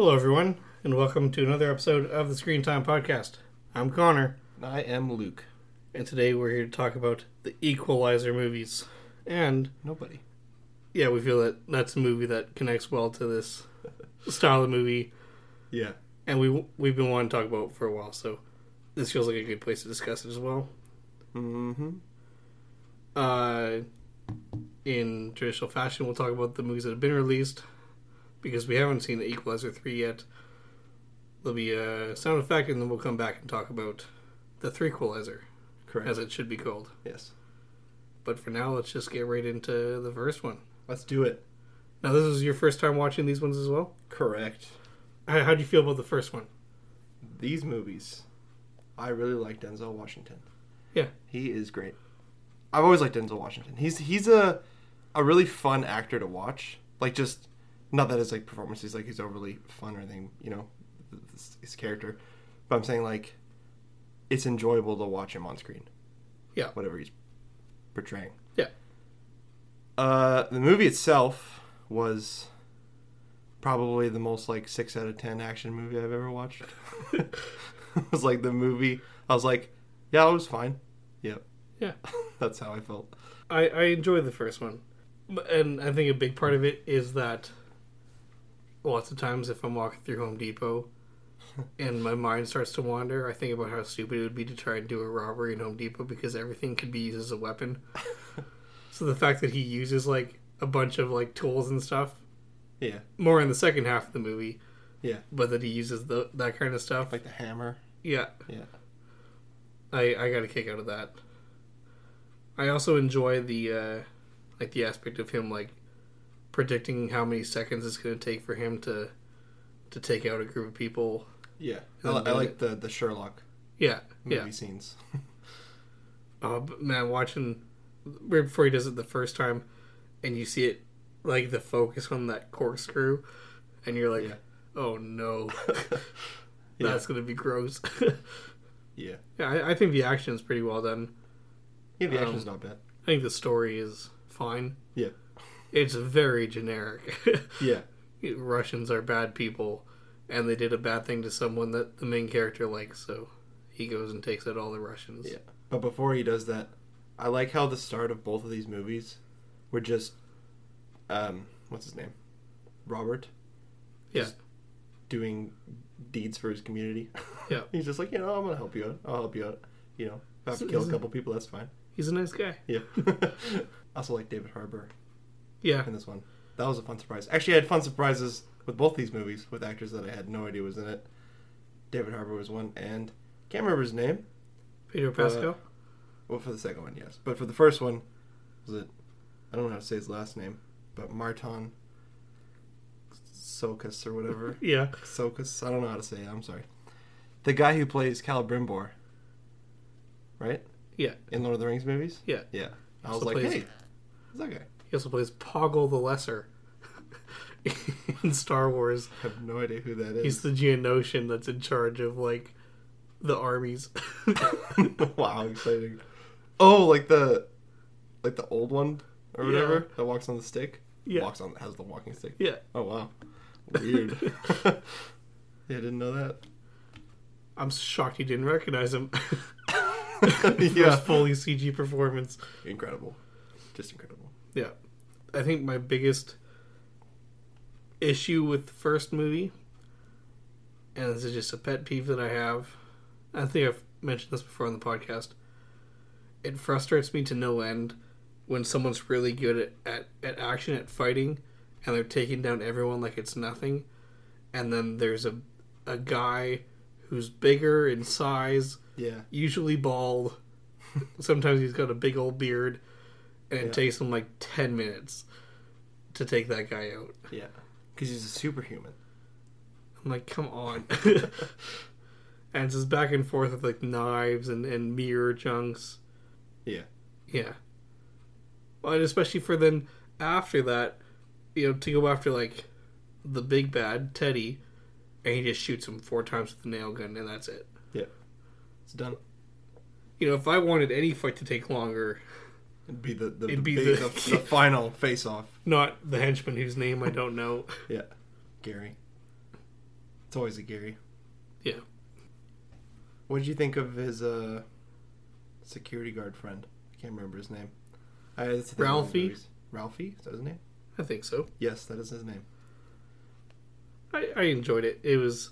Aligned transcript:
Hello, 0.00 0.14
everyone, 0.14 0.56
and 0.82 0.96
welcome 0.96 1.30
to 1.30 1.44
another 1.44 1.70
episode 1.70 2.10
of 2.10 2.30
the 2.30 2.34
Screen 2.34 2.62
Time 2.62 2.82
Podcast. 2.82 3.32
I'm 3.74 3.90
Connor, 3.90 4.38
I 4.62 4.80
am 4.80 5.12
Luke. 5.12 5.44
and 5.92 6.06
today 6.06 6.32
we're 6.32 6.52
here 6.52 6.64
to 6.64 6.70
talk 6.70 6.96
about 6.96 7.26
the 7.42 7.54
Equalizer 7.60 8.32
movies. 8.32 8.86
And 9.26 9.68
Nobody. 9.84 10.20
yeah, 10.94 11.10
we 11.10 11.20
feel 11.20 11.38
that 11.42 11.58
that's 11.68 11.96
a 11.96 11.98
movie 11.98 12.24
that 12.24 12.54
connects 12.54 12.90
well 12.90 13.10
to 13.10 13.26
this 13.26 13.64
style 14.28 14.62
of 14.64 14.70
movie, 14.70 15.12
Yeah. 15.70 15.92
and 16.26 16.40
we 16.40 16.64
we've 16.78 16.96
been 16.96 17.10
wanting 17.10 17.28
to 17.28 17.36
talk 17.36 17.44
about 17.44 17.68
it 17.72 17.76
for 17.76 17.86
a 17.86 17.92
while. 17.94 18.12
So 18.12 18.38
this 18.94 19.12
feels 19.12 19.26
like 19.26 19.36
a 19.36 19.44
good 19.44 19.60
place 19.60 19.82
to 19.82 19.88
discuss 19.88 20.24
it 20.24 20.30
as 20.30 20.38
well. 20.38 20.66
Mm-hmm. 21.34 21.90
Uh, 23.14 23.80
in 24.86 25.32
traditional 25.34 25.68
fashion, 25.68 26.06
we'll 26.06 26.14
talk 26.14 26.32
about 26.32 26.54
the 26.54 26.62
movies 26.62 26.84
that 26.84 26.90
have 26.90 27.00
been 27.00 27.12
released 27.12 27.62
because 28.42 28.66
we 28.66 28.76
haven't 28.76 29.00
seen 29.00 29.18
the 29.18 29.26
Equalizer 29.26 29.72
3 29.72 29.94
yet. 30.00 30.24
There'll 31.42 31.54
be 31.56 31.72
a 31.72 32.14
sound 32.16 32.40
effect, 32.40 32.68
and 32.68 32.80
then 32.80 32.88
we'll 32.88 32.98
come 32.98 33.16
back 33.16 33.40
and 33.40 33.48
talk 33.48 33.70
about 33.70 34.06
the 34.60 34.70
Three 34.70 34.88
Equalizer, 34.88 35.44
Correct. 35.86 36.08
as 36.08 36.18
it 36.18 36.30
should 36.30 36.48
be 36.48 36.56
called. 36.56 36.90
yes. 37.04 37.32
But 38.24 38.38
for 38.38 38.50
now, 38.50 38.74
let's 38.74 38.92
just 38.92 39.10
get 39.10 39.26
right 39.26 39.44
into 39.46 40.00
the 40.02 40.12
first 40.12 40.42
one. 40.44 40.58
Let's 40.86 41.04
do 41.04 41.22
it. 41.22 41.44
Now, 42.02 42.12
this 42.12 42.24
is 42.24 42.42
your 42.42 42.52
first 42.54 42.78
time 42.78 42.96
watching 42.96 43.24
these 43.24 43.40
ones 43.40 43.56
as 43.56 43.68
well. 43.68 43.94
Correct. 44.10 44.66
How, 45.26 45.42
how 45.44 45.54
do 45.54 45.60
you 45.60 45.66
feel 45.66 45.80
about 45.80 45.96
the 45.96 46.02
first 46.02 46.32
one? 46.32 46.46
These 47.38 47.64
movies, 47.64 48.22
I 48.98 49.08
really 49.08 49.34
like 49.34 49.60
Denzel 49.60 49.92
Washington. 49.92 50.36
Yeah. 50.94 51.06
He 51.26 51.50
is 51.50 51.70
great. 51.70 51.94
I've 52.72 52.84
always 52.84 53.00
liked 53.00 53.16
Denzel 53.16 53.38
Washington. 53.38 53.76
He's 53.76 53.98
he's 53.98 54.28
a 54.28 54.60
a 55.14 55.24
really 55.24 55.44
fun 55.46 55.82
actor 55.84 56.18
to 56.18 56.26
watch. 56.26 56.78
Like 57.00 57.14
just 57.14 57.48
not 57.92 58.08
that 58.08 58.18
his 58.18 58.32
like 58.32 58.46
performance 58.46 58.84
is 58.84 58.94
like 58.94 59.06
he's 59.06 59.20
overly 59.20 59.58
fun 59.68 59.96
or 59.96 60.00
anything, 60.00 60.30
you 60.40 60.50
know, 60.50 60.66
his, 61.60 61.76
character. 61.76 62.18
But 62.68 62.76
I'm 62.76 62.84
saying 62.84 63.02
like 63.02 63.34
it's 64.28 64.46
enjoyable 64.46 64.96
to 64.96 65.04
watch 65.04 65.34
him 65.34 65.46
on 65.46 65.56
screen. 65.56 65.82
Yeah. 66.54 66.68
Whatever 66.74 66.98
he's 66.98 67.10
portraying. 67.94 68.30
Yeah. 68.56 68.68
Uh, 69.98 70.44
the 70.50 70.60
movie 70.60 70.86
itself 70.86 71.60
was 71.88 72.46
probably 73.60 74.08
the 74.08 74.18
most 74.18 74.48
like 74.48 74.68
six 74.68 74.96
out 74.96 75.06
of 75.06 75.16
ten 75.16 75.40
action 75.40 75.72
movie 75.72 75.98
I've 75.98 76.04
ever 76.04 76.30
watched. 76.30 76.62
it 77.12 77.34
was 78.10 78.22
like 78.24 78.42
the 78.42 78.52
movie. 78.52 79.00
I 79.28 79.34
was 79.34 79.44
like, 79.44 79.74
yeah, 80.12 80.28
it 80.28 80.32
was 80.32 80.46
fine. 80.46 80.80
Yep. 81.22 81.42
Yeah. 81.80 81.92
That's 82.38 82.60
how 82.60 82.72
I 82.72 82.80
felt. 82.80 83.14
I, 83.50 83.68
I 83.68 83.82
enjoy 83.84 84.20
the 84.20 84.30
first 84.30 84.60
one. 84.60 84.80
And 85.50 85.80
I 85.80 85.92
think 85.92 86.10
a 86.10 86.14
big 86.14 86.36
part 86.36 86.54
of 86.54 86.64
it 86.64 86.82
is 86.86 87.12
that 87.14 87.50
lots 88.84 89.10
of 89.10 89.18
times 89.18 89.48
if 89.50 89.62
I'm 89.64 89.74
walking 89.74 90.00
through 90.04 90.24
Home 90.24 90.36
Depot 90.36 90.88
and 91.78 92.02
my 92.02 92.14
mind 92.14 92.48
starts 92.48 92.72
to 92.72 92.82
wander, 92.82 93.28
I 93.28 93.32
think 93.32 93.52
about 93.54 93.70
how 93.70 93.82
stupid 93.82 94.18
it 94.18 94.22
would 94.22 94.34
be 94.34 94.44
to 94.44 94.54
try 94.54 94.76
and 94.78 94.88
do 94.88 95.00
a 95.00 95.08
robbery 95.08 95.52
in 95.52 95.60
Home 95.60 95.76
Depot 95.76 96.04
because 96.04 96.34
everything 96.36 96.76
could 96.76 96.90
be 96.92 97.00
used 97.00 97.18
as 97.18 97.30
a 97.32 97.36
weapon. 97.36 97.80
so 98.90 99.04
the 99.04 99.14
fact 99.14 99.40
that 99.42 99.50
he 99.52 99.60
uses 99.60 100.06
like 100.06 100.38
a 100.60 100.66
bunch 100.66 100.98
of 100.98 101.10
like 101.10 101.34
tools 101.34 101.70
and 101.70 101.82
stuff, 101.82 102.12
Yeah. 102.80 102.98
more 103.18 103.40
in 103.40 103.48
the 103.48 103.54
second 103.54 103.86
half 103.86 104.06
of 104.08 104.12
the 104.12 104.18
movie, 104.18 104.60
Yeah. 105.02 105.18
but 105.32 105.50
that 105.50 105.62
he 105.62 105.68
uses 105.70 106.06
the, 106.06 106.30
that 106.34 106.58
kind 106.58 106.74
of 106.74 106.80
stuff. 106.82 107.12
Like 107.12 107.22
the 107.24 107.30
hammer. 107.30 107.76
Yeah, 108.02 108.26
Yeah. 108.48 108.64
I 109.92 110.14
I 110.14 110.30
got 110.32 110.44
a 110.44 110.48
kick 110.48 110.68
out 110.68 110.78
of 110.78 110.86
that. 110.86 111.10
I 112.56 112.68
also 112.68 112.96
enjoy 112.96 113.40
the 113.42 113.72
uh 113.72 113.98
like 114.60 114.70
the 114.72 114.84
aspect 114.84 115.18
of 115.18 115.30
him 115.30 115.50
like 115.50 115.68
predicting 116.52 117.08
how 117.10 117.24
many 117.24 117.42
seconds 117.44 117.86
it's 117.86 117.96
going 117.96 118.18
to 118.18 118.24
take 118.24 118.44
for 118.44 118.54
him 118.54 118.78
to 118.82 119.08
to 119.90 120.00
take 120.00 120.24
out 120.26 120.40
a 120.40 120.44
group 120.44 120.68
of 120.68 120.74
people. 120.74 121.26
Yeah. 121.58 121.80
I, 122.04 122.08
I 122.10 122.30
like 122.32 122.58
the 122.58 122.74
the 122.76 122.88
Sherlock 122.88 123.42
Yeah, 123.78 124.00
movie 124.24 124.36
yeah. 124.46 124.50
scenes. 124.50 124.96
Oh 126.42 126.60
but 126.60 126.80
man, 126.82 127.10
watching 127.10 127.62
right 128.04 128.42
before 128.42 128.64
he 128.64 128.70
does 128.70 128.86
it 128.86 128.96
the 128.96 129.04
first 129.04 129.36
time, 129.36 129.64
and 130.22 130.36
you 130.38 130.44
see 130.46 130.64
it 130.66 130.80
like 131.22 131.50
the 131.50 131.60
focus 131.60 132.10
on 132.10 132.28
that 132.28 132.50
corkscrew, 132.50 133.22
and 133.84 133.94
you're 133.96 134.08
like, 134.10 134.26
Yeah. 134.30 134.36
oh 134.74 134.96
no, 134.96 135.50
Yeah. 136.78 136.88
that's 136.88 137.06
going 137.06 137.20
to 137.20 137.26
be 137.26 137.34
gross. 137.34 137.80
Yeah. 138.96 139.16
yeah, 139.38 139.50
I, 139.50 139.70
I 139.70 139.74
think 139.74 139.92
the 139.92 140.02
action 140.02 140.34
is 140.34 140.40
pretty 140.42 140.62
well 140.62 140.80
done. 140.82 141.12
Yeah. 141.98 142.08
The 142.08 142.18
Um, 142.18 142.24
action's 142.24 142.46
not 142.46 142.60
bad. 142.62 142.78
I 143.02 143.04
think 143.06 143.22
the 143.22 143.28
story 143.30 143.78
is 143.78 144.08
fine. 144.30 144.76
Yeah. 144.94 145.08
It's 145.72 145.94
very 145.94 146.46
generic. 146.46 147.16
Yeah. 147.60 147.80
Russians 148.36 148.90
are 148.90 149.00
bad 149.00 149.34
people, 149.34 149.86
and 150.28 150.48
they 150.48 150.56
did 150.56 150.72
a 150.72 150.78
bad 150.78 151.06
thing 151.06 151.22
to 151.22 151.30
someone 151.30 151.70
that 151.70 151.98
the 151.98 152.06
main 152.06 152.28
character 152.28 152.66
likes, 152.66 153.04
so 153.06 153.28
he 153.70 153.86
goes 153.86 154.10
and 154.10 154.22
takes 154.22 154.46
out 154.46 154.58
all 154.58 154.72
the 154.72 154.80
Russians. 154.80 155.26
Yeah. 155.30 155.38
But 155.70 155.80
before 155.80 156.14
he 156.14 156.22
does 156.22 156.46
that, 156.46 156.68
I 157.18 157.28
like 157.28 157.52
how 157.52 157.66
the 157.66 157.76
start 157.76 158.10
of 158.10 158.24
both 158.24 158.44
of 158.44 158.50
these 158.50 158.68
movies 158.68 159.16
were 159.70 159.80
just, 159.80 160.12
um, 161.08 161.46
what's 161.70 161.86
his 161.86 161.94
name, 161.94 162.12
Robert. 162.86 163.28
Yeah. 164.12 164.22
Just 164.22 164.36
doing 165.08 165.52
deeds 166.10 166.36
for 166.36 166.50
his 166.50 166.60
community. 166.60 167.10
Yeah. 167.50 167.62
He's 167.72 167.84
just 167.84 167.98
like, 167.98 168.12
you 168.12 168.18
know, 168.18 168.32
I'm 168.32 168.44
gonna 168.44 168.56
help 168.56 168.76
you 168.76 168.84
out. 168.84 169.00
I'll 169.04 169.16
help 169.16 169.34
you 169.34 169.44
out. 169.44 169.58
You 169.96 170.06
know, 170.06 170.20
if 170.42 170.46
I 170.46 170.50
have 170.50 170.58
to 170.60 170.66
kill 170.66 170.88
a 170.88 170.88
couple 170.88 171.08
people, 171.08 171.32
that's 171.32 171.46
fine. 171.46 171.68
He's 171.96 172.06
a 172.06 172.14
nice 172.14 172.30
guy. 172.30 172.54
Yeah. 172.68 172.78
also 173.96 174.14
like 174.14 174.28
David 174.28 174.52
Harbour 174.52 174.86
Yeah. 175.62 175.84
in 175.86 175.92
this 175.92 176.06
one. 176.06 176.22
That 176.56 176.66
was 176.66 176.78
a 176.78 176.82
fun 176.82 176.98
surprise. 176.98 177.28
Actually, 177.30 177.54
I 177.54 177.60
had 177.60 177.68
fun 177.68 177.82
surprises 177.82 178.42
with 178.66 178.76
both 178.76 178.94
these 178.96 179.12
movies 179.12 179.46
with 179.50 179.62
actors 179.64 179.92
that 179.92 180.04
I 180.08 180.14
had 180.14 180.28
no 180.28 180.46
idea 180.46 180.62
was 180.62 180.76
in 180.78 180.86
it. 180.88 181.06
David 181.90 182.12
Harbour 182.14 182.34
was 182.34 182.50
one, 182.50 182.72
and 182.76 183.10
can't 183.48 183.64
remember 183.64 183.82
his 183.82 183.92
name. 183.92 184.24
Pedro 184.92 185.10
Pascal. 185.12 185.56
Well, 186.28 186.38
for 186.38 186.52
the 186.52 186.58
second 186.58 186.82
one, 186.82 186.96
yes, 186.96 187.18
but 187.24 187.36
for 187.38 187.46
the 187.46 187.52
first 187.52 187.80
one, 187.80 188.02
was 188.66 188.76
it? 188.76 188.88
I 189.52 189.56
don't 189.56 189.66
know 189.66 189.72
how 189.72 189.78
to 189.80 189.84
say 189.84 189.96
his 189.96 190.08
last 190.08 190.36
name, 190.36 190.58
but 190.94 191.10
Marton 191.10 191.72
Csokas 193.34 194.06
or 194.06 194.14
whatever. 194.14 194.56
yeah. 194.60 194.88
Csokas. 195.02 195.66
I 195.66 195.70
don't 195.70 195.80
know 195.82 195.88
how 195.88 195.96
to 195.96 196.02
say 196.02 196.18
it. 196.18 196.28
I'm 196.28 196.42
sorry. 196.42 196.62
The 197.44 197.52
guy 197.52 197.76
who 197.76 197.86
plays 197.86 198.20
Celebrimbor, 198.22 198.90
right? 200.38 200.62
Yeah. 200.96 201.14
In 201.32 201.42
Lord 201.42 201.54
of 201.54 201.60
the 201.60 201.66
Rings 201.66 201.84
movies. 201.86 202.20
Yeah. 202.26 202.42
Yeah. 202.52 202.68
I 203.04 203.08
Also 203.08 203.18
was 203.24 203.26
like, 203.26 203.36
plays- 203.36 203.52
hey, 203.54 203.64
who's 204.30 204.38
that 204.40 204.50
guy? 204.50 204.64
He 204.90 204.96
also 204.96 205.08
plays 205.08 205.30
Poggle 205.30 205.88
the 205.88 205.96
Lesser 205.96 206.48
in 208.24 208.32
Star 208.32 208.68
Wars. 208.70 209.08
I 209.20 209.28
have 209.28 209.42
no 209.42 209.58
idea 209.60 209.80
who 209.80 209.94
that 209.96 210.16
is. 210.16 210.24
He's 210.24 210.42
the 210.42 210.50
Geonosian 210.50 211.28
that's 211.28 211.46
in 211.48 211.60
charge 211.60 212.00
of, 212.00 212.18
like, 212.18 212.54
the 213.20 213.36
armies. 213.38 213.90
wow, 215.16 215.46
exciting. 215.46 216.00
Oh, 216.58 216.86
like 216.86 217.08
the, 217.08 217.46
like 218.24 218.36
the 218.36 218.46
old 218.48 218.70
one 218.72 219.00
or 219.34 219.44
Yeah. 219.44 219.52
whatever 219.52 219.88
that 219.96 220.04
walks 220.04 220.28
on 220.28 220.36
the 220.36 220.42
stick. 220.42 220.82
Yeah. 221.06 221.22
Walks 221.22 221.40
on 221.40 221.54
has 221.56 221.74
the 221.76 221.82
walking 221.82 222.12
stick. 222.14 222.34
yeah. 222.38 222.56
Oh 222.74 222.82
wow, 222.82 223.08
weird. 223.80 224.16
yeah, 224.64 224.72
I 225.70 225.74
didn't 225.74 225.98
know 225.98 226.12
that. 226.12 226.36
I'm 227.56 227.70
shocked 227.70 228.18
you 228.18 228.24
didn't 228.26 228.44
recognize 228.44 228.92
him. 228.92 229.10
yeah, 229.72 229.80
First 230.20 231.02
fully 231.04 231.30
CG 231.32 231.74
performance. 231.74 232.36
incredible, 232.66 233.16
just 233.74 233.92
incredible. 233.92 234.30
Yeah. 234.54 234.68
I 235.34 235.42
think 235.42 235.62
my 235.62 235.78
biggest 235.78 236.36
issue 238.00 238.42
with 238.44 238.66
the 238.66 238.72
first 238.72 239.12
movie, 239.12 239.52
and 240.96 241.14
this 241.14 241.24
is 241.24 241.34
just 241.34 241.52
a 241.52 241.56
pet 241.56 241.84
peeve 241.84 242.06
that 242.06 242.20
I 242.20 242.28
have, 242.28 242.76
I 243.34 243.46
think 243.46 243.68
I've 243.68 243.82
mentioned 244.02 244.32
this 244.32 244.42
before 244.42 244.66
on 244.66 244.72
the 244.72 244.78
podcast. 244.84 245.28
It 246.42 246.58
frustrates 246.58 247.12
me 247.12 247.22
to 247.24 247.34
no 247.34 247.60
end 247.60 247.94
when 248.46 248.64
someone's 248.64 249.08
really 249.08 249.32
good 249.32 249.56
at, 249.56 249.72
at, 249.86 250.06
at 250.22 250.38
action, 250.38 250.74
at 250.74 250.88
fighting, 250.88 251.38
and 251.84 251.94
they're 251.94 252.02
taking 252.02 252.42
down 252.42 252.62
everyone 252.62 253.00
like 253.00 253.18
it's 253.18 253.36
nothing. 253.36 253.84
And 254.52 254.72
then 254.72 254.96
there's 254.98 255.24
a, 255.26 255.36
a 255.86 255.96
guy 255.96 256.62
who's 257.08 257.28
bigger 257.28 257.86
in 257.88 258.02
size, 258.02 258.78
Yeah, 258.96 259.20
usually 259.30 259.76
bald. 259.76 260.36
Sometimes 261.20 261.60
he's 261.60 261.72
got 261.72 261.90
a 261.90 261.94
big 261.94 262.16
old 262.16 262.38
beard, 262.38 262.80
and 263.50 263.60
it 263.60 263.66
Yeah. 263.66 263.72
takes 263.72 264.00
him 264.00 264.10
like 264.10 264.26
ten 264.38 264.76
minutes 264.76 265.24
to 266.14 266.24
take 266.24 266.48
that 266.48 266.68
guy 266.70 266.90
out. 266.92 267.14
yeah, 267.30 267.46
because 267.94 268.08
he's 268.08 268.24
a 268.24 268.28
superhuman. 268.28 268.92
I'm 270.04 270.10
like, 270.10 270.26
come 270.26 270.48
on. 270.48 270.84
and 272.54 272.64
it's 272.64 272.74
just 272.74 272.88
back 272.88 273.12
and 273.12 273.26
forth 273.26 273.52
with 273.52 273.62
like 273.64 273.82
knives 273.82 274.48
and, 274.48 274.64
and 274.64 274.96
mirror 274.96 275.34
chunks. 275.34 275.98
Yeah, 276.64 276.82
Yeah. 277.28 277.52
Well, 278.82 278.94
and 278.94 279.02
especially 279.02 279.40
for 279.40 279.56
then 279.58 279.88
after 280.18 280.62
that, 280.62 280.96
you 281.54 281.68
know, 281.68 281.74
to 281.74 281.92
go 281.92 282.08
after 282.08 282.30
like 282.30 282.64
the 283.24 283.42
big 283.42 283.70
bad 283.70 284.14
Teddy, 284.14 284.58
and 285.24 285.34
he 285.34 285.42
just 285.42 285.60
shoots 285.60 285.86
him 285.86 285.98
four 285.98 286.22
times 286.22 286.54
with 286.56 286.64
a 286.64 286.68
nail 286.68 286.92
gun, 286.92 287.14
and 287.16 287.28
that's 287.28 287.48
it. 287.48 287.66
Yeah. 287.92 288.04
It's 288.84 288.94
done. 288.94 289.16
You 290.18 290.28
know, 290.28 290.34
if 290.34 290.48
I 290.48 290.56
wanted 290.58 290.90
any 290.90 291.12
fight 291.12 291.36
to 291.36 291.44
take 291.44 291.68
longer, 291.68 292.20
It'd 292.90 293.02
be 293.02 293.12
the 293.14 293.30
the, 293.30 293.46
It'd 293.46 293.58
the, 293.58 293.62
be 293.62 293.76
big- 293.76 293.98
the- 293.98 294.08
the, 294.30 294.38
final 294.46 294.90
face 294.90 295.24
off. 295.26 295.46
not 295.64 295.96
the 296.08 296.18
henchman 296.18 296.56
whose 296.56 296.76
name 296.76 297.02
I 297.02 297.10
don't 297.10 297.34
know. 297.36 297.64
Yeah, 297.88 298.02
Gary. 298.62 298.96
It's 300.28 300.36
always 300.36 300.58
a 300.58 300.62
Gary. 300.62 300.96
Yeah. 301.62 301.74
What 303.26 303.38
did 303.38 303.46
you 303.48 303.54
think 303.54 303.76
of 303.76 303.94
his 303.94 304.22
uh, 304.22 304.62
security 305.64 306.10
guard 306.12 306.36
friend? 306.36 306.66
I 306.96 307.00
can't 307.00 307.14
remember 307.14 307.36
his 307.38 307.50
name. 307.50 307.68
That's 308.36 308.48
the 308.48 308.62
thing 308.62 308.78
with 308.78 308.78
Ralphie? 308.78 309.22
movies. 309.24 309.46
Ralphie? 309.72 310.14
Is 310.18 310.24
that 310.24 310.32
his 310.34 310.42
name? 310.42 310.58
I 310.98 311.02
think 311.02 311.24
so. 311.24 311.46
Yes, 311.58 311.84
that 311.86 311.98
is 311.98 312.10
his 312.10 312.24
name. 312.24 312.44
I, 314.12 314.28
I 314.36 314.42
enjoyed 314.44 314.84
it. 314.84 315.00
It 315.02 315.16
was 315.16 315.50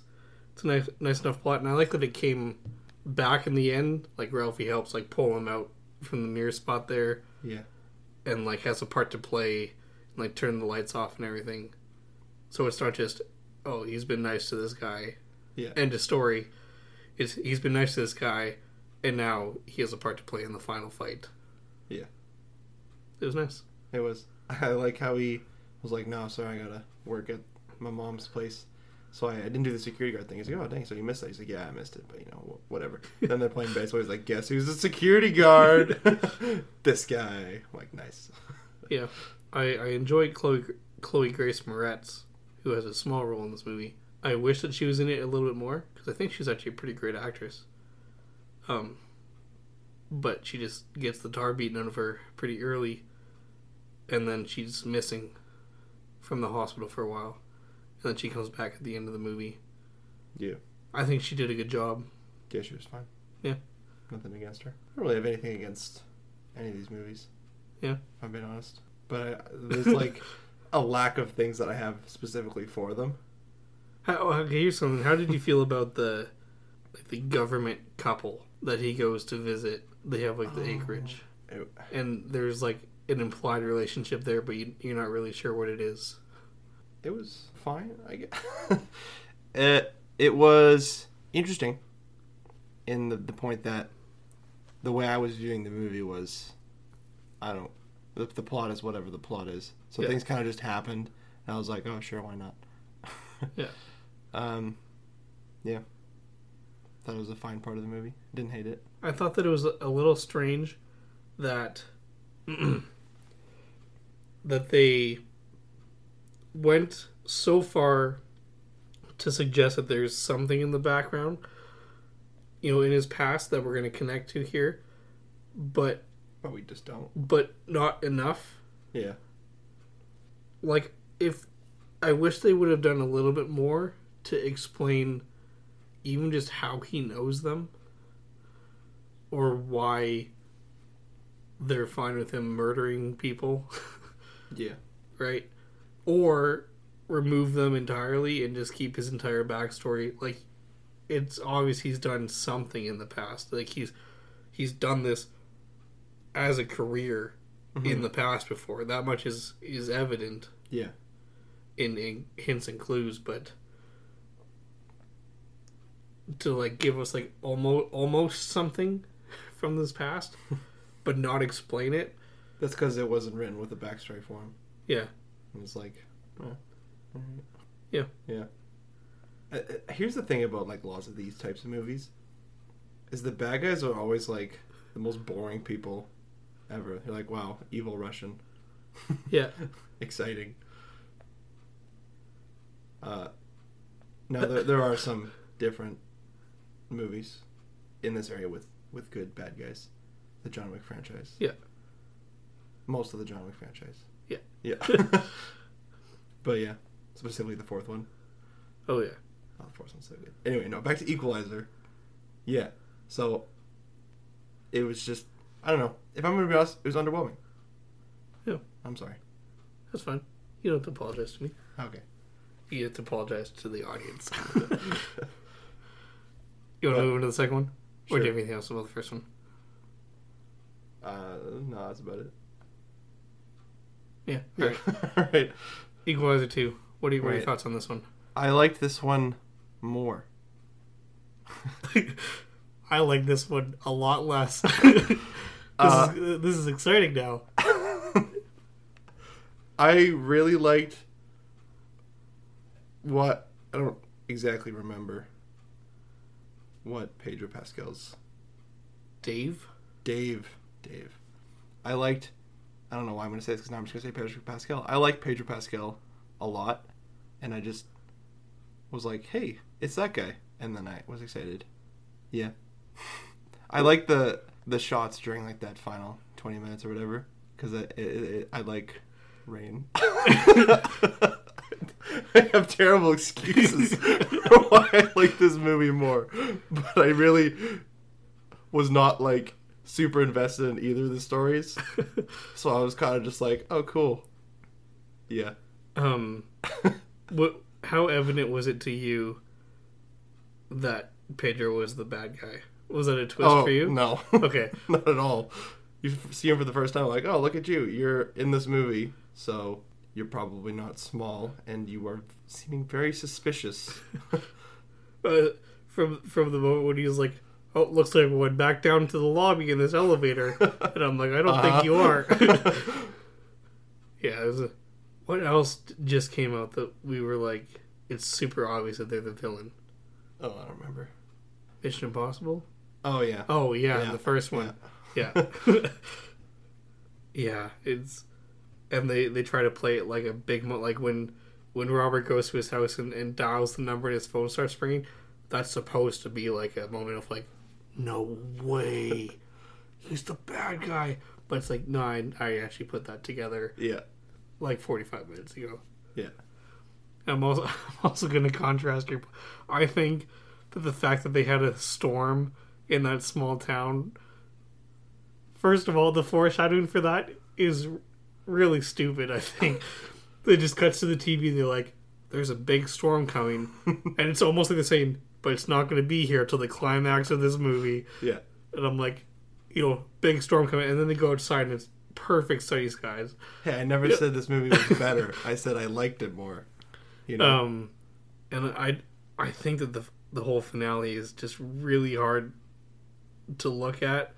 it's 0.53 0.63
a 0.63 0.67
nice 0.67 0.89
nice 0.99 1.21
enough 1.21 1.41
plot, 1.41 1.59
and 1.61 1.69
I 1.69 1.73
like 1.73 1.91
that 1.91 2.03
it 2.03 2.13
came 2.13 2.57
back 3.05 3.47
in 3.47 3.55
the 3.55 3.71
end. 3.73 4.07
Like 4.17 4.33
Ralphie 4.33 4.67
helps 4.67 4.93
like 4.93 5.09
pull 5.09 5.35
him 5.37 5.47
out 5.47 5.69
from 6.01 6.21
the 6.21 6.27
mirror 6.27 6.51
spot 6.51 6.87
there, 6.87 7.23
Yeah. 7.43 7.61
and 8.25 8.45
like 8.45 8.61
has 8.61 8.81
a 8.81 8.85
part 8.85 9.11
to 9.11 9.17
play, 9.17 9.73
and 10.15 10.23
like 10.25 10.35
turn 10.35 10.59
the 10.59 10.65
lights 10.65 10.95
off 10.95 11.17
and 11.17 11.25
everything. 11.25 11.73
So 12.49 12.65
it's 12.67 12.81
not 12.81 12.93
just 12.93 13.21
oh 13.65 13.83
he's 13.83 14.05
been 14.05 14.21
nice 14.21 14.49
to 14.49 14.55
this 14.55 14.73
guy. 14.73 15.15
Yeah. 15.55 15.69
End 15.75 15.93
of 15.93 16.01
story. 16.01 16.47
It's 17.17 17.33
he's 17.35 17.59
been 17.59 17.73
nice 17.73 17.93
to 17.95 18.01
this 18.01 18.13
guy, 18.13 18.55
and 19.03 19.17
now 19.17 19.53
he 19.65 19.81
has 19.81 19.93
a 19.93 19.97
part 19.97 20.17
to 20.17 20.23
play 20.23 20.43
in 20.43 20.53
the 20.53 20.59
final 20.59 20.89
fight. 20.89 21.27
Yeah. 21.89 22.05
It 23.19 23.25
was 23.25 23.35
nice. 23.35 23.63
It 23.91 23.99
was. 23.99 24.25
I 24.49 24.69
like 24.69 24.97
how 24.97 25.15
he 25.17 25.41
was 25.83 25.91
like, 25.91 26.07
"No, 26.07 26.27
sorry, 26.27 26.59
I 26.59 26.63
gotta 26.63 26.83
work 27.05 27.29
at 27.29 27.39
my 27.79 27.89
mom's 27.89 28.27
place." 28.27 28.65
So 29.11 29.27
I, 29.27 29.33
I 29.33 29.41
didn't 29.43 29.63
do 29.63 29.71
the 29.71 29.79
security 29.79 30.15
guard 30.15 30.29
thing. 30.29 30.37
He's 30.37 30.49
like, 30.49 30.59
"Oh, 30.59 30.67
dang, 30.67 30.85
so 30.85 30.95
you 30.95 31.03
missed 31.03 31.21
that?" 31.21 31.27
He's 31.27 31.39
like, 31.39 31.49
"Yeah, 31.49 31.67
I 31.67 31.71
missed 31.71 31.95
it, 31.95 32.05
but 32.07 32.19
you 32.19 32.27
know, 32.31 32.59
whatever." 32.67 33.01
then 33.21 33.39
they're 33.39 33.49
playing 33.49 33.73
baseball. 33.73 33.99
He's 33.99 34.09
like, 34.09 34.25
"Guess 34.25 34.49
who's 34.49 34.65
the 34.67 34.73
security 34.73 35.31
guard?" 35.31 35.99
this 36.83 37.05
guy. 37.05 37.61
I'm 37.73 37.79
like, 37.79 37.93
nice. 37.93 38.31
Yeah, 38.89 39.05
I, 39.53 39.75
I 39.75 39.87
enjoyed 39.89 40.33
Chloe 40.33 40.63
Chloe 41.01 41.31
Grace 41.31 41.61
Moretz, 41.61 42.21
who 42.63 42.71
has 42.71 42.85
a 42.85 42.93
small 42.93 43.23
role 43.23 43.43
in 43.43 43.51
this 43.51 43.63
movie. 43.63 43.93
I 44.23 44.33
wish 44.33 44.61
that 44.61 44.73
she 44.73 44.85
was 44.85 44.99
in 44.99 45.09
it 45.09 45.21
a 45.21 45.27
little 45.27 45.47
bit 45.47 45.55
more 45.55 45.85
because 45.93 46.07
I 46.07 46.13
think 46.13 46.31
she's 46.31 46.47
actually 46.47 46.71
a 46.71 46.75
pretty 46.75 46.95
great 46.95 47.13
actress. 47.15 47.65
Um, 48.67 48.97
but 50.11 50.45
she 50.45 50.57
just 50.57 50.91
gets 50.93 51.19
the 51.19 51.29
tar 51.29 51.53
beaten 51.53 51.79
out 51.79 51.85
of 51.87 51.95
her 51.95 52.19
pretty 52.35 52.63
early, 52.63 53.03
and 54.09 54.27
then 54.27 54.45
she's 54.45 54.85
missing 54.85 55.31
from 56.19 56.41
the 56.41 56.49
hospital 56.49 56.89
for 56.89 57.03
a 57.03 57.07
while, 57.07 57.37
and 58.01 58.11
then 58.11 58.15
she 58.15 58.29
comes 58.29 58.49
back 58.49 58.75
at 58.75 58.83
the 58.83 58.95
end 58.95 59.07
of 59.07 59.13
the 59.13 59.19
movie. 59.19 59.57
Yeah. 60.37 60.55
I 60.93 61.03
think 61.05 61.21
she 61.21 61.35
did 61.35 61.51
a 61.51 61.53
good 61.53 61.69
job. 61.69 62.05
Yeah, 62.51 62.61
she 62.61 62.75
was 62.75 62.85
fine. 62.85 63.05
Yeah. 63.43 63.55
Nothing 64.11 64.35
against 64.35 64.63
her. 64.63 64.73
I 64.73 64.95
don't 64.95 65.03
really 65.05 65.15
have 65.15 65.25
anything 65.25 65.55
against 65.55 66.01
any 66.57 66.69
of 66.69 66.73
these 66.75 66.89
movies. 66.89 67.27
Yeah. 67.81 67.91
If 67.91 68.23
I'm 68.23 68.31
being 68.31 68.45
honest. 68.45 68.79
But 69.07 69.27
I, 69.27 69.37
there's 69.53 69.87
like 69.87 70.21
a 70.73 70.79
lack 70.79 71.17
of 71.17 71.31
things 71.31 71.57
that 71.57 71.69
I 71.69 71.75
have 71.75 71.97
specifically 72.05 72.65
for 72.65 72.93
them. 72.93 73.17
How, 74.03 74.17
oh, 74.17 74.33
okay, 74.33 74.61
here's 74.61 74.79
something. 74.79 75.03
How 75.03 75.15
did 75.15 75.31
you 75.31 75.39
feel 75.39 75.61
about 75.61 75.95
the 75.95 76.27
like 76.93 77.09
the 77.09 77.19
government 77.19 77.79
couple 77.97 78.45
that 78.63 78.79
he 78.79 78.93
goes 78.93 79.23
to 79.25 79.37
visit? 79.37 79.87
They 80.05 80.21
have 80.21 80.39
like 80.39 80.55
the 80.55 80.63
oh. 80.63 80.75
acreage, 80.75 81.21
It, 81.49 81.67
and 81.91 82.23
there's 82.29 82.63
like 82.63 82.79
an 83.09 83.19
implied 83.19 83.63
relationship 83.63 84.23
there, 84.23 84.41
but 84.41 84.55
you, 84.55 84.73
you're 84.79 84.95
not 84.95 85.09
really 85.09 85.33
sure 85.33 85.53
what 85.53 85.69
it 85.69 85.81
is. 85.81 86.17
It 87.03 87.11
was 87.11 87.47
fine, 87.55 87.91
I 88.07 88.15
guess. 88.15 88.29
it, 89.55 89.93
it 90.17 90.35
was 90.35 91.07
interesting 91.33 91.79
in 92.87 93.09
the, 93.09 93.17
the 93.17 93.33
point 93.33 93.63
that 93.63 93.89
the 94.83 94.91
way 94.91 95.07
I 95.07 95.17
was 95.17 95.35
viewing 95.35 95.63
the 95.63 95.69
movie 95.69 96.01
was, 96.01 96.53
I 97.41 97.53
don't 97.53 97.71
the, 98.15 98.25
the 98.25 98.43
plot 98.43 98.69
is 98.71 98.83
whatever 98.83 99.09
the 99.09 99.17
plot 99.17 99.47
is. 99.47 99.73
So 99.89 100.01
Yeah. 100.01 100.09
things 100.09 100.23
kind 100.23 100.39
of 100.41 100.45
just 100.45 100.59
happened. 100.59 101.09
And 101.47 101.55
I 101.55 101.57
was 101.57 101.69
like, 101.69 101.87
oh, 101.87 101.99
sure, 101.99 102.21
why 102.21 102.35
not? 102.35 102.53
Yeah. 103.55 103.67
Um, 104.33 104.75
yeah. 105.63 105.79
Thought 107.05 107.15
it 107.15 107.19
was 107.19 107.29
a 107.29 107.35
fine 107.35 107.61
part 107.61 107.77
of 107.77 107.83
the 107.83 107.89
movie. 107.89 108.13
Didn't 108.35 108.51
hate 108.51 108.67
it. 108.67 108.83
I 109.01 109.13
thought 109.13 109.35
that 109.35 109.45
it 109.45 109.49
was 109.49 109.63
a 109.63 109.87
little 109.87 110.17
strange 110.17 110.77
that 111.37 111.81
that 114.45 114.69
they 114.69 115.19
went 116.53 117.07
so 117.25 117.61
far 117.61 118.19
to 119.19 119.31
suggest 119.31 119.75
that 119.75 119.87
there's 119.87 120.15
something 120.17 120.61
in 120.61 120.71
the 120.71 120.79
background, 120.79 121.37
you 122.61 122.71
know, 122.73 122.81
in 122.81 122.91
his 122.91 123.05
past 123.05 123.49
that 123.51 123.63
we're 123.63 123.73
going 123.73 123.89
to 123.89 123.95
connect 123.97 124.29
to 124.31 124.43
here, 124.43 124.81
but 125.55 126.03
But 126.41 126.51
we 126.53 126.61
just 126.61 126.85
don't. 126.85 127.09
but 127.15 127.53
not 127.67 128.03
enough. 128.03 128.57
Yeah. 128.93 129.13
Like 130.61 130.93
if 131.19 131.45
I 132.01 132.13
wish 132.13 132.39
they 132.39 132.53
would 132.53 132.69
have 132.69 132.81
done 132.81 133.01
a 133.01 133.05
little 133.05 133.31
bit 133.33 133.49
more 133.49 133.93
to 134.25 134.35
explain 134.45 135.21
even 136.03 136.31
just 136.31 136.49
how 136.49 136.79
he 136.79 137.01
knows 137.01 137.41
them 137.41 137.69
or 139.31 139.53
why 139.55 140.27
they're 141.59 141.85
fine 141.87 142.15
with 142.15 142.31
him 142.31 142.47
murdering 142.55 143.15
people, 143.15 143.69
Yeah. 144.55 144.73
right? 145.17 145.47
Or 146.09 146.65
remove 147.07 147.53
them 147.53 147.75
entirely 147.75 148.43
and 148.43 148.55
just 148.55 148.73
keep 148.73 148.95
his 148.95 149.09
entire 149.09 149.43
backstory. 149.43 150.13
Like 150.21 150.43
it's 151.07 151.39
obvious 151.43 151.79
he's 151.81 151.99
done 151.99 152.27
something 152.27 152.85
in 152.85 152.97
the 152.97 153.05
past. 153.05 153.51
Like 153.51 153.69
he's 153.69 153.91
he's 154.51 154.71
done 154.71 155.03
this 155.03 155.27
as 156.33 156.57
a 156.57 156.65
career 156.65 157.35
in 157.75 157.81
mm-hmm. 157.83 158.01
the 158.01 158.09
past 158.09 158.47
before. 158.47 158.83
That 158.85 159.05
much 159.05 159.25
is 159.25 159.53
is 159.61 159.89
evident 159.89 160.49
Yeah. 160.69 160.89
in, 161.77 161.97
in 161.97 162.25
hints 162.37 162.67
and 162.67 162.79
clues, 162.79 163.19
but 163.19 163.51
to 166.39 166.53
like 166.55 166.77
give 166.77 166.99
us 166.99 167.13
like 167.13 167.33
almost 167.41 167.87
almost 167.91 168.49
something 168.49 169.03
from 169.55 169.77
this 169.77 169.91
past, 169.91 170.35
but 171.03 171.17
not 171.17 171.41
explain 171.41 171.93
it. 171.93 172.15
That's 172.59 172.73
because 172.73 172.97
it 172.97 173.09
wasn't 173.09 173.35
written 173.35 173.57
with 173.57 173.71
a 173.71 173.75
backstory 173.75 174.21
for 174.23 174.41
him. 174.41 174.53
Yeah, 174.85 175.05
It 175.55 175.61
was 175.61 175.75
like, 175.75 176.05
oh. 176.41 176.55
Yeah. 177.91 178.03
yeah. 178.27 178.43
Uh, 179.51 179.57
uh, 179.57 179.93
here's 179.93 180.15
the 180.15 180.21
thing 180.21 180.43
about 180.43 180.67
like 180.67 180.83
lots 180.83 181.07
of 181.07 181.15
these 181.15 181.37
types 181.37 181.63
of 181.63 181.69
movies, 181.69 182.09
is 183.11 183.23
the 183.23 183.31
bad 183.31 183.61
guys 183.61 183.83
are 183.83 183.99
always 183.99 184.29
like 184.29 184.59
the 184.93 184.99
most 184.99 185.25
boring 185.25 185.61
people 185.61 186.07
ever. 186.69 187.01
You're 187.05 187.15
like, 187.15 187.31
wow, 187.31 187.57
evil 187.71 187.97
Russian, 187.97 188.39
yeah, 189.29 189.49
exciting. 189.99 190.55
Uh, 193.01 193.29
now 194.27 194.45
there 194.45 194.63
there 194.63 194.83
are 194.83 194.95
some 194.97 195.31
different 195.57 195.97
movies 196.89 197.39
in 198.03 198.13
this 198.13 198.29
area 198.29 198.47
with 198.47 198.67
with 198.91 199.09
good 199.09 199.33
bad 199.33 199.57
guys, 199.57 199.87
the 200.43 200.49
John 200.49 200.69
Wick 200.69 200.83
franchise. 200.83 201.35
Yeah. 201.39 201.51
Most 202.85 203.13
of 203.13 203.19
the 203.19 203.25
John 203.25 203.45
Wick 203.45 203.55
franchise. 203.55 203.97
Yeah. 204.63 204.75
But 206.43 206.53
yeah, 206.59 206.73
specifically 207.15 207.55
the 207.55 207.63
fourth 207.63 207.87
one. 207.89 208.07
oh 208.87 208.99
yeah, 209.01 209.09
Oh, 209.59 209.65
the 209.65 209.73
fourth 209.77 209.93
one's 209.93 210.07
so 210.07 210.15
good. 210.15 210.33
Anyway, 210.45 210.67
no, 210.69 210.79
back 210.81 210.97
to 210.99 211.09
Equalizer. 211.11 211.67
Yeah. 212.45 212.69
So 213.09 213.45
it 214.71 214.83
was 214.83 215.05
just 215.05 215.25
I 215.61 215.71
don't 215.71 215.79
know. 215.79 215.95
If 216.15 216.23
I'm 216.23 216.35
gonna 216.35 216.47
be 216.47 216.55
honest, 216.55 216.77
it 216.83 216.87
was 216.87 216.95
underwhelming. 216.95 217.35
Yeah. 218.45 218.57
I'm 218.85 218.95
sorry. 218.95 219.15
that's 219.91 220.03
fine. 220.05 220.21
You 220.63 220.71
don't 220.71 220.79
have 220.79 220.85
to 220.85 220.91
apologize 221.01 221.33
to 221.33 221.43
me. 221.43 221.51
Okay. 221.77 221.99
You 222.69 222.85
have 222.85 222.93
to 222.93 223.01
apologize 223.01 223.49
to 223.49 223.67
the 223.69 223.83
audience. 223.83 224.29
you 226.81 226.87
want 226.89 226.97
to 226.99 227.03
move 227.03 227.15
into 227.15 227.27
the 227.27 227.33
second 227.33 227.53
one, 227.55 227.63
or 227.63 227.69
do 227.69 227.71
Sure. 228.07 228.19
you 228.19 228.25
have 228.27 228.37
anything 228.37 228.55
else 228.55 228.69
about 228.69 228.83
the 228.87 228.93
first 228.93 229.11
one? 229.11 229.23
Uh, 231.03 231.35
no, 231.69 231.87
that's 231.87 231.99
about 231.99 232.19
it. 232.19 232.31
Yeah. 234.29 234.39
All 234.59 234.67
right. 234.67 234.77
All 235.17 235.27
right. 235.33 235.51
Equalizer 236.05 236.47
two. 236.47 236.77
What 236.99 237.11
are, 237.11 237.15
you, 237.15 237.21
what 237.23 237.29
are 237.29 237.31
your 237.31 237.39
Right. 237.39 237.45
thoughts 237.45 237.65
on 237.65 237.73
this 237.73 237.87
one? 237.89 238.03
I 238.35 238.49
liked 238.51 238.79
this 238.79 239.01
one 239.01 239.35
more. 239.81 240.25
I 242.91 242.99
like 242.99 243.25
this 243.25 243.49
one 243.49 243.75
a 243.85 243.91
lot 243.91 244.25
less. 244.25 244.61
this, 244.83 245.17
Uh, 245.79 246.13
is, 246.15 246.41
this 246.41 246.55
is 246.55 246.67
exciting 246.67 247.13
now. 247.13 247.41
I 249.77 250.07
really 250.09 250.55
liked 250.55 250.97
what 253.03 253.47
I 253.73 253.77
don't 253.77 253.97
exactly 254.27 254.71
remember 254.73 255.27
what 256.83 257.17
Pedro 257.17 257.47
Pascal's 257.47 258.17
Dave? 259.21 259.67
Dave 260.03 260.49
Dave. 260.83 261.17
I 261.85 261.93
liked 261.93 262.31
I 262.91 262.95
don't 262.95 263.05
know 263.05 263.13
why 263.13 263.25
I'm 263.25 263.29
gonna 263.29 263.41
say 263.41 263.53
this 263.53 263.61
because 263.61 263.71
now 263.71 263.77
I'm 263.77 263.85
just 263.85 263.93
gonna 263.93 264.13
say 264.13 264.21
Pedro 264.21 264.41
Pascal. 264.45 264.85
I 264.87 264.97
like 264.97 265.21
Pedro 265.21 265.45
Pascal 265.45 265.99
a 266.41 266.47
lot, 266.47 266.85
and 267.41 267.53
I 267.53 267.59
just 267.59 267.85
was 268.91 269.05
like, 269.05 269.25
hey, 269.27 269.59
it's 269.79 269.95
that 269.95 270.13
guy, 270.13 270.35
and 270.59 270.75
then 270.75 270.87
I 270.87 271.03
was 271.07 271.21
excited. 271.21 271.65
Yeah, 272.31 272.49
I 273.69 273.81
like 273.81 274.07
the 274.07 274.41
the 274.65 274.79
shots 274.79 275.19
during 275.19 275.45
like 275.45 275.59
that 275.59 275.77
final 275.77 276.19
20 276.37 276.59
minutes 276.59 276.85
or 276.85 276.89
whatever 276.89 277.27
because 277.55 277.73
I 278.53 278.61
like 278.61 279.01
rain. 279.45 279.85
I 282.35 282.49
have 282.53 282.67
terrible 282.67 283.11
excuses. 283.11 283.91
know 284.01 284.65
why 284.69 284.87
I 284.93 285.09
like 285.15 285.37
this 285.37 285.55
movie 285.55 285.91
more, 285.91 286.27
but 286.71 286.97
I 286.97 287.07
really 287.07 287.55
was 288.71 288.89
not 288.89 289.21
like 289.21 289.55
super 289.89 290.21
invested 290.21 290.69
in 290.69 290.79
either 290.79 291.03
of 291.03 291.09
the 291.09 291.19
stories. 291.19 291.77
So 292.55 292.69
I 292.69 292.81
was 292.81 292.93
kind 292.93 293.15
of 293.15 293.23
just 293.23 293.41
like, 293.41 293.65
oh, 293.71 293.83
cool. 293.83 294.23
Yeah. 295.29 295.51
um, 295.95 296.43
what? 297.29 297.61
How 297.85 298.07
evident 298.07 298.49
was 298.49 298.67
it 298.67 298.81
to 298.81 298.91
you 298.91 299.39
that 300.69 301.11
Pedro 301.37 301.77
was 301.77 301.95
the 301.95 302.03
bad 302.03 302.39
guy? 302.39 302.59
Was 302.89 303.07
that 303.07 303.17
a 303.17 303.25
twist 303.25 303.49
oh, 303.49 303.63
for 303.63 303.71
you? 303.71 303.89
no. 303.89 304.19
Okay. 304.33 304.71
not 304.89 305.07
at 305.07 305.17
all. 305.17 305.51
You 306.01 306.15
see 306.31 306.49
him 306.49 306.57
for 306.57 306.65
the 306.65 306.73
first 306.73 306.93
time, 306.93 307.07
like, 307.07 307.25
oh, 307.25 307.39
look 307.39 307.55
at 307.55 307.67
you. 307.67 307.85
You're 307.85 308.31
in 308.35 308.51
this 308.51 308.67
movie, 308.67 309.13
so 309.33 309.81
you're 310.13 310.25
probably 310.25 310.73
not 310.73 310.99
small, 310.99 311.53
and 311.65 311.87
you 311.89 312.05
are 312.07 312.21
seeming 312.47 312.83
very 312.85 313.13
suspicious. 313.13 313.99
Uh, 315.25 315.47
from 315.87 316.21
from 316.21 316.51
the 316.51 316.59
moment 316.59 316.85
when 316.85 316.97
he 316.97 317.05
was 317.05 317.19
like, 317.19 317.33
"Oh, 317.75 317.81
it 317.83 317.91
looks 317.91 318.15
like 318.15 318.25
we 318.29 318.35
went 318.35 318.57
back 318.57 318.81
down 318.81 319.07
to 319.07 319.17
the 319.19 319.25
lobby 319.25 319.69
in 319.71 319.77
this 319.77 319.93
elevator," 319.93 320.57
and 320.95 321.03
I'm 321.03 321.17
like, 321.17 321.31
"I 321.31 321.41
don't 321.41 321.49
Uh-huh. 321.49 321.61
think 321.71 321.83
you 321.85 321.95
are." 321.95 322.25
yeah, 324.21 324.41
it 324.41 324.45
was 324.47 324.59
a, 324.61 324.71
what 325.25 325.43
else 325.45 325.79
just 326.03 326.31
came 326.31 326.55
out 326.55 326.73
that 326.73 326.91
we 327.03 327.21
were 327.21 327.35
like, 327.37 327.67
it's 328.09 328.25
super 328.25 328.67
obvious 328.67 328.97
that 328.97 329.09
they're 329.09 329.21
the 329.21 329.31
villain. 329.31 329.71
oh, 330.41 330.49
I 330.59 330.67
don't 330.67 330.77
remember. 330.79 331.09
Mission 331.83 332.07
Impossible. 332.07 332.63
Oh, 333.05 333.21
yeah. 333.21 333.43
Oh 333.47 333.73
yeah, 333.73 334.03
Yeah. 334.03 334.11
the 334.11 334.17
first 334.17 334.51
one. 334.51 334.73
Yeah. 335.15 335.31
yeah, 337.33 337.69
it's 337.85 338.25
and 338.91 339.09
they 339.09 339.27
they 339.27 339.43
try 339.43 339.61
to 339.61 339.69
play 339.69 339.97
it 339.97 340.07
like 340.07 340.25
a 340.25 340.33
big 340.33 340.63
mo- 340.63 340.79
like 340.79 340.99
when 340.99 341.31
when 341.73 341.89
Robert 341.89 342.27
goes 342.27 342.49
to 342.49 342.57
his 342.57 342.71
house 342.71 342.97
and, 342.97 343.13
and 343.13 343.35
dials 343.35 343.75
the 343.75 343.81
number 343.83 344.07
and 344.09 344.15
his 344.15 344.27
phone 344.27 344.49
starts 344.49 344.79
ringing. 344.81 345.05
That's 345.49 345.71
supposed 345.71 346.21
to 346.23 346.29
be 346.29 346.49
like 346.49 346.75
a 346.77 346.87
moment 346.87 347.17
of 347.17 347.29
like, 347.31 347.47
no 347.99 348.37
way, 348.63 349.29
he's 349.99 350.23
the 350.23 350.33
bad 350.33 350.81
guy. 350.81 351.17
But 351.47 351.57
it's 351.59 351.69
like, 351.69 351.87
no, 351.87 352.01
I, 352.01 352.23
I 352.39 352.57
actually 352.57 352.85
put 352.87 353.05
that 353.05 353.23
together 353.23 353.73
Yeah. 353.77 354.01
like 354.59 354.79
forty 354.81 355.03
five 355.03 355.27
minutes 355.29 355.55
ago. 355.57 355.79
Yeah. 356.15 356.29
I'm 357.27 357.43
also 357.43 357.63
I'm 357.65 357.71
also 358.03 358.27
going 358.27 358.43
to 358.43 358.49
contrast 358.49 359.09
your. 359.09 359.21
I 359.67 359.85
think 359.85 360.27
that 360.71 360.79
the 360.81 360.93
fact 360.93 361.23
that 361.23 361.33
they 361.33 361.43
had 361.43 361.61
a 361.61 361.75
storm 361.77 362.53
in 362.87 363.03
that 363.03 363.21
small 363.23 363.57
town. 363.57 364.13
First 365.55 365.87
of 365.87 365.97
all, 365.97 366.11
the 366.11 366.23
foreshadowing 366.23 366.87
for 366.87 367.01
that 367.01 367.29
is 367.57 367.87
really 368.45 368.81
stupid. 368.81 369.29
I 369.29 369.39
think 369.39 369.81
it 370.45 370.57
just 370.57 370.77
cuts 370.77 370.99
to 371.01 371.05
the 371.05 371.15
TV. 371.17 371.53
They're 371.53 371.65
like, 371.65 371.93
"There's 372.29 372.49
a 372.49 372.55
big 372.55 372.87
storm 372.87 373.27
coming," 373.27 373.69
and 373.85 374.19
it's 374.29 374.41
almost 374.41 374.69
like 374.69 374.77
they're 374.77 374.83
saying, 374.83 375.17
"But 375.41 375.53
it's 375.53 375.67
not 375.67 375.83
going 375.89 376.01
to 376.01 376.07
be 376.07 376.25
here 376.25 376.45
till 376.45 376.59
the 376.59 376.67
climax 376.67 377.31
of 377.31 377.41
this 377.41 377.57
movie." 377.57 378.05
Yeah. 378.21 378.39
And 378.73 378.85
I'm 378.85 378.97
like, 378.97 379.25
you 379.69 379.81
know, 379.87 380.03
big 380.21 380.41
storm 380.41 380.67
coming, 380.67 380.89
and 380.89 380.99
then 380.99 381.07
they 381.07 381.15
go 381.15 381.31
outside 381.31 381.63
and 381.63 381.73
it's 381.73 381.89
perfect 382.15 382.63
sunny 382.63 382.89
skies. 382.89 383.35
Hey, 383.63 383.79
I 383.79 383.83
never 383.83 384.09
said 384.11 384.33
this 384.33 384.49
movie 384.49 384.69
was 384.69 384.99
better. 384.99 385.33
I 385.45 385.55
said 385.55 385.77
I 385.77 385.85
liked 385.85 386.21
it 386.21 386.35
more. 386.35 386.65
You 387.27 387.37
know? 387.37 387.45
Um, 387.45 387.89
and 388.51 388.73
I 388.77 388.99
I 389.37 389.51
think 389.51 389.79
that 389.79 389.93
the 389.93 390.03
the 390.31 390.43
whole 390.43 390.61
finale 390.61 391.13
is 391.13 391.31
just 391.31 391.57
really 391.59 392.15
hard 392.15 392.53
to 393.59 393.69
look 393.69 394.03
at. 394.03 394.33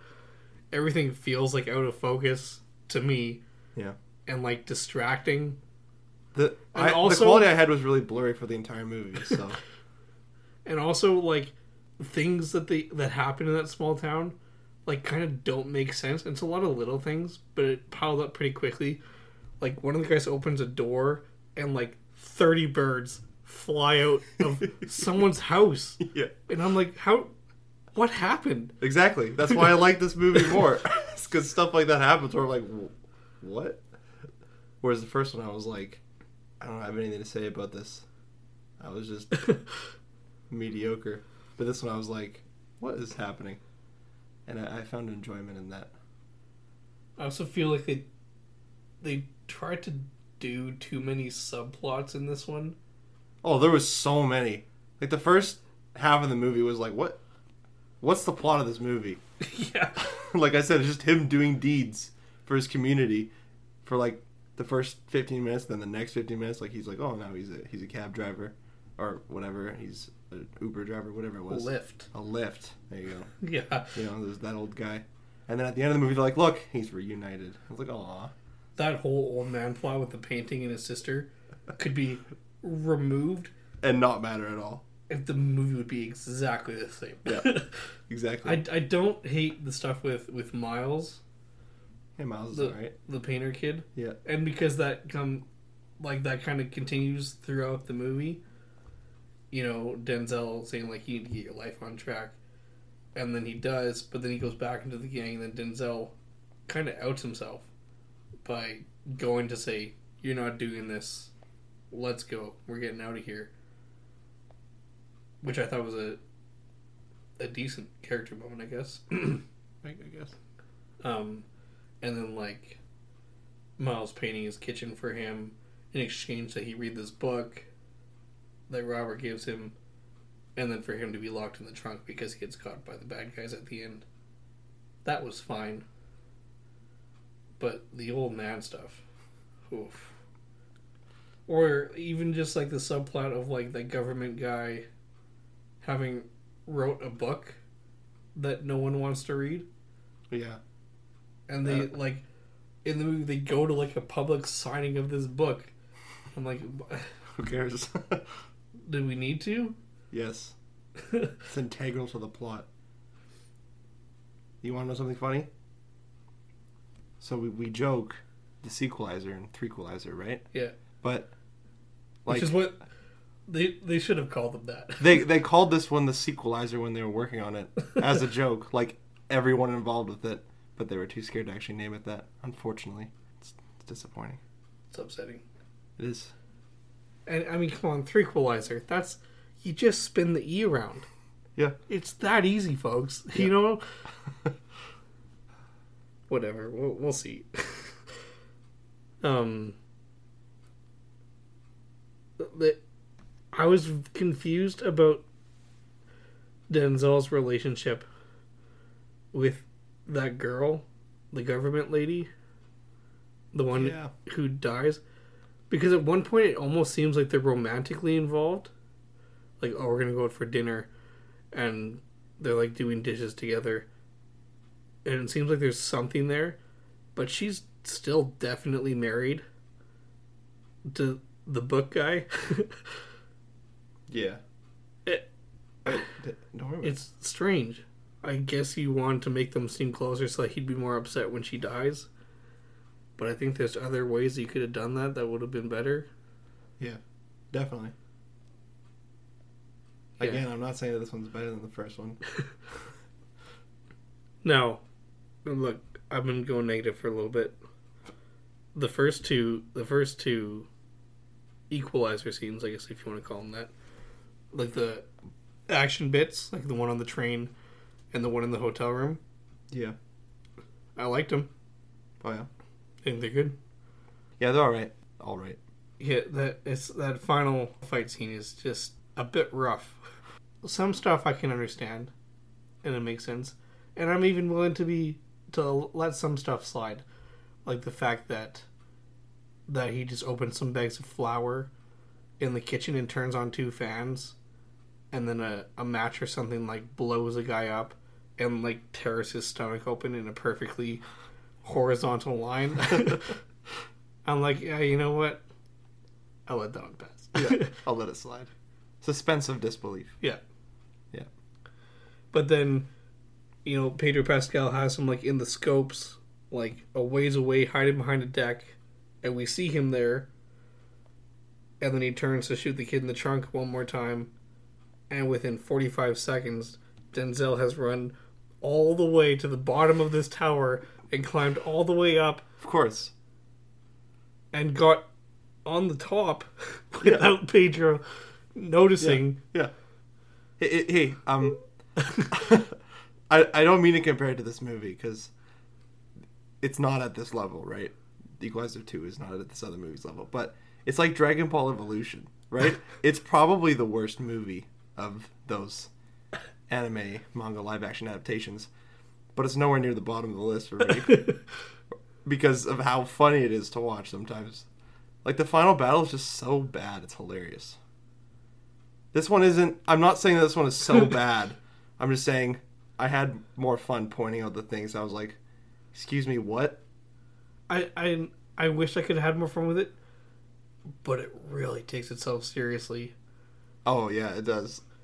Everything 0.71 1.11
feels 1.11 1.53
like 1.53 1.67
out 1.67 1.83
of 1.83 1.95
focus 1.95 2.61
to 2.89 3.01
me, 3.01 3.41
yeah. 3.75 3.93
and 4.27 4.41
like 4.41 4.65
distracting. 4.65 5.57
The, 6.35 6.55
I, 6.73 6.91
also- 6.91 7.19
the 7.19 7.25
quality 7.25 7.47
I 7.47 7.53
had 7.53 7.69
was 7.69 7.81
really 7.81 7.99
blurry 7.99 8.33
for 8.33 8.45
the 8.45 8.55
entire 8.55 8.85
movie, 8.85 9.21
so. 9.23 9.49
and 10.65 10.79
also 10.79 11.13
like 11.13 11.51
things 12.03 12.51
that 12.51 12.67
they 12.67 12.83
that 12.93 13.11
happen 13.11 13.47
in 13.47 13.53
that 13.53 13.69
small 13.69 13.95
town 13.95 14.33
like 14.87 15.03
kind 15.03 15.23
of 15.23 15.43
don't 15.43 15.67
make 15.67 15.93
sense 15.93 16.25
it's 16.25 16.41
a 16.41 16.45
lot 16.45 16.63
of 16.63 16.75
little 16.77 16.99
things 16.99 17.39
but 17.55 17.65
it 17.65 17.91
piled 17.91 18.19
up 18.19 18.33
pretty 18.33 18.51
quickly 18.51 19.01
like 19.59 19.83
one 19.83 19.95
of 19.95 20.01
the 20.01 20.07
guys 20.07 20.27
opens 20.27 20.59
a 20.59 20.65
door 20.65 21.23
and 21.55 21.75
like 21.75 21.95
30 22.15 22.65
birds 22.67 23.21
fly 23.43 23.99
out 24.01 24.21
of 24.39 24.63
someone's 24.87 25.39
house 25.39 25.97
yeah. 26.15 26.25
and 26.49 26.61
i'm 26.63 26.75
like 26.75 26.97
how 26.97 27.27
what 27.93 28.09
happened 28.09 28.73
Exactly. 28.81 29.31
That's 29.31 29.53
why 29.53 29.69
I 29.69 29.73
like 29.73 29.99
this 29.99 30.15
movie 30.15 30.45
more. 30.51 30.79
Because 31.23 31.49
stuff 31.49 31.73
like 31.73 31.87
that 31.87 32.01
happens 32.01 32.33
where 32.33 32.43
I'm 32.43 32.49
like, 32.49 32.63
what? 33.41 33.81
Whereas 34.81 35.01
the 35.01 35.07
first 35.07 35.35
one, 35.35 35.45
I 35.45 35.51
was 35.51 35.65
like, 35.65 35.99
I 36.59 36.67
don't 36.67 36.81
have 36.81 36.97
anything 36.97 37.19
to 37.19 37.25
say 37.25 37.47
about 37.47 37.71
this. 37.71 38.01
I 38.81 38.89
was 38.89 39.07
just 39.07 39.33
mediocre. 40.51 41.23
But 41.57 41.67
this 41.67 41.83
one, 41.83 41.93
I 41.93 41.97
was 41.97 42.09
like, 42.09 42.41
what 42.79 42.95
is 42.95 43.13
happening? 43.13 43.57
And 44.47 44.59
I, 44.59 44.79
I 44.79 44.81
found 44.83 45.09
enjoyment 45.09 45.57
in 45.57 45.69
that. 45.69 45.89
i 47.17 47.23
also 47.23 47.45
feel 47.45 47.69
like 47.69 47.85
they 47.85 48.05
they 49.01 49.25
tried 49.47 49.83
to 49.83 49.93
do 50.39 50.71
too 50.73 50.99
many 50.99 51.27
subplots 51.27 52.15
in 52.15 52.25
this 52.25 52.47
one 52.47 52.75
Oh, 53.43 53.57
there 53.57 53.71
was 53.71 53.91
so 53.91 54.21
many. 54.21 54.65
Like 54.99 55.09
the 55.09 55.17
first 55.17 55.59
half 55.95 56.23
of 56.23 56.29
the 56.29 56.35
movie 56.35 56.61
was 56.61 56.77
like, 56.77 56.93
what? 56.93 57.19
What's 57.99 58.23
the 58.23 58.31
plot 58.31 58.61
of 58.61 58.67
this 58.67 58.79
movie? 58.79 59.17
yeah 59.73 59.89
like 60.33 60.55
I 60.55 60.61
said, 60.61 60.81
it's 60.81 60.89
just 60.89 61.03
him 61.03 61.27
doing 61.27 61.59
deeds 61.59 62.11
for 62.45 62.55
his 62.55 62.67
community 62.67 63.31
for 63.85 63.97
like 63.97 64.23
the 64.55 64.63
first 64.63 64.97
15 65.07 65.43
minutes. 65.43 65.65
Then 65.65 65.79
the 65.79 65.85
next 65.85 66.13
15 66.13 66.39
minutes, 66.39 66.61
like 66.61 66.71
he's 66.71 66.87
like, 66.87 66.99
oh, 66.99 67.15
now 67.15 67.33
he's 67.33 67.49
a 67.51 67.59
he's 67.69 67.81
a 67.81 67.87
cab 67.87 68.13
driver 68.13 68.53
or 68.97 69.21
whatever. 69.27 69.75
He's 69.79 70.11
an 70.31 70.47
Uber 70.61 70.85
driver, 70.85 71.11
whatever 71.11 71.37
it 71.37 71.43
was. 71.43 71.65
A 71.65 71.69
Lyft 71.71 72.07
A 72.15 72.19
Lyft. 72.19 72.69
There 72.89 72.99
you 72.99 73.09
go. 73.09 73.23
yeah 73.49 73.85
You 73.95 74.03
know, 74.05 74.25
there's 74.25 74.39
that 74.39 74.55
old 74.55 74.75
guy. 74.75 75.03
And 75.47 75.59
then 75.59 75.67
at 75.67 75.75
the 75.75 75.81
end 75.81 75.89
of 75.91 75.95
the 75.95 75.99
movie, 75.99 76.13
they're 76.13 76.23
like, 76.23 76.37
look, 76.37 76.59
he's 76.71 76.93
reunited. 76.93 77.55
I 77.69 77.73
was 77.73 77.79
like, 77.79 77.89
aw. 77.95 78.29
that 78.77 79.01
whole 79.01 79.33
old 79.37 79.47
man 79.47 79.73
plot 79.73 79.99
with 79.99 80.11
the 80.11 80.17
painting 80.17 80.61
and 80.63 80.71
his 80.71 80.85
sister 80.85 81.29
could 81.77 81.93
be 81.93 82.17
removed 82.63 83.49
And 83.83 83.99
not 83.99 84.21
matter 84.21 84.47
at 84.47 84.57
all. 84.57 84.83
if 85.09 85.25
the 85.25 85.33
movie 85.33 85.75
would 85.75 85.87
be 85.87 86.03
exactly 86.03 86.75
the 86.75 86.89
same. 86.89 87.15
Yeah. 87.25 87.41
Exactly. 88.09 88.51
I, 88.51 88.75
I 88.75 88.79
don't 88.79 89.25
hate 89.25 89.63
the 89.63 89.71
stuff 89.71 90.03
with, 90.03 90.29
with 90.29 90.53
Miles, 90.53 91.21
hey, 92.17 92.25
Miles 92.25 92.51
is 92.51 92.57
the 92.57 92.65
alright. 92.67 92.93
the 93.07 93.21
painter 93.21 93.51
kid, 93.53 93.83
Yeah. 93.95 94.13
and 94.25 94.43
because 94.43 94.75
that 94.77 95.07
come 95.07 95.45
like 96.01 96.23
that 96.23 96.43
kind 96.43 96.59
of 96.59 96.71
continues 96.71 97.31
throughout 97.31 97.85
the 97.85 97.93
movie. 97.93 98.41
You 99.51 99.67
know, 99.67 99.95
Denzel 100.03 100.65
saying 100.65 100.89
like 100.89 101.07
you 101.07 101.19
need 101.19 101.25
to 101.25 101.33
get 101.33 101.45
your 101.45 101.53
life 101.53 101.81
on 101.81 101.97
track, 101.97 102.29
and 103.15 103.35
then 103.35 103.45
he 103.45 103.53
does, 103.53 104.01
but 104.01 104.21
then 104.21 104.31
he 104.31 104.39
goes 104.39 104.55
back 104.55 104.83
into 104.83 104.97
the 104.97 105.07
gang, 105.07 105.41
and 105.41 105.53
then 105.53 105.71
Denzel 105.73 106.09
kind 106.67 106.87
of 106.87 106.95
outs 107.01 107.21
himself 107.21 107.61
by 108.43 108.79
going 109.17 109.47
to 109.49 109.57
say, 109.57 109.93
"You're 110.21 110.35
not 110.35 110.57
doing 110.57 110.87
this. 110.87 111.29
Let's 111.91 112.23
go. 112.23 112.53
We're 112.67 112.79
getting 112.79 113.01
out 113.01 113.17
of 113.17 113.25
here." 113.25 113.51
Which 115.41 115.59
I 115.59 115.65
thought 115.65 115.83
was 115.83 115.95
a 115.95 116.17
a 117.39 117.47
decent 117.47 117.89
character 118.01 118.35
moment, 118.35 118.61
I 118.61 118.65
guess. 118.65 119.01
I 119.11 119.15
I 119.85 120.17
guess. 120.17 120.33
Um, 121.03 121.43
and 122.01 122.15
then 122.15 122.35
like 122.35 122.79
Miles 123.77 124.11
painting 124.11 124.43
his 124.43 124.57
kitchen 124.57 124.95
for 124.95 125.13
him 125.13 125.51
in 125.93 126.01
exchange 126.01 126.53
that 126.53 126.63
he 126.63 126.73
read 126.73 126.95
this 126.95 127.09
book 127.09 127.65
that 128.71 128.83
Robert 128.85 129.21
gives 129.21 129.45
him, 129.45 129.73
and 130.57 130.71
then 130.71 130.81
for 130.81 130.93
him 130.93 131.13
to 131.13 131.19
be 131.19 131.29
locked 131.29 131.59
in 131.59 131.65
the 131.65 131.71
trunk 131.71 132.01
because 132.05 132.33
he 132.33 132.39
gets 132.39 132.55
caught 132.55 132.83
by 132.85 132.97
the 132.97 133.05
bad 133.05 133.35
guys 133.35 133.53
at 133.53 133.65
the 133.67 133.83
end. 133.83 134.05
That 135.03 135.23
was 135.23 135.39
fine. 135.39 135.83
But 137.59 137.85
the 137.93 138.11
old 138.11 138.33
man 138.33 138.61
stuff, 138.61 139.01
oof. 139.71 140.11
Or 141.47 141.91
even 141.95 142.33
just 142.33 142.55
like 142.55 142.69
the 142.69 142.77
subplot 142.77 143.37
of 143.37 143.49
like 143.49 143.71
the 143.73 143.83
government 143.83 144.39
guy 144.39 144.85
having 145.81 146.23
wrote 146.65 147.03
a 147.03 147.09
book 147.09 147.55
that 148.37 148.63
no 148.63 148.77
one 148.77 148.99
wants 148.99 149.23
to 149.23 149.35
read 149.35 149.65
Yeah. 150.29 150.55
and 151.49 151.67
they 151.67 151.81
Uh, 151.81 151.87
like 151.93 152.23
in 152.85 152.97
the 152.99 153.03
movie 153.03 153.23
they 153.23 153.37
go 153.37 153.67
to 153.67 153.73
like 153.73 153.95
a 153.95 154.01
public 154.01 154.47
signing 154.47 154.97
of 154.97 155.09
this 155.09 155.27
book. 155.27 155.71
I'm 156.37 156.45
like, 156.45 156.61
Who 157.37 157.43
cares? 157.43 157.89
did 158.91 159.07
we 159.07 159.15
need 159.15 159.41
to? 159.41 159.73
yes. 160.11 160.53
It's 161.13 161.57
integral 161.57 162.05
to 162.09 162.19
the 162.19 162.27
plot. 162.27 162.67
You 164.61 164.73
want 164.73 164.85
to 164.85 164.87
know 164.89 164.93
something 164.93 165.15
funny? 165.15 165.47
So 167.19 167.37
we, 167.37 167.49
we 167.49 167.69
joke 167.69 168.15
the 168.63 168.69
sequelizer 168.69 169.31
and 169.31 169.51
threequalizer, 169.53 170.13
right? 170.13 170.43
Yeah. 170.53 170.71
But 171.01 171.29
Which 172.25 172.43
is 172.43 172.51
what 172.51 172.77
they 173.47 173.77
they 173.83 173.99
should 173.99 174.17
have 174.17 174.29
called 174.29 174.53
them 174.53 174.65
that. 174.65 174.91
they 175.01 175.19
they 175.19 175.39
called 175.51 175.71
this 175.71 175.89
one 175.89 176.05
the 176.05 176.11
sequelizer 176.11 176.79
when 176.79 176.93
they 176.93 177.01
were 177.01 177.09
working 177.09 177.39
on 177.41 177.55
it 177.55 177.69
as 178.01 178.21
a 178.21 178.27
joke, 178.27 178.73
like 178.73 178.99
everyone 179.29 179.73
involved 179.73 180.09
with 180.09 180.25
it, 180.25 180.43
but 180.77 180.89
they 180.89 180.97
were 180.97 181.07
too 181.07 181.21
scared 181.21 181.47
to 181.47 181.53
actually 181.53 181.75
name 181.75 181.93
it 181.93 182.03
that. 182.05 182.25
Unfortunately, 182.43 183.07
it's, 183.39 183.53
it's 183.77 183.85
disappointing. 183.85 184.39
It's 184.89 184.99
upsetting. 184.99 185.39
It 185.97 186.05
is. 186.05 186.31
And 187.27 187.45
I 187.49 187.57
mean, 187.57 187.69
come 187.69 187.89
on, 187.89 188.03
threequalizer. 188.03 188.85
That's 188.87 189.17
you 189.61 189.73
just 189.73 190.01
spin 190.03 190.33
the 190.33 190.41
E 190.43 190.63
around. 190.63 191.01
Yeah. 191.55 191.71
It's 191.89 192.13
that 192.13 192.45
easy, 192.45 192.75
folks. 192.75 193.23
You 193.35 193.49
know? 193.49 193.79
Whatever. 196.29 196.69
We'll, 196.69 196.93
we'll 196.93 197.13
see. 197.13 197.43
um, 199.23 199.73
the, 202.37 202.77
I 203.53 203.65
was 203.65 203.91
confused 204.13 204.81
about 204.81 205.23
Denzel's 206.71 207.31
relationship 207.31 208.05
with 209.33 209.63
that 210.07 210.37
girl, 210.37 210.83
the 211.33 211.43
government 211.43 211.91
lady, 211.91 212.29
the 213.53 213.63
one 213.63 213.87
Yeah. 213.87 214.09
who 214.33 214.47
dies, 214.47 215.01
because 215.71 215.93
at 215.93 216.03
one 216.03 216.23
point 216.23 216.47
it 216.47 216.57
almost 216.57 216.93
seems 216.93 217.17
like 217.17 217.31
they're 217.31 217.41
romantically 217.41 218.17
involved. 218.17 218.69
Like, 219.61 219.73
oh, 219.77 219.87
we're 219.87 219.99
gonna 219.99 220.13
go 220.13 220.25
out 220.25 220.33
for 220.33 220.45
dinner, 220.45 220.89
and 221.53 222.01
they're 222.39 222.55
like 222.55 222.75
doing 222.75 223.01
dishes 223.03 223.33
together, 223.33 223.87
and 225.05 225.15
it 225.15 225.29
seems 225.29 225.49
like 225.49 225.59
there's 225.59 225.79
something 225.79 226.27
there, 226.27 226.57
but 227.15 227.29
she's 227.29 227.63
still 227.83 228.33
definitely 228.39 228.93
married 228.95 229.41
to 230.95 231.21
the 231.47 231.61
book 231.61 231.91
guy. 231.91 232.25
Yeah. 234.09 234.35
It- 235.07 235.29
I, 235.85 236.01
it's 236.83 237.13
strange. 237.21 237.83
I 238.23 238.35
guess 238.37 238.77
you 238.77 238.93
want 238.93 239.23
to 239.23 239.29
make 239.31 239.53
them 239.53 239.67
seem 239.69 239.91
closer 239.91 240.27
so 240.27 240.43
that 240.43 240.51
he'd 240.51 240.67
be 240.67 240.75
more 240.75 240.95
upset 240.97 241.31
when 241.31 241.43
she 241.43 241.57
dies. 241.57 242.07
But 243.21 243.29
I 243.29 243.35
think 243.35 243.55
there's 243.55 243.77
other 243.77 244.03
ways 244.03 244.39
you 244.39 244.47
could 244.47 244.63
have 244.63 244.71
done 244.71 244.95
that 244.95 245.13
that 245.13 245.27
would 245.27 245.43
have 245.43 245.51
been 245.51 245.69
better. 245.69 246.07
yeah. 246.79 246.95
Definitely. 247.51 247.91
Yeah. 250.19 250.27
Again, 250.27 250.47
I'm 250.47 250.59
not 250.59 250.75
saying 250.75 250.93
that 250.93 250.99
this 251.01 251.13
one's 251.13 251.27
better 251.27 251.51
than 251.51 251.61
the 251.61 251.67
first 251.67 251.99
one. 251.99 252.17
no. 254.43 254.79
look, 255.45 255.99
I've 256.09 256.25
been 256.25 256.43
going 256.45 256.65
negative 256.65 256.97
for 256.97 257.09
a 257.09 257.11
little 257.11 257.29
bit. 257.29 257.55
The 258.75 258.87
first 258.87 259.23
two, 259.23 259.65
the 259.75 259.85
first 259.85 260.19
two 260.19 260.65
equalizer 261.69 262.31
scenes, 262.31 262.63
I 262.63 262.71
guess 262.71 262.87
if 262.89 263.05
you 263.05 263.11
want 263.11 263.21
to 263.21 263.27
call 263.27 263.37
them 263.37 263.51
that, 263.51 263.69
like 264.51 264.73
the 264.73 265.03
action 265.69 266.09
bits, 266.09 266.51
like 266.51 266.67
the 266.67 266.73
one 266.73 266.89
on 266.89 266.97
the 266.97 267.05
train 267.05 267.49
and 268.13 268.23
the 268.23 268.29
one 268.29 268.43
in 268.43 268.49
the 268.49 268.57
hotel 268.57 268.89
room, 268.89 269.19
Yeah. 269.69 269.91
I 270.97 271.05
liked 271.05 271.29
them. 271.29 271.49
Oh 272.25 272.31
yeah. 272.31 272.45
Think 273.01 273.21
they're 273.21 273.29
good. 273.29 273.57
Yeah, 274.39 274.51
they're 274.51 274.63
all 274.63 274.71
right. 274.71 274.93
All 275.19 275.37
right. 275.37 275.57
Yeah, 275.99 276.21
that 276.31 276.59
it's 276.65 276.87
that 276.89 277.21
final 277.21 277.75
fight 277.81 278.09
scene 278.09 278.31
is 278.31 278.53
just 278.53 278.93
a 279.15 279.23
bit 279.23 279.49
rough. 279.51 279.95
Some 280.65 280.93
stuff 280.93 281.25
I 281.25 281.33
can 281.33 281.51
understand, 281.51 282.11
and 282.83 282.95
it 282.95 283.01
makes 283.01 283.25
sense, 283.25 283.55
and 283.95 284.09
I'm 284.09 284.25
even 284.25 284.51
willing 284.51 284.73
to 284.75 284.85
be 284.85 285.17
to 285.53 285.89
let 285.93 286.15
some 286.15 286.37
stuff 286.37 286.65
slide, 286.65 287.03
like 287.65 287.81
the 287.81 287.91
fact 287.91 288.27
that 288.29 288.63
that 289.67 289.91
he 289.93 290.03
just 290.03 290.23
opens 290.23 290.57
some 290.57 290.73
bags 290.73 290.99
of 290.99 291.05
flour 291.05 291.69
in 292.39 292.53
the 292.53 292.61
kitchen 292.61 292.95
and 292.95 293.07
turns 293.07 293.35
on 293.35 293.51
two 293.51 293.71
fans, 293.71 294.33
and 295.11 295.27
then 295.27 295.39
a, 295.39 295.65
a 295.77 295.85
match 295.85 296.21
or 296.21 296.27
something 296.27 296.65
like 296.67 296.95
blows 296.95 297.35
a 297.35 297.43
guy 297.43 297.67
up 297.67 297.93
and 298.39 298.63
like 298.63 298.91
tears 298.91 299.31
his 299.31 299.45
stomach 299.45 299.87
open 299.87 300.15
in 300.15 300.27
a 300.27 300.33
perfectly 300.33 301.01
horizontal 301.63 302.37
line. 302.37 302.79
I'm 304.25 304.41
like, 304.41 304.61
yeah, 304.61 304.79
you 304.79 304.97
know 304.97 305.11
what? 305.11 305.41
I'll 306.47 306.57
let 306.57 306.73
that 306.73 306.83
one 306.83 306.95
pass. 306.95 307.51
Yeah. 307.51 307.67
I'll 307.87 307.95
let 307.95 308.09
it 308.09 308.17
slide. 308.17 308.47
Suspense 309.01 309.49
of 309.49 309.61
disbelief. 309.61 310.15
yeah. 310.21 310.37
Yeah. 311.11 311.23
But 312.31 312.47
then, 312.47 312.87
you 313.65 313.79
know, 313.79 313.89
Pedro 313.89 314.23
Pascal 314.23 314.71
has 314.71 314.97
him 314.97 315.07
like 315.07 315.23
in 315.23 315.37
the 315.37 315.45
scopes, 315.45 316.17
like 316.51 316.85
a 316.93 317.01
ways 317.01 317.35
away, 317.35 317.65
hiding 317.65 317.97
behind 317.97 318.21
a 318.23 318.27
deck, 318.27 318.65
and 319.23 319.35
we 319.35 319.45
see 319.45 319.69
him 319.69 319.91
there. 319.91 320.27
And 321.81 321.93
then 321.93 322.01
he 322.01 322.11
turns 322.11 322.47
to 322.47 322.55
shoot 322.55 322.77
the 322.77 322.85
kid 322.85 323.01
in 323.01 323.07
the 323.07 323.13
trunk 323.13 323.47
one 323.51 323.69
more 323.69 323.85
time, 323.85 324.31
and 325.09 325.27
within 325.27 325.57
45 325.57 326.17
seconds, 326.17 326.77
Denzel 327.11 327.59
has 327.59 327.75
run 327.77 328.13
all 328.61 328.93
the 328.93 329.05
way 329.05 329.35
to 329.35 329.47
the 329.47 329.57
bottom 329.57 329.99
of 329.99 330.11
this 330.11 330.27
tower 330.27 330.83
and 331.11 331.23
climbed 331.23 331.57
all 331.59 331.83
the 331.83 331.93
way 331.93 332.17
up 332.17 332.41
Of 332.59 332.67
course. 332.67 333.11
and 334.53 334.73
got 334.73 335.05
on 335.65 335.87
the 335.87 335.95
top 335.95 336.43
without 337.03 337.47
Pedro 337.47 337.99
noticing. 338.55 339.41
Yeah. 339.53 339.69
Hey, 340.57 340.69
hey, 340.69 340.85
hey 340.91 341.15
um, 341.27 341.57
I 343.29 343.47
I 343.53 343.63
don't 343.63 343.81
mean 343.81 343.93
to 343.93 344.01
compare 344.01 344.29
it 344.29 344.37
to 344.37 344.43
this 344.43 344.61
movie 344.61 344.93
because 344.93 345.29
it's 346.61 346.79
not 346.79 347.01
at 347.01 347.15
this 347.15 347.33
level, 347.33 347.63
right? 347.63 347.91
The 348.39 348.47
Equalizer 348.47 348.81
Two 348.81 349.05
is 349.05 349.19
not 349.19 349.33
at 349.33 349.49
this 349.49 349.63
other 349.63 349.77
movie's 349.77 350.05
level, 350.05 350.27
but 350.29 350.55
it's 350.85 350.99
like 350.99 351.15
Dragon 351.15 351.47
Ball 351.47 351.71
Evolution, 351.71 352.27
right? 352.49 352.77
it's 353.03 353.19
probably 353.19 353.73
the 353.73 353.85
worst 353.85 354.19
movie 354.19 354.65
of 354.97 355.29
those 355.47 355.89
anime 356.69 357.19
manga 357.33 357.61
live 357.61 357.83
action 357.83 358.07
adaptations, 358.07 358.67
but 359.35 359.45
it's 359.45 359.55
nowhere 359.55 359.79
near 359.79 359.93
the 359.93 360.01
bottom 360.01 360.31
of 360.31 360.37
the 360.37 360.43
list 360.43 360.69
for 360.69 360.75
me 360.75 361.25
because 362.27 362.65
of 362.65 362.79
how 362.79 363.03
funny 363.03 363.43
it 363.43 363.51
is 363.51 363.69
to 363.71 363.79
watch 363.79 364.09
sometimes. 364.09 364.65
Like 365.23 365.37
the 365.37 365.45
final 365.45 365.75
battle 365.75 366.03
is 366.03 366.11
just 366.11 366.31
so 366.31 366.59
bad, 366.59 367.03
it's 367.03 367.15
hilarious. 367.15 367.77
This 369.13 369.29
one 369.29 369.43
isn't. 369.43 369.77
I'm 369.87 369.99
not 369.99 370.17
saying 370.17 370.37
that 370.37 370.41
this 370.43 370.55
one 370.55 370.67
is 370.67 370.75
so 370.75 371.05
bad. 371.05 371.55
I'm 371.99 372.09
just 372.11 372.23
saying 372.23 372.57
I 372.97 373.07
had 373.07 373.39
more 373.55 373.77
fun 373.77 374.09
pointing 374.09 374.41
out 374.41 374.53
the 374.53 374.61
things. 374.61 374.95
I 374.95 375.03
was 375.03 375.13
like, 375.13 375.35
"Excuse 375.93 376.27
me, 376.27 376.37
what?" 376.37 376.79
I, 377.69 377.89
I 377.95 378.27
I 378.57 378.69
wish 378.69 378.97
I 378.97 379.01
could 379.01 379.17
have 379.17 379.25
had 379.25 379.37
more 379.37 379.47
fun 379.47 379.67
with 379.67 379.77
it, 379.77 379.93
but 381.03 381.19
it 381.19 381.35
really 381.49 381.81
takes 381.81 382.09
itself 382.11 382.43
seriously. 382.43 383.15
Oh 383.85 384.09
yeah, 384.09 384.33
it 384.35 384.45
does. 384.45 384.81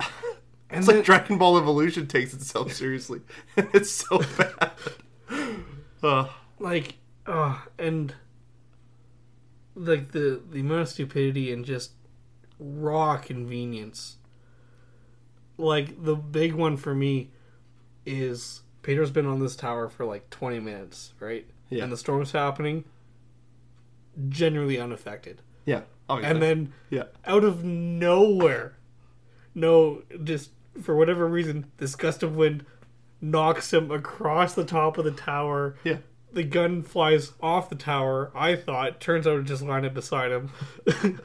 And 0.70 0.78
it's 0.78 0.86
then- 0.86 0.96
like 0.96 1.04
Dragon 1.04 1.38
Ball 1.38 1.58
Evolution 1.58 2.06
takes 2.06 2.34
itself 2.34 2.72
seriously. 2.82 3.20
it's 3.56 3.90
so 3.90 4.20
bad. 4.36 4.72
Ugh. 6.02 6.28
like 6.60 6.94
uh 7.26 7.58
and 7.78 8.14
like 9.74 10.12
the 10.12 10.40
the 10.50 10.60
amount 10.60 10.82
of 10.82 10.88
stupidity 10.88 11.52
and 11.52 11.64
just 11.64 11.92
raw 12.58 13.16
convenience 13.16 14.16
like 15.56 16.02
the 16.04 16.14
big 16.16 16.54
one 16.54 16.76
for 16.76 16.94
me 16.94 17.30
is 18.06 18.62
Peter's 18.82 19.10
been 19.10 19.26
on 19.26 19.40
this 19.40 19.54
tower 19.56 19.88
for 19.88 20.04
like 20.04 20.30
20 20.30 20.60
minutes 20.60 21.12
right 21.20 21.46
Yeah. 21.68 21.82
and 21.82 21.92
the 21.92 21.96
storm's 21.96 22.32
happening 22.32 22.84
generally 24.28 24.78
unaffected 24.80 25.42
yeah. 25.66 25.82
Oh 26.08 26.18
yeah. 26.18 26.30
and 26.30 26.40
then 26.42 26.72
yeah. 26.90 27.04
out 27.26 27.44
of 27.44 27.62
nowhere 27.64 28.76
no 29.54 30.02
just 30.24 30.50
for 30.82 30.96
whatever 30.96 31.26
reason 31.26 31.70
this 31.78 31.94
gust 31.96 32.22
of 32.22 32.36
wind 32.36 32.64
knocks 33.20 33.72
him 33.72 33.90
across 33.90 34.54
the 34.54 34.64
top 34.64 34.96
of 34.98 35.04
the 35.04 35.10
tower 35.10 35.76
Yeah. 35.84 35.98
the 36.32 36.44
gun 36.44 36.82
flies 36.82 37.32
off 37.40 37.68
the 37.68 37.74
tower. 37.76 38.30
I 38.34 38.54
thought. 38.56 39.00
Turns 39.00 39.26
out 39.26 39.38
it 39.40 39.44
just 39.44 39.62
landed 39.62 39.94
beside 39.94 40.30
him. 40.30 40.50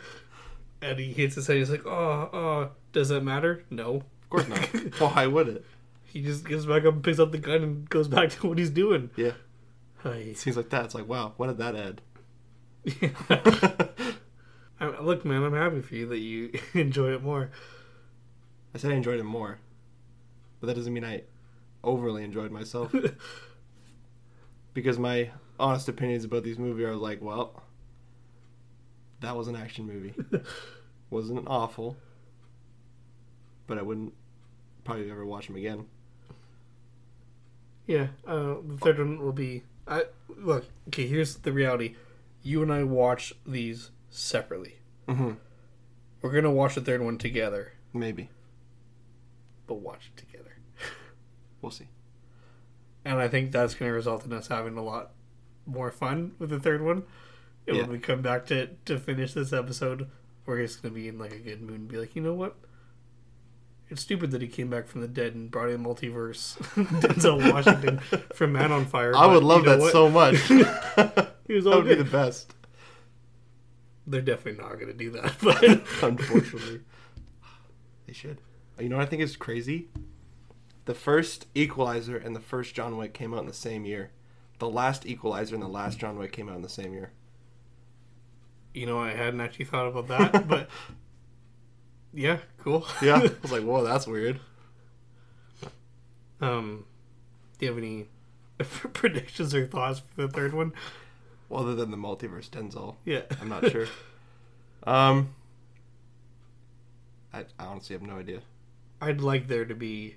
and 0.81 0.97
he 0.99 1.13
hits 1.13 1.35
his 1.35 1.47
head. 1.47 1.57
He's 1.57 1.69
like, 1.69 1.85
oh, 1.85 2.29
oh, 2.33 2.69
does 2.91 3.09
that 3.09 3.23
matter? 3.23 3.63
No. 3.69 3.97
Of 4.23 4.29
course 4.29 4.47
not. 4.47 4.59
Why 5.15 5.27
would 5.27 5.47
it? 5.49 5.65
He 6.05 6.21
just 6.21 6.47
gets 6.47 6.65
back 6.65 6.85
up, 6.85 7.01
picks 7.03 7.19
up 7.19 7.31
the 7.31 7.37
gun, 7.37 7.63
and 7.63 7.89
goes 7.89 8.07
back 8.07 8.29
to 8.31 8.47
what 8.47 8.57
he's 8.57 8.69
doing. 8.69 9.09
Yeah. 9.15 9.31
Ay. 10.05 10.33
Seems 10.35 10.57
like 10.57 10.69
that. 10.69 10.85
It's 10.85 10.95
like, 10.95 11.07
wow, 11.07 11.33
what 11.37 11.47
did 11.47 11.57
that 11.57 11.75
add? 11.75 12.01
I- 14.79 14.99
Look, 15.01 15.23
man, 15.25 15.43
I'm 15.43 15.53
happy 15.53 15.81
for 15.81 15.95
you 15.95 16.07
that 16.07 16.17
you 16.19 16.51
enjoy 16.73 17.13
it 17.13 17.23
more. 17.23 17.51
I 18.73 18.77
said 18.77 18.91
I 18.91 18.95
enjoyed 18.95 19.19
it 19.19 19.23
more, 19.23 19.59
but 20.59 20.67
that 20.67 20.75
doesn't 20.75 20.93
mean 20.93 21.05
I 21.05 21.23
overly 21.83 22.23
enjoyed 22.23 22.51
myself. 22.51 22.93
because 24.73 24.97
my 24.97 25.29
honest 25.59 25.87
opinions 25.87 26.23
about 26.23 26.43
these 26.43 26.57
movies 26.57 26.85
are 26.85 26.95
like, 26.95 27.21
well, 27.21 27.61
that 29.19 29.35
was 29.35 29.47
an 29.47 29.55
action 29.55 29.85
movie. 29.85 30.13
Wasn't 31.11 31.47
awful, 31.47 31.95
but 33.67 33.77
I 33.77 33.83
wouldn't 33.83 34.13
probably 34.83 35.11
ever 35.11 35.25
watch 35.25 35.47
them 35.47 35.55
again. 35.55 35.85
Yeah, 37.85 38.07
uh, 38.25 38.55
the 38.65 38.77
third 38.81 38.97
one 38.97 39.19
will 39.19 39.33
be. 39.33 39.63
I 39.87 40.05
look. 40.29 40.65
Okay, 40.87 41.05
here's 41.05 41.35
the 41.35 41.51
reality. 41.51 41.95
You 42.41 42.63
and 42.63 42.73
I 42.73 42.83
watch 42.83 43.33
these 43.45 43.91
separately. 44.09 44.77
Mm-hmm. 45.07 45.33
We're 46.21 46.31
gonna 46.31 46.51
watch 46.51 46.75
the 46.75 46.81
third 46.81 47.01
one 47.01 47.19
together, 47.19 47.73
Maybe 47.93 48.29
but 49.73 49.81
watch 49.81 50.11
it 50.15 50.19
together. 50.19 50.55
we'll 51.61 51.71
see. 51.71 51.87
and 53.05 53.19
I 53.19 53.27
think 53.27 53.51
that's 53.51 53.73
going 53.75 53.89
to 53.89 53.93
result 53.95 54.25
in 54.25 54.33
us 54.33 54.47
having 54.47 54.77
a 54.77 54.83
lot 54.83 55.11
more 55.65 55.91
fun 55.91 56.33
with 56.39 56.49
the 56.49 56.59
third 56.59 56.81
one. 56.81 57.03
And 57.67 57.75
Yeah. 57.77 57.83
when 57.83 57.91
we 57.91 57.99
come 57.99 58.21
back 58.21 58.45
to 58.47 58.67
to 58.85 58.99
finish 58.99 59.33
this 59.33 59.53
episode, 59.53 60.09
we're 60.45 60.61
just 60.61 60.81
going 60.81 60.93
to 60.93 60.99
be 60.99 61.07
in 61.07 61.17
like 61.17 61.31
a 61.31 61.39
good 61.39 61.61
mood 61.61 61.79
and 61.79 61.87
be 61.87 61.97
like, 61.97 62.15
you 62.15 62.21
know 62.21 62.33
what, 62.33 62.55
it's 63.89 64.01
stupid 64.01 64.31
that 64.31 64.41
he 64.41 64.47
came 64.47 64.69
back 64.69 64.87
from 64.87 65.01
the 65.01 65.07
dead 65.07 65.33
and 65.35 65.49
brought 65.49 65.69
in 65.69 65.83
multiverse 65.83 66.57
Denzel 67.01 67.51
Washington 67.53 67.99
from 68.33 68.51
Man 68.53 68.71
on 68.71 68.85
Fire. 68.85 69.15
I 69.15 69.27
would 69.27 69.43
love 69.43 69.63
that 69.65 69.79
what? 69.79 69.91
so 69.91 70.09
much. 70.09 70.35
He 71.47 71.53
was 71.53 71.63
that 71.63 71.71
all 71.73 71.81
would 71.81 71.87
be 71.87 71.95
the 71.95 72.03
best. 72.03 72.53
They're 74.05 74.21
definitely 74.21 74.61
not 74.61 74.73
going 74.73 74.87
to 74.87 74.93
do 74.93 75.11
that, 75.11 75.35
but 75.41 75.63
Unfortunately, 76.03 76.81
they 78.05 78.11
should. 78.13 78.39
You 78.79 78.89
know 78.89 78.97
what 78.97 79.03
I 79.03 79.09
think 79.09 79.21
is 79.21 79.35
crazy? 79.35 79.87
The 80.85 80.95
first 80.95 81.47
Equalizer 81.55 82.17
and 82.17 82.35
the 82.35 82.39
first 82.41 82.73
John 82.75 82.97
Wick 82.97 83.13
came 83.13 83.33
out 83.33 83.39
in 83.41 83.45
the 83.47 83.53
same 83.53 83.85
year. 83.85 84.11
The 84.59 84.69
last 84.69 85.05
Equalizer 85.05 85.55
and 85.55 85.63
the 85.63 85.67
last 85.69 85.99
John 85.99 86.17
Wick 86.17 86.31
came 86.31 86.49
out 86.49 86.55
in 86.55 86.61
the 86.61 86.69
same 86.69 86.93
year. 86.93 87.11
you 88.73 88.85
know, 88.85 88.97
I 88.99 89.11
hadn't 89.11 89.39
actually 89.41 89.65
thought 89.65 89.87
about 89.87 90.07
that, 90.07 90.47
but 90.47 90.69
yeah, 92.13 92.39
cool. 92.59 92.85
Yeah, 93.01 93.15
I 93.17 93.21
was 93.41 93.51
like, 93.51 93.63
whoa, 93.63 93.83
that's 93.83 94.07
weird. 94.07 94.39
Um, 96.41 96.85
do 97.59 97.65
you 97.65 97.71
have 97.71 97.77
any 97.77 98.07
predictions 98.93 99.53
or 99.55 99.65
thoughts 99.67 100.01
for 100.15 100.23
the 100.23 100.27
third 100.27 100.53
one? 100.53 100.73
Well, 101.49 101.61
other 101.63 101.75
than 101.75 101.91
the 101.91 101.97
multiverse 101.97 102.49
Denzel, 102.49 102.95
Yeah, 103.05 103.21
I'm 103.39 103.47
not 103.49 103.69
sure. 103.71 103.87
um, 104.85 105.33
I, 107.33 107.45
I 107.59 107.65
honestly 107.65 107.93
have 107.93 108.01
no 108.01 108.17
idea. 108.17 108.39
I'd 109.03 109.21
like 109.21 109.47
there 109.47 109.65
to 109.65 109.75
be 109.75 110.15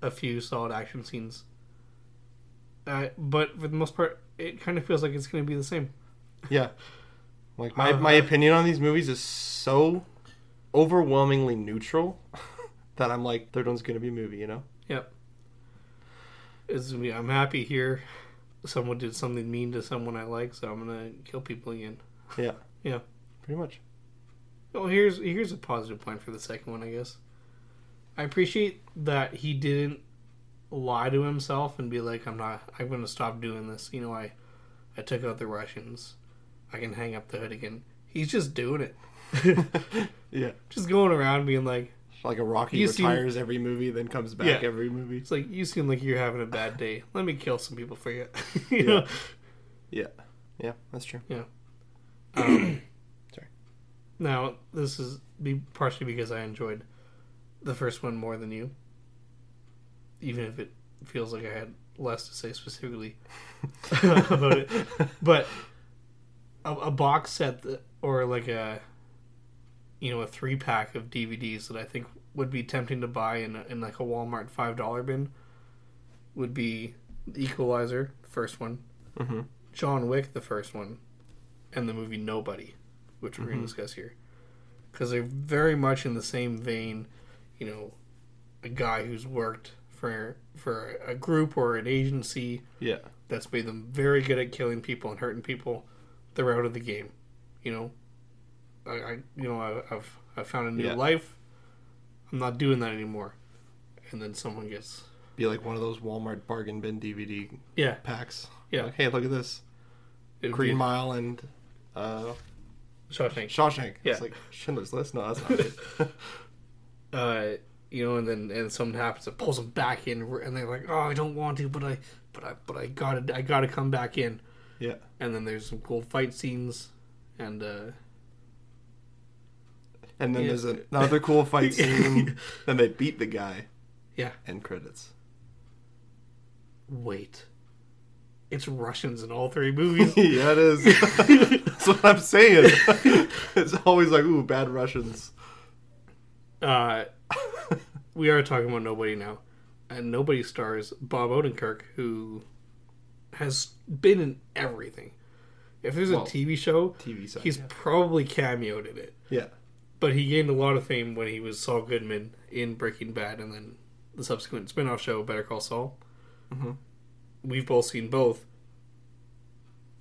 a 0.00 0.10
few 0.10 0.40
solid 0.40 0.72
action 0.72 1.04
scenes, 1.04 1.44
uh, 2.86 3.08
but 3.18 3.58
for 3.60 3.68
the 3.68 3.76
most 3.76 3.94
part, 3.96 4.20
it 4.38 4.60
kind 4.60 4.78
of 4.78 4.84
feels 4.84 5.02
like 5.02 5.12
it's 5.12 5.26
going 5.26 5.44
to 5.44 5.48
be 5.48 5.54
the 5.56 5.64
same. 5.64 5.90
Yeah, 6.50 6.68
like 7.58 7.76
my 7.76 7.92
Uh, 7.92 7.96
my 7.98 8.12
opinion 8.12 8.52
on 8.52 8.64
these 8.64 8.80
movies 8.80 9.08
is 9.08 9.20
so 9.20 10.04
overwhelmingly 10.74 11.54
neutral 11.54 12.18
that 12.96 13.10
I'm 13.10 13.22
like, 13.24 13.52
third 13.52 13.66
one's 13.66 13.82
gonna 13.82 14.00
be 14.00 14.08
a 14.08 14.12
movie, 14.12 14.38
you 14.38 14.46
know? 14.46 14.62
Yep. 14.88 15.12
It's, 16.68 16.92
I'm 16.92 17.28
happy 17.28 17.64
here. 17.64 18.02
Someone 18.64 18.98
did 18.98 19.14
something 19.14 19.50
mean 19.50 19.72
to 19.72 19.82
someone 19.82 20.16
I 20.16 20.22
like, 20.24 20.54
so 20.54 20.72
I'm 20.72 20.86
gonna 20.86 21.10
kill 21.24 21.40
people 21.40 21.72
again. 21.72 21.98
Yeah, 22.38 22.52
Yeah. 22.82 23.00
pretty 23.42 23.60
much. 23.60 23.80
Well, 24.72 24.86
here's 24.86 25.18
here's 25.18 25.52
a 25.52 25.56
positive 25.56 26.00
point 26.00 26.22
for 26.22 26.30
the 26.30 26.40
second 26.40 26.72
one, 26.72 26.82
I 26.82 26.90
guess. 26.90 27.18
I 28.16 28.22
appreciate 28.24 28.82
that 29.04 29.34
he 29.34 29.54
didn't 29.54 30.00
lie 30.70 31.10
to 31.10 31.22
himself 31.22 31.78
and 31.78 31.90
be 31.90 32.00
like, 32.00 32.26
"I'm 32.26 32.36
not. 32.36 32.62
I'm 32.78 32.88
going 32.88 33.00
to 33.02 33.08
stop 33.08 33.40
doing 33.40 33.68
this." 33.68 33.90
You 33.92 34.00
know, 34.02 34.12
I 34.12 34.32
I 34.96 35.02
took 35.02 35.24
out 35.24 35.38
the 35.38 35.46
Russians. 35.46 36.14
I 36.72 36.78
can 36.78 36.94
hang 36.94 37.14
up 37.14 37.28
the 37.28 37.38
hood 37.38 37.52
again. 37.52 37.82
He's 38.06 38.28
just 38.30 38.52
doing 38.54 38.80
it, 38.82 38.94
yeah, 40.30 40.50
just 40.70 40.88
going 40.88 41.12
around 41.12 41.46
being 41.46 41.64
like, 41.64 41.92
like 42.24 42.38
a 42.38 42.44
Rocky 42.44 42.78
You 42.78 42.88
seem- 42.88 43.06
retires 43.06 43.36
every 43.38 43.56
movie, 43.58 43.90
then 43.90 44.08
comes 44.08 44.34
back 44.34 44.46
Yeah. 44.62 44.68
every 44.68 44.90
movie. 44.90 45.16
"It's 45.18 45.30
like 45.30 45.50
you 45.50 45.64
seem 45.64 45.88
like 45.88 46.02
you're 46.02 46.18
having 46.18 46.42
a 46.42 46.46
bad 46.46 46.76
day. 46.76 47.04
Let 47.14 47.24
me 47.24 47.34
kill 47.34 47.58
some 47.58 47.76
people 47.76 47.96
for 47.96 48.10
you." 48.10 48.28
you 48.70 48.78
Yeah. 48.78 48.84
know. 48.84 49.06
Yeah, 49.90 50.06
yeah, 50.58 50.72
that's 50.92 51.04
true. 51.04 51.20
Um, 52.34 52.80
Sorry. 53.34 53.46
Now, 54.18 54.54
this 54.72 54.98
is 54.98 55.20
be 55.42 55.56
partially 55.74 56.06
because 56.06 56.32
I 56.32 56.42
enjoyed 56.44 56.82
the 57.64 57.74
first 57.74 58.02
one 58.02 58.16
more 58.16 58.36
than 58.36 58.50
you, 58.50 58.70
even 60.20 60.44
if 60.44 60.58
it 60.58 60.72
feels 61.04 61.32
like 61.32 61.44
I 61.44 61.52
had 61.52 61.74
less 61.98 62.28
to 62.28 62.34
say 62.34 62.52
specifically 62.52 63.16
about 64.02 64.58
it. 64.58 64.70
But 65.20 65.46
a, 66.64 66.72
a 66.74 66.90
box 66.90 67.30
set 67.32 67.62
that, 67.62 67.82
or 68.02 68.24
like 68.24 68.48
a 68.48 68.80
you 70.00 70.10
know 70.10 70.20
a 70.20 70.26
three 70.26 70.56
pack 70.56 70.94
of 70.94 71.10
DVDs 71.10 71.68
that 71.68 71.76
I 71.76 71.84
think 71.84 72.06
would 72.34 72.50
be 72.50 72.62
tempting 72.62 73.00
to 73.02 73.06
buy 73.06 73.36
in 73.38 73.56
a, 73.56 73.64
in 73.68 73.80
like 73.80 74.00
a 74.00 74.04
Walmart 74.04 74.48
five 74.50 74.76
dollar 74.76 75.02
bin 75.02 75.30
would 76.34 76.54
be 76.54 76.94
The 77.26 77.44
Equalizer, 77.44 78.12
first 78.28 78.58
one, 78.58 78.78
hmm 79.18 79.42
John 79.72 80.08
Wick, 80.08 80.32
the 80.32 80.40
first 80.40 80.74
one, 80.74 80.98
and 81.74 81.88
the 81.88 81.94
movie 81.94 82.16
Nobody, 82.16 82.74
which 83.20 83.38
we're 83.38 83.46
going 83.46 83.58
Mhm. 83.58 83.62
to 83.62 83.66
discuss 83.66 83.92
here, 83.94 84.14
because 84.90 85.10
they're 85.10 85.22
very 85.22 85.74
much 85.76 86.04
in 86.06 86.14
the 86.14 86.22
same 86.22 86.56
vein. 86.58 87.06
You 87.62 87.70
know, 87.70 87.92
a 88.64 88.68
guy 88.68 89.04
who's 89.06 89.24
worked 89.24 89.70
for 89.88 90.36
for 90.56 90.98
a 91.06 91.14
group 91.14 91.56
or 91.56 91.76
an 91.76 91.86
agency 91.86 92.62
Yeah, 92.80 92.96
that's 93.28 93.52
made 93.52 93.66
them 93.66 93.86
very 93.92 94.20
good 94.20 94.36
at 94.36 94.50
killing 94.50 94.80
people 94.80 95.12
and 95.12 95.20
hurting 95.20 95.42
people. 95.42 95.86
They're 96.34 96.58
out 96.58 96.64
of 96.64 96.74
the 96.74 96.80
game. 96.80 97.10
You 97.62 97.72
know, 97.72 97.90
I, 98.84 98.90
I 98.90 99.12
you 99.36 99.44
know 99.44 99.60
I, 99.60 99.94
I've 99.94 100.18
I 100.36 100.42
found 100.42 100.66
a 100.66 100.70
new 100.72 100.86
Yeah. 100.88 100.94
life. 100.94 101.36
I'm 102.32 102.38
not 102.40 102.58
doing 102.58 102.80
that 102.80 102.90
anymore. 102.92 103.36
And 104.10 104.20
then 104.20 104.34
someone 104.34 104.68
gets 104.68 105.04
be 105.36 105.46
like 105.46 105.64
one 105.64 105.76
of 105.76 105.80
those 105.80 105.98
Walmart 105.98 106.44
bargain 106.48 106.80
bin 106.80 106.98
DVD 106.98 107.48
yeah 107.76 107.94
packs. 108.02 108.48
yeah 108.72 108.82
Like, 108.86 108.94
hey, 108.94 109.06
look 109.08 109.24
at 109.24 109.30
this 109.30 109.62
it 110.40 110.48
would 110.48 110.56
Green 110.56 110.72
be 110.72 110.78
Mile 110.78 111.12
and 111.12 111.40
uh, 111.94 112.32
Shawshank. 113.12 113.50
Shawshank. 113.50 113.94
Yeah. 114.02 114.12
It's 114.14 114.20
like 114.20 114.34
Schindler's 114.50 114.92
List. 114.92 115.14
No, 115.14 115.32
that's 115.32 115.48
not 115.48 115.60
it. 115.60 115.72
uh, 117.12 117.46
you 117.90 118.04
know, 118.04 118.16
and 118.16 118.26
then 118.26 118.50
and 118.52 118.72
something 118.72 118.98
happens, 118.98 119.26
it 119.26 119.36
pulls 119.38 119.56
them 119.56 119.70
back 119.70 120.06
in, 120.08 120.22
and 120.22 120.56
they're 120.56 120.68
like, 120.68 120.86
"Oh, 120.88 121.00
I 121.00 121.14
don't 121.14 121.34
want 121.34 121.58
to, 121.58 121.68
but 121.68 121.84
I, 121.84 121.98
but 122.32 122.44
I, 122.44 122.52
but 122.66 122.76
I 122.76 122.86
gotta, 122.86 123.34
I 123.36 123.42
gotta 123.42 123.68
come 123.68 123.90
back 123.90 124.16
in." 124.18 124.40
yeah, 124.78 124.94
And 125.20 125.34
then 125.34 125.44
there's 125.44 125.66
some 125.68 125.78
cool 125.78 126.02
fight 126.02 126.34
scenes, 126.34 126.88
and 127.38 127.62
uh, 127.62 127.92
and 130.18 130.34
then 130.34 130.42
Yeah. 130.42 130.48
there's 130.48 130.64
another 130.64 131.20
cool 131.20 131.44
fight 131.44 131.74
scene. 131.74 132.36
then 132.66 132.76
they 132.76 132.88
beat 132.88 133.18
the 133.18 133.26
guy. 133.26 133.66
Yeah. 134.16 134.30
End 134.46 134.62
credits. 134.64 135.10
wait, 136.88 137.46
it's 138.50 138.68
Russians 138.68 139.22
in 139.22 139.32
all 139.32 139.48
three 139.48 139.72
movies. 139.72 140.12
yeah, 140.16 140.52
it 140.52 140.58
is. 140.58 140.84
That's 141.64 141.86
what 141.86 142.04
I'm 142.04 142.18
saying. 142.18 142.70
it's 143.56 143.74
always 143.86 144.10
like, 144.10 144.24
ooh, 144.24 144.42
bad 144.42 144.68
Russians. 144.68 145.32
Uh, 146.62 147.04
we 148.14 148.28
are 148.30 148.42
talking 148.42 148.68
about 148.68 148.82
nobody 148.82 149.14
now, 149.14 149.38
and 149.90 150.10
nobody 150.10 150.42
stars 150.42 150.92
Bob 151.00 151.30
Odenkirk, 151.30 151.82
who 151.96 152.42
has 153.34 153.72
been 154.00 154.20
in 154.20 154.40
everything. 154.54 155.12
If 155.82 155.94
there's 155.94 156.10
a 156.10 156.16
TV 156.18 156.56
show, 156.56 156.90
TV 157.00 157.28
side. 157.28 157.42
he's 157.42 157.58
yeah. 157.58 157.64
probably 157.68 158.24
cameoed 158.24 158.88
in 158.90 158.96
it. 158.98 159.14
yeah. 159.30 159.46
But 159.98 160.14
he 160.14 160.26
gained 160.28 160.50
a 160.50 160.52
lot 160.52 160.76
of 160.76 160.84
fame 160.84 161.14
when 161.14 161.28
he 161.28 161.38
was 161.38 161.60
Saul 161.60 161.82
Goodman 161.82 162.34
in 162.50 162.74
Breaking 162.74 163.12
Bad 163.12 163.38
and 163.38 163.52
then 163.54 163.76
the 164.16 164.24
subsequent 164.24 164.68
spin 164.68 164.88
off 164.88 165.00
show, 165.00 165.22
Better 165.22 165.44
Call 165.44 165.60
Saul. 165.60 165.96
Mhm. 166.52 166.76
We've 167.44 167.66
both 167.66 167.84
seen 167.86 168.08
both. 168.08 168.44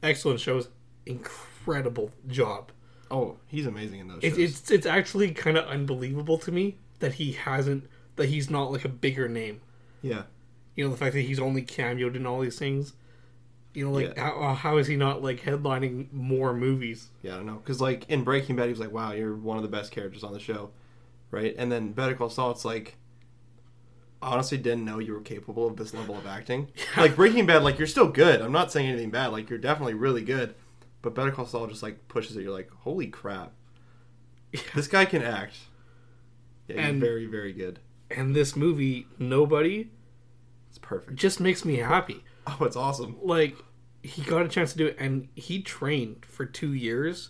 Excellent 0.02 0.40
shows. 0.40 0.70
Incredible 1.06 2.12
job. 2.28 2.72
Oh, 3.12 3.38
he's 3.48 3.66
amazing 3.68 4.00
in 4.00 4.08
those 4.08 4.20
It, 4.24 4.30
shows. 4.32 4.40
it's 4.40 4.72
it's 4.72 4.86
actually 4.88 5.32
kind 5.32 5.58
of 5.58 5.66
unbelievable 5.68 6.38
to 6.40 6.52
me 6.52 6.78
that 7.00 7.14
he 7.16 7.34
hasn't 7.34 7.88
that 8.16 8.30
he's 8.30 8.50
not 8.50 8.72
like 8.72 8.86
a 8.86 8.90
bigger 8.90 9.28
name. 9.28 9.62
yeah. 10.02 10.24
You 10.76 10.86
know 10.86 10.92
the 10.92 10.98
fact 10.98 11.14
that 11.16 11.22
he's 11.22 11.40
only 11.40 11.64
cameoed 11.64 12.16
in 12.16 12.26
all 12.26 12.40
these 12.40 12.58
things. 12.58 12.94
You 13.74 13.86
know, 13.86 13.92
like 13.92 14.16
Yeah. 14.16 14.24
how, 14.24 14.42
uh, 14.42 14.54
how 14.56 14.78
is 14.78 14.88
he 14.88 14.96
not 14.96 15.22
like 15.22 15.42
headlining 15.42 16.12
more 16.14 16.54
movies? 16.54 17.10
Yeah, 17.22 17.34
I 17.34 17.38
don't 17.38 17.46
know. 17.46 17.56
Because, 17.56 17.82
like, 17.82 18.10
in 18.10 18.24
Breaking 18.24 18.56
Bad, 18.56 18.66
he 18.66 18.70
was 18.72 18.80
like, 18.80 18.92
wow, 18.92 19.12
you're 19.12 19.36
one 19.36 19.58
of 19.58 19.64
the 19.64 19.70
best 19.70 19.92
characters 19.92 20.24
on 20.24 20.32
the 20.34 20.40
show. 20.40 20.70
Right? 21.30 21.54
And 21.58 21.70
then 21.72 21.92
Better 21.92 22.14
Call 22.16 22.30
Saul, 22.30 22.52
it's 22.52 22.64
like, 22.66 22.96
honestly 24.22 24.58
didn't 24.58 24.86
know 24.86 25.00
you 25.00 25.14
were 25.14 25.22
capable 25.22 25.68
of 25.68 25.78
this 25.78 25.94
level 25.94 26.18
of 26.18 26.26
acting. 26.28 26.68
Like, 26.98 27.16
Breaking 27.16 27.46
Bad, 27.46 27.64
like, 27.64 27.78
you're 27.78 27.88
still 27.88 28.08
good. 28.08 28.42
I'm 28.42 28.52
not 28.52 28.72
saying 28.72 28.88
anything 28.90 29.10
bad. 29.10 29.28
Like, 29.28 29.50
you're 29.50 29.60
definitely 29.60 29.94
really 29.96 30.24
good. 30.24 30.54
But 31.02 31.16
Better 31.16 31.32
Call 31.32 31.46
Saul 31.46 31.68
just, 31.68 31.82
like, 31.84 32.08
pushes 32.08 32.36
it. 32.38 32.44
You're 32.44 32.52
like, 32.54 32.70
holy 32.72 33.08
crap. 33.08 33.54
This 34.76 34.88
guy 34.88 35.06
can 35.06 35.24
act. 35.24 35.56
Yeah, 36.68 36.88
he's 36.92 37.00
very, 37.00 37.26
very 37.26 37.54
good. 37.54 37.80
And 38.10 38.36
this 38.36 38.56
movie, 38.56 39.08
nobody, 39.18 39.90
It's 40.70 40.78
perfect. 40.78 41.16
just 41.16 41.40
makes 41.40 41.64
me 41.66 41.78
happy. 41.78 42.24
Oh, 42.46 42.58
it's 42.62 42.76
awesome. 42.76 43.18
like 43.22 43.56
he 44.04 44.22
got 44.24 44.46
a 44.46 44.50
chance 44.50 44.72
to 44.74 44.78
do 44.80 44.88
it 44.88 44.96
and 45.00 45.28
he 45.36 45.62
trained 45.62 46.26
for 46.26 46.44
two 46.46 46.74
years 46.74 47.30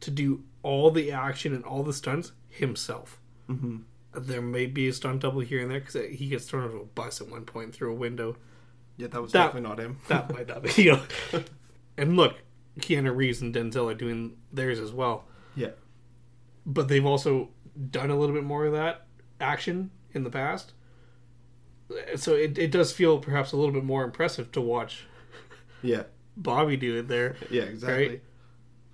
to 0.00 0.10
do 0.10 0.42
all 0.62 0.90
the 0.90 1.12
action 1.12 1.54
and 1.54 1.62
all 1.64 1.82
the 1.82 1.92
stunts 1.92 2.32
himself 2.48 3.20
hmm 3.48 3.76
there 4.14 4.40
may 4.40 4.64
be 4.64 4.88
a 4.88 4.92
stunt 4.94 5.20
double 5.20 5.40
here 5.40 5.60
and 5.60 5.70
there 5.70 5.78
because 5.80 5.94
he 6.16 6.28
gets 6.30 6.46
thrown 6.46 6.64
into 6.64 6.78
a 6.78 6.84
bus 6.86 7.20
at 7.20 7.28
one 7.28 7.44
point 7.44 7.74
through 7.74 7.92
a 7.92 7.94
window 7.94 8.34
Yeah, 8.96 9.08
that 9.08 9.20
was 9.20 9.32
That- 9.32 9.48
definitely 9.52 9.68
not 9.68 9.78
him. 9.78 9.98
that 10.08 10.32
might 10.32 10.48
not 10.48 10.62
be 10.62 10.82
you 10.84 10.92
know 10.92 11.02
and 11.98 12.16
look 12.16 12.34
keanu 12.80 13.14
reeves 13.14 13.40
and 13.42 13.54
denzel 13.54 13.90
are 13.90 13.94
doing 13.94 14.36
theirs 14.52 14.78
as 14.78 14.92
well 14.92 15.24
Yeah. 15.54 15.70
but 16.64 16.88
they've 16.88 17.04
also 17.06 17.50
done 17.90 18.10
a 18.10 18.16
little 18.18 18.34
bit 18.34 18.44
more 18.44 18.66
of 18.66 18.72
that 18.72 19.06
action 19.40 19.90
in 20.12 20.24
the 20.24 20.30
past 20.30 20.72
so 22.16 22.34
it, 22.34 22.58
it 22.58 22.70
does 22.72 22.92
feel 22.92 23.18
perhaps 23.18 23.52
a 23.52 23.56
little 23.56 23.72
bit 23.72 23.84
more 23.84 24.02
impressive 24.04 24.50
to 24.52 24.60
watch 24.60 25.04
Yeah. 25.82 26.04
bobby 26.36 26.76
do 26.76 26.98
it 26.98 27.08
there 27.08 27.36
Yeah, 27.50 27.62
exactly. 27.64 28.08
Right? 28.08 28.22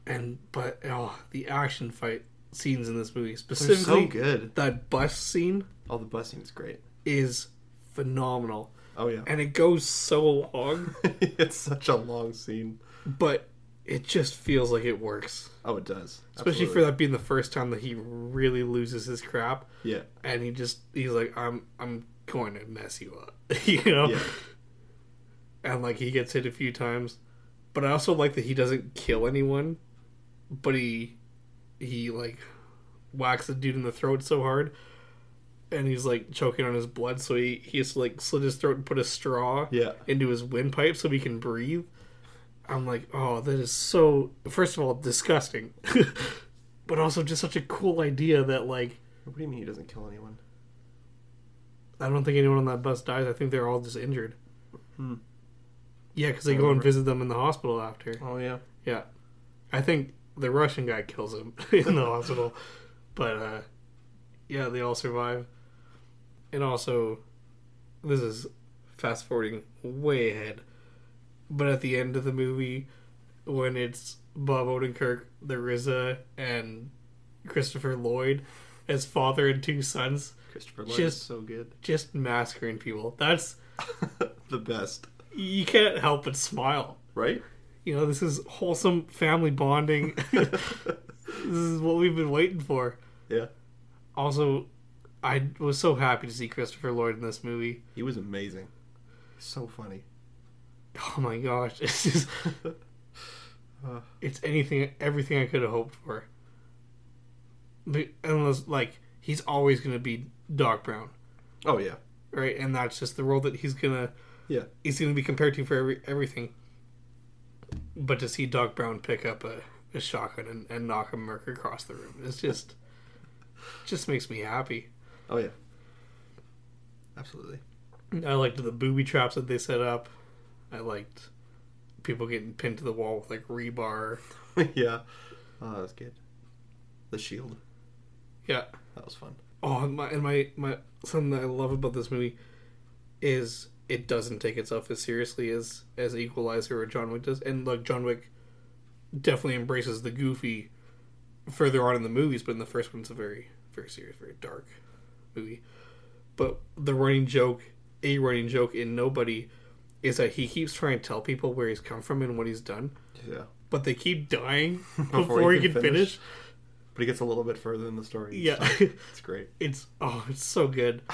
and 0.07 0.39
but 0.51 0.81
oh, 0.85 1.17
the 1.31 1.47
action 1.49 1.91
fight 1.91 2.25
scenes 2.51 2.89
in 2.89 2.99
this 2.99 3.15
movie, 3.15 3.37
specifically 3.37 3.85
so 3.85 4.07
good. 4.09 4.55
that 4.57 4.91
bus 4.91 5.17
scene. 5.17 5.65
Oh, 5.89 5.97
the 5.97 6.05
bus 6.05 6.31
scene 6.31 6.41
is 6.43 6.51
great. 6.51 6.81
is 7.07 7.47
phenomenal. 7.95 8.73
Oh 8.97 9.07
yeah, 9.07 9.21
And 9.29 9.41
it 9.41 9.55
goes 9.55 9.87
so 9.87 10.51
long, 10.53 10.95
it's 11.21 11.57
such 11.57 11.89
a 11.89 11.95
long 11.95 12.33
scene. 12.35 12.81
but 13.07 13.49
it 13.85 14.05
just 14.05 14.35
feels 14.35 14.71
like 14.71 14.85
it 14.85 15.01
works. 15.01 15.51
Oh, 15.65 15.77
it 15.77 15.85
does. 15.85 16.21
Especially 16.37 16.67
for 16.67 16.81
that 16.83 16.97
being 16.97 17.13
the 17.13 17.19
first 17.19 17.53
time 17.53 17.71
that 17.71 17.81
he 17.81 17.95
really 17.95 18.63
loses 18.63 19.07
his 19.07 19.21
crap 19.21 19.65
Yeah, 19.83 20.01
and 20.23 20.43
he 20.43 20.51
just 20.51 20.79
he's 20.95 21.11
like, 21.11 21.37
I'm 21.37 21.67
I'm 21.79 22.07
going 22.27 22.55
to 22.55 22.65
mess 22.67 23.01
you 23.01 23.17
up. 23.21 23.35
you 23.65 23.83
know? 23.85 24.07
yeah, 24.07 24.19
And 25.65 25.83
like 25.83 25.97
he 25.97 26.11
gets 26.11 26.33
hit 26.33 26.47
a 26.47 26.51
few 26.51 26.73
times. 26.73 27.19
But 27.75 27.85
I 27.85 27.91
also 27.91 28.13
like 28.15 28.35
that 28.35 28.45
he 28.45 28.55
doesn't 28.55 28.95
kill 28.95 29.27
anyone, 29.27 29.79
but 30.51 30.75
he 30.75 31.17
he 31.81 32.11
like 32.11 32.39
whacks 33.13 33.47
the 33.47 33.55
dude 33.55 33.75
in 33.75 33.83
the 33.83 33.93
throat 33.93 34.23
so 34.23 34.43
hard 34.43 34.73
and 35.73 35.87
he's 35.87 36.05
like 36.05 36.31
choking 36.31 36.65
on 36.65 36.75
his 36.75 36.87
blood 36.87 37.21
so 37.21 37.35
he, 37.35 37.61
he 37.65 37.79
has 37.79 37.95
to 37.95 37.99
like 37.99 38.21
slit 38.21 38.43
his 38.43 38.57
throat 38.57 38.77
and 38.77 38.87
put 38.87 38.99
a 38.99 39.05
straw 39.05 39.67
yeah. 39.71 39.93
into 40.07 40.29
his 40.29 40.43
windpipe 40.43 40.97
so 40.97 41.09
he 41.09 41.19
can 41.19 41.39
breathe. 41.39 41.85
I'm 42.73 42.87
like, 42.87 43.09
oh, 43.13 43.41
that 43.41 43.61
is 43.61 43.71
so. 43.73 44.31
First 44.49 44.77
of 44.77 44.83
all, 44.83 44.95
disgusting, 44.95 45.75
but 46.87 46.99
also 46.99 47.23
just 47.23 47.41
such 47.41 47.57
a 47.57 47.63
cool 47.63 48.01
idea 48.01 48.43
that 48.43 48.67
like 48.67 48.99
What 49.25 49.37
do 49.37 49.43
you 49.43 49.49
mean 49.49 49.59
he 49.59 49.65
doesn't 49.65 49.89
kill 49.89 50.09
anyone? 50.09 50.39
I 52.01 52.09
don't 52.09 52.25
think 52.25 52.37
anyone 52.37 52.59
on 52.59 52.65
that 52.65 52.83
bus 52.83 53.03
dies. 53.03 53.27
I 53.27 53.33
think 53.33 53.51
they're 53.51 53.69
all 53.69 53.81
just 53.81 53.97
injured. 53.97 54.35
Hmm. 54.97 55.15
Yeah, 56.15 56.29
because 56.29 56.45
they 56.45 56.57
go 56.57 56.71
and 56.71 56.83
visit 56.83 57.05
them 57.05 57.23
in 57.23 57.29
the 57.29 57.35
hospital 57.35 57.81
after. 57.81 58.15
Oh 58.23 58.37
yeah. 58.37 58.59
Yeah, 58.85 59.03
I 59.73 59.81
think 59.81 60.15
the 60.37 60.51
Russian 60.51 60.87
guy 60.87 61.03
kills 61.03 61.35
him 61.35 61.55
in 61.73 61.95
the 61.95 62.05
hospital, 62.05 62.55
but 63.15 63.37
uh, 63.37 63.61
yeah, 64.49 64.69
they 64.69 64.81
all 64.81 64.95
survive. 64.95 65.47
And 66.53 66.63
also, 66.63 67.21
this 68.05 68.21
is 68.21 68.47
fast 68.99 69.25
forwarding 69.25 69.63
way 69.83 70.31
ahead, 70.33 70.61
but 71.53 71.69
at 71.69 71.81
the 71.83 71.97
end 71.97 72.17
of 72.17 72.25
the 72.25 72.33
movie, 72.33 72.89
when 73.45 73.77
it's 73.77 74.17
Bob 74.35 74.67
Odenkirk, 74.67 75.25
the 75.41 75.55
RZA, 75.57 76.19
and 76.37 76.91
Christopher 77.47 77.97
Lloyd 77.97 78.43
as 78.89 79.05
father 79.05 79.49
and 79.49 79.63
two 79.63 79.83
sons, 79.83 80.33
Christopher 80.51 80.83
Lloyd 80.85 80.97
Just- 80.97 81.17
is 81.19 81.23
so 81.23 81.41
good. 81.41 81.73
just 81.83 82.15
massacring 82.15 82.79
people. 82.79 83.15
That's 83.19 83.57
the 84.49 84.59
best, 84.59 85.07
you 85.35 85.65
can't 85.65 85.99
help 85.99 86.25
but 86.25 86.37
smile. 86.37 86.97
right? 87.15 87.43
You 87.85 87.97
know, 87.97 88.07
this 88.07 88.23
is 88.23 88.41
wholesome 88.47 89.07
family 89.07 89.51
bonding. 89.51 90.15
this 90.33 90.61
is 91.45 91.81
what 91.81 91.97
we've 91.97 92.15
been 92.17 92.31
waiting 92.31 92.61
for. 92.61 92.97
yeah. 93.29 93.47
Also, 94.17 94.67
I 95.25 95.49
was 95.59 95.79
so 95.79 95.95
happy 95.95 96.27
to 96.27 96.33
see 96.33 96.49
Christopher 96.49 96.93
Lloyd 96.93 97.17
in 97.17 97.23
this 97.23 97.43
movie. 97.43 97.83
He 97.95 98.03
was 98.03 98.17
amazing. 98.17 98.69
So 99.39 99.67
funny. 99.67 100.03
Oh 100.99 101.21
my 101.21 101.39
gosh, 101.39 101.77
it's 101.81 102.03
just 102.05 102.29
it's 104.21 104.41
anything, 104.45 104.91
everything 105.01 105.39
I 105.43 105.47
could 105.47 105.63
have 105.63 105.71
hoped 105.71 105.95
for. 106.05 106.25
But 107.87 108.09
unless, 108.23 108.69
like, 108.69 109.01
he's 109.21 109.41
always 109.43 109.81
going 109.81 109.95
to 109.95 109.99
be 109.99 110.27
Doc 110.55 110.85
Brown, 110.85 111.09
oh 111.67 111.79
yeah. 111.79 111.95
right? 112.31 112.57
And 112.57 112.75
that's 112.75 112.99
just 113.01 113.17
the 113.17 113.25
role 113.25 113.41
that 113.41 113.57
he's 113.57 113.75
gonna, 113.75 114.11
Yeah. 114.49 114.65
he's 114.85 115.01
gonna 115.01 115.15
be 115.15 115.23
compared 115.23 115.55
to 115.55 115.65
for 115.65 115.77
every, 115.77 116.01
everything. 116.07 116.55
But 117.97 118.21
to 118.21 118.29
see 118.29 118.47
Doc 118.47 118.75
Brown 118.77 119.01
pick 119.01 119.27
up 119.27 119.43
a, 119.45 119.63
a 119.95 120.01
shotgun 120.01 120.47
and, 120.47 120.67
and 120.71 120.87
knock 120.87 121.13
a 121.13 121.17
merc 121.17 121.49
across 121.49 121.83
the 121.85 121.95
room, 121.95 122.15
it's 122.25 122.37
just, 122.41 122.75
just 123.87 124.07
makes 124.09 124.31
me 124.31 124.41
happy. 124.41 124.91
Oh 125.29 125.39
yeah. 125.39 125.49
Absolutely. 127.17 127.59
I 128.27 128.35
liked 128.35 128.63
the 128.63 128.71
booby 128.71 129.05
traps 129.05 129.35
that 129.35 129.49
they 129.49 129.59
set 129.59 129.81
up. 129.81 130.09
I 130.73 130.79
liked 130.79 131.29
people 132.03 132.27
getting 132.27 132.55
pinned 132.55 132.79
to 132.79 132.85
the 132.85 132.93
wall 132.93 133.19
with 133.19 133.31
like 133.31 133.47
rebar. 133.49 134.19
yeah. 134.75 135.01
Oh, 135.61 135.73
that 135.73 135.83
was 135.83 135.93
good. 135.93 136.15
The 137.11 137.19
shield. 137.19 137.57
Yeah. 138.47 138.65
That 138.95 139.05
was 139.05 139.15
fun. 139.15 139.37
Oh, 139.63 139.85
and 139.85 139.95
my 139.95 140.11
and 140.11 140.23
my 140.23 140.49
my 140.57 140.79
something 141.05 141.31
that 141.31 141.43
I 141.43 141.47
love 141.47 141.73
about 141.73 141.93
this 141.93 142.11
movie 142.11 142.37
is 143.21 143.69
it 143.89 144.09
doesn't 144.09 144.41
take 144.41 144.57
itself 144.57 144.91
as 144.91 145.01
seriously 145.01 145.51
as 145.51 145.83
as 145.97 146.17
Equalizer 146.17 146.81
or 146.81 146.87
John 146.87 147.13
Wick 147.13 147.23
does, 147.23 147.41
and 147.41 147.67
like 147.67 147.85
John 147.85 148.05
Wick 148.05 148.31
definitely 149.19 149.57
embraces 149.57 150.03
the 150.03 150.11
goofy 150.11 150.71
further 151.51 151.87
on 151.87 151.97
in 151.97 152.03
the 152.03 152.09
movies, 152.09 152.43
but 152.43 152.53
in 152.53 152.59
the 152.59 152.67
first 152.67 152.93
one 152.93 153.03
it's 153.03 153.11
a 153.11 153.15
very 153.15 153.49
very 153.73 153.89
serious, 153.89 154.17
very 154.17 154.35
dark 154.41 154.67
movie. 155.35 155.63
But 156.37 156.61
the 156.77 156.95
running 156.95 157.27
joke, 157.27 157.63
a 158.03 158.19
running 158.19 158.49
joke 158.49 158.75
in 158.75 158.97
Nobody, 158.97 159.49
is 160.03 160.17
that 160.17 160.33
he 160.33 160.49
keeps 160.49 160.73
trying 160.73 160.99
to 160.99 161.05
tell 161.05 161.21
people 161.21 161.53
where 161.53 161.69
he's 161.69 161.81
come 161.81 162.03
from 162.03 162.23
and 162.23 162.37
what 162.37 162.47
he's 162.47 162.61
done, 162.61 162.91
Yeah. 163.29 163.43
but 163.71 163.85
they 163.85 163.95
keep 163.95 164.29
dying 164.29 164.77
Before 164.97 165.21
before, 165.23 165.53
he 165.53 165.61
he 165.61 165.69
can 165.69 165.75
finish. 165.81 165.93
finish. 165.93 166.19
But 166.95 167.01
he 167.03 167.07
gets 167.07 167.21
a 167.21 167.25
little 167.25 167.45
bit 167.45 167.57
further 167.57 167.87
in 167.89 167.97
the 167.97 168.05
story. 168.05 168.39
Yeah, 168.39 168.57
time. 168.57 168.95
It's 169.11 169.21
great. 169.23 169.49
it's 169.61 169.87
oh, 170.01 170.25
it's 170.29 170.45
so 170.45 170.67
good. 170.69 171.03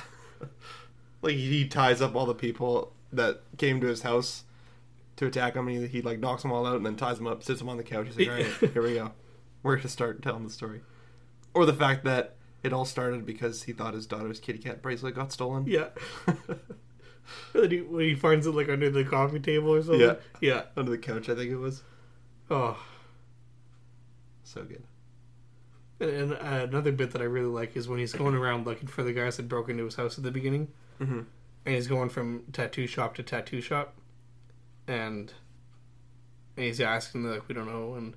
Like 1.20 1.35
he 1.35 1.66
ties 1.66 2.01
up 2.01 2.14
all 2.14 2.27
the 2.27 2.35
people 2.35 2.92
that 3.12 3.40
came 3.57 3.81
to 3.81 3.88
his 3.88 4.03
house 4.03 4.44
to 5.16 5.27
attack 5.27 5.57
him. 5.57 5.66
And 5.66 5.77
he, 5.83 5.87
he 5.88 6.01
like 6.03 6.20
knocks 6.20 6.42
them 6.42 6.53
all 6.53 6.64
out 6.64 6.77
and 6.77 6.87
then 6.87 6.94
ties 6.94 7.16
them 7.18 7.27
up, 7.27 7.42
sits 7.42 7.59
them 7.59 7.68
on 7.68 7.77
the 7.77 7.83
couch. 7.83 8.07
He's 8.07 8.18
like, 8.18 8.29
"All 8.29 8.35
right, 8.35 8.72
here 8.72 8.83
we 8.83 8.94
go. 8.94 9.11
We're 9.64 9.74
gonna 9.77 9.88
start 9.88 10.22
telling 10.22 10.44
the 10.44 10.51
story." 10.53 10.81
Or 11.55 11.66
the 11.66 11.72
fact 11.74 12.05
that 12.05 12.37
it 12.62 12.72
all 12.72 12.85
started 12.85 13.27
because 13.27 13.64
he 13.64 13.72
thought 13.72 13.94
his 13.94 14.07
daughter's 14.07 14.38
kitty 14.38 14.61
cat 14.61 14.81
bracelet 14.81 15.16
got 15.16 15.33
stolen. 15.33 15.66
Yeah. 15.66 15.88
when, 17.53 17.71
he, 17.71 17.81
when 17.81 18.05
he 18.05 18.14
finds 18.14 18.47
it 18.47 18.53
like 18.55 18.69
under 18.69 18.91
the 18.91 19.05
coffee 19.05 19.41
table 19.41 19.75
or 19.75 19.83
something. 19.83 20.01
Yeah. 20.01 20.14
Yeah. 20.41 20.62
Under 20.77 20.91
the 20.91 20.99
couch, 20.99 21.29
I 21.29 21.35
think 21.35 21.51
it 21.51 21.57
was. 21.57 21.83
Oh, 22.51 22.79
So 24.43 24.62
good. 24.64 24.83
and, 26.01 26.11
and 26.11 26.33
uh, 26.33 26.67
another 26.69 26.93
bit 26.93 27.11
that 27.12 27.21
I 27.21 27.27
really 27.27 27.49
like 27.51 27.77
is 27.77 27.88
when 27.88 27.99
he's 27.99 28.12
going 28.12 28.35
around 28.35 28.67
looking 28.67 28.88
for 28.88 29.03
the 29.03 29.12
guys 29.12 29.37
that 29.37 29.49
broke 29.49 29.69
into 29.69 29.85
his 29.85 29.97
house 29.97 30.17
at 30.19 30.25
the 30.25 30.31
beginning, 30.31 30.69
Mm-hmm. 31.01 31.21
and 31.67 31.75
he's 31.75 31.87
going 31.87 32.09
from 32.09 32.43
tattoo 32.53 32.87
shop 32.88 33.14
to 33.17 33.23
tattoo 33.23 33.61
shop, 33.61 33.95
and, 34.88 35.33
and 36.57 36.67
he's 36.67 36.81
asking 36.81 37.23
them 37.23 37.33
like 37.33 37.47
we 37.49 37.55
don't 37.55 37.67
know, 37.69 37.95
and 37.95 38.14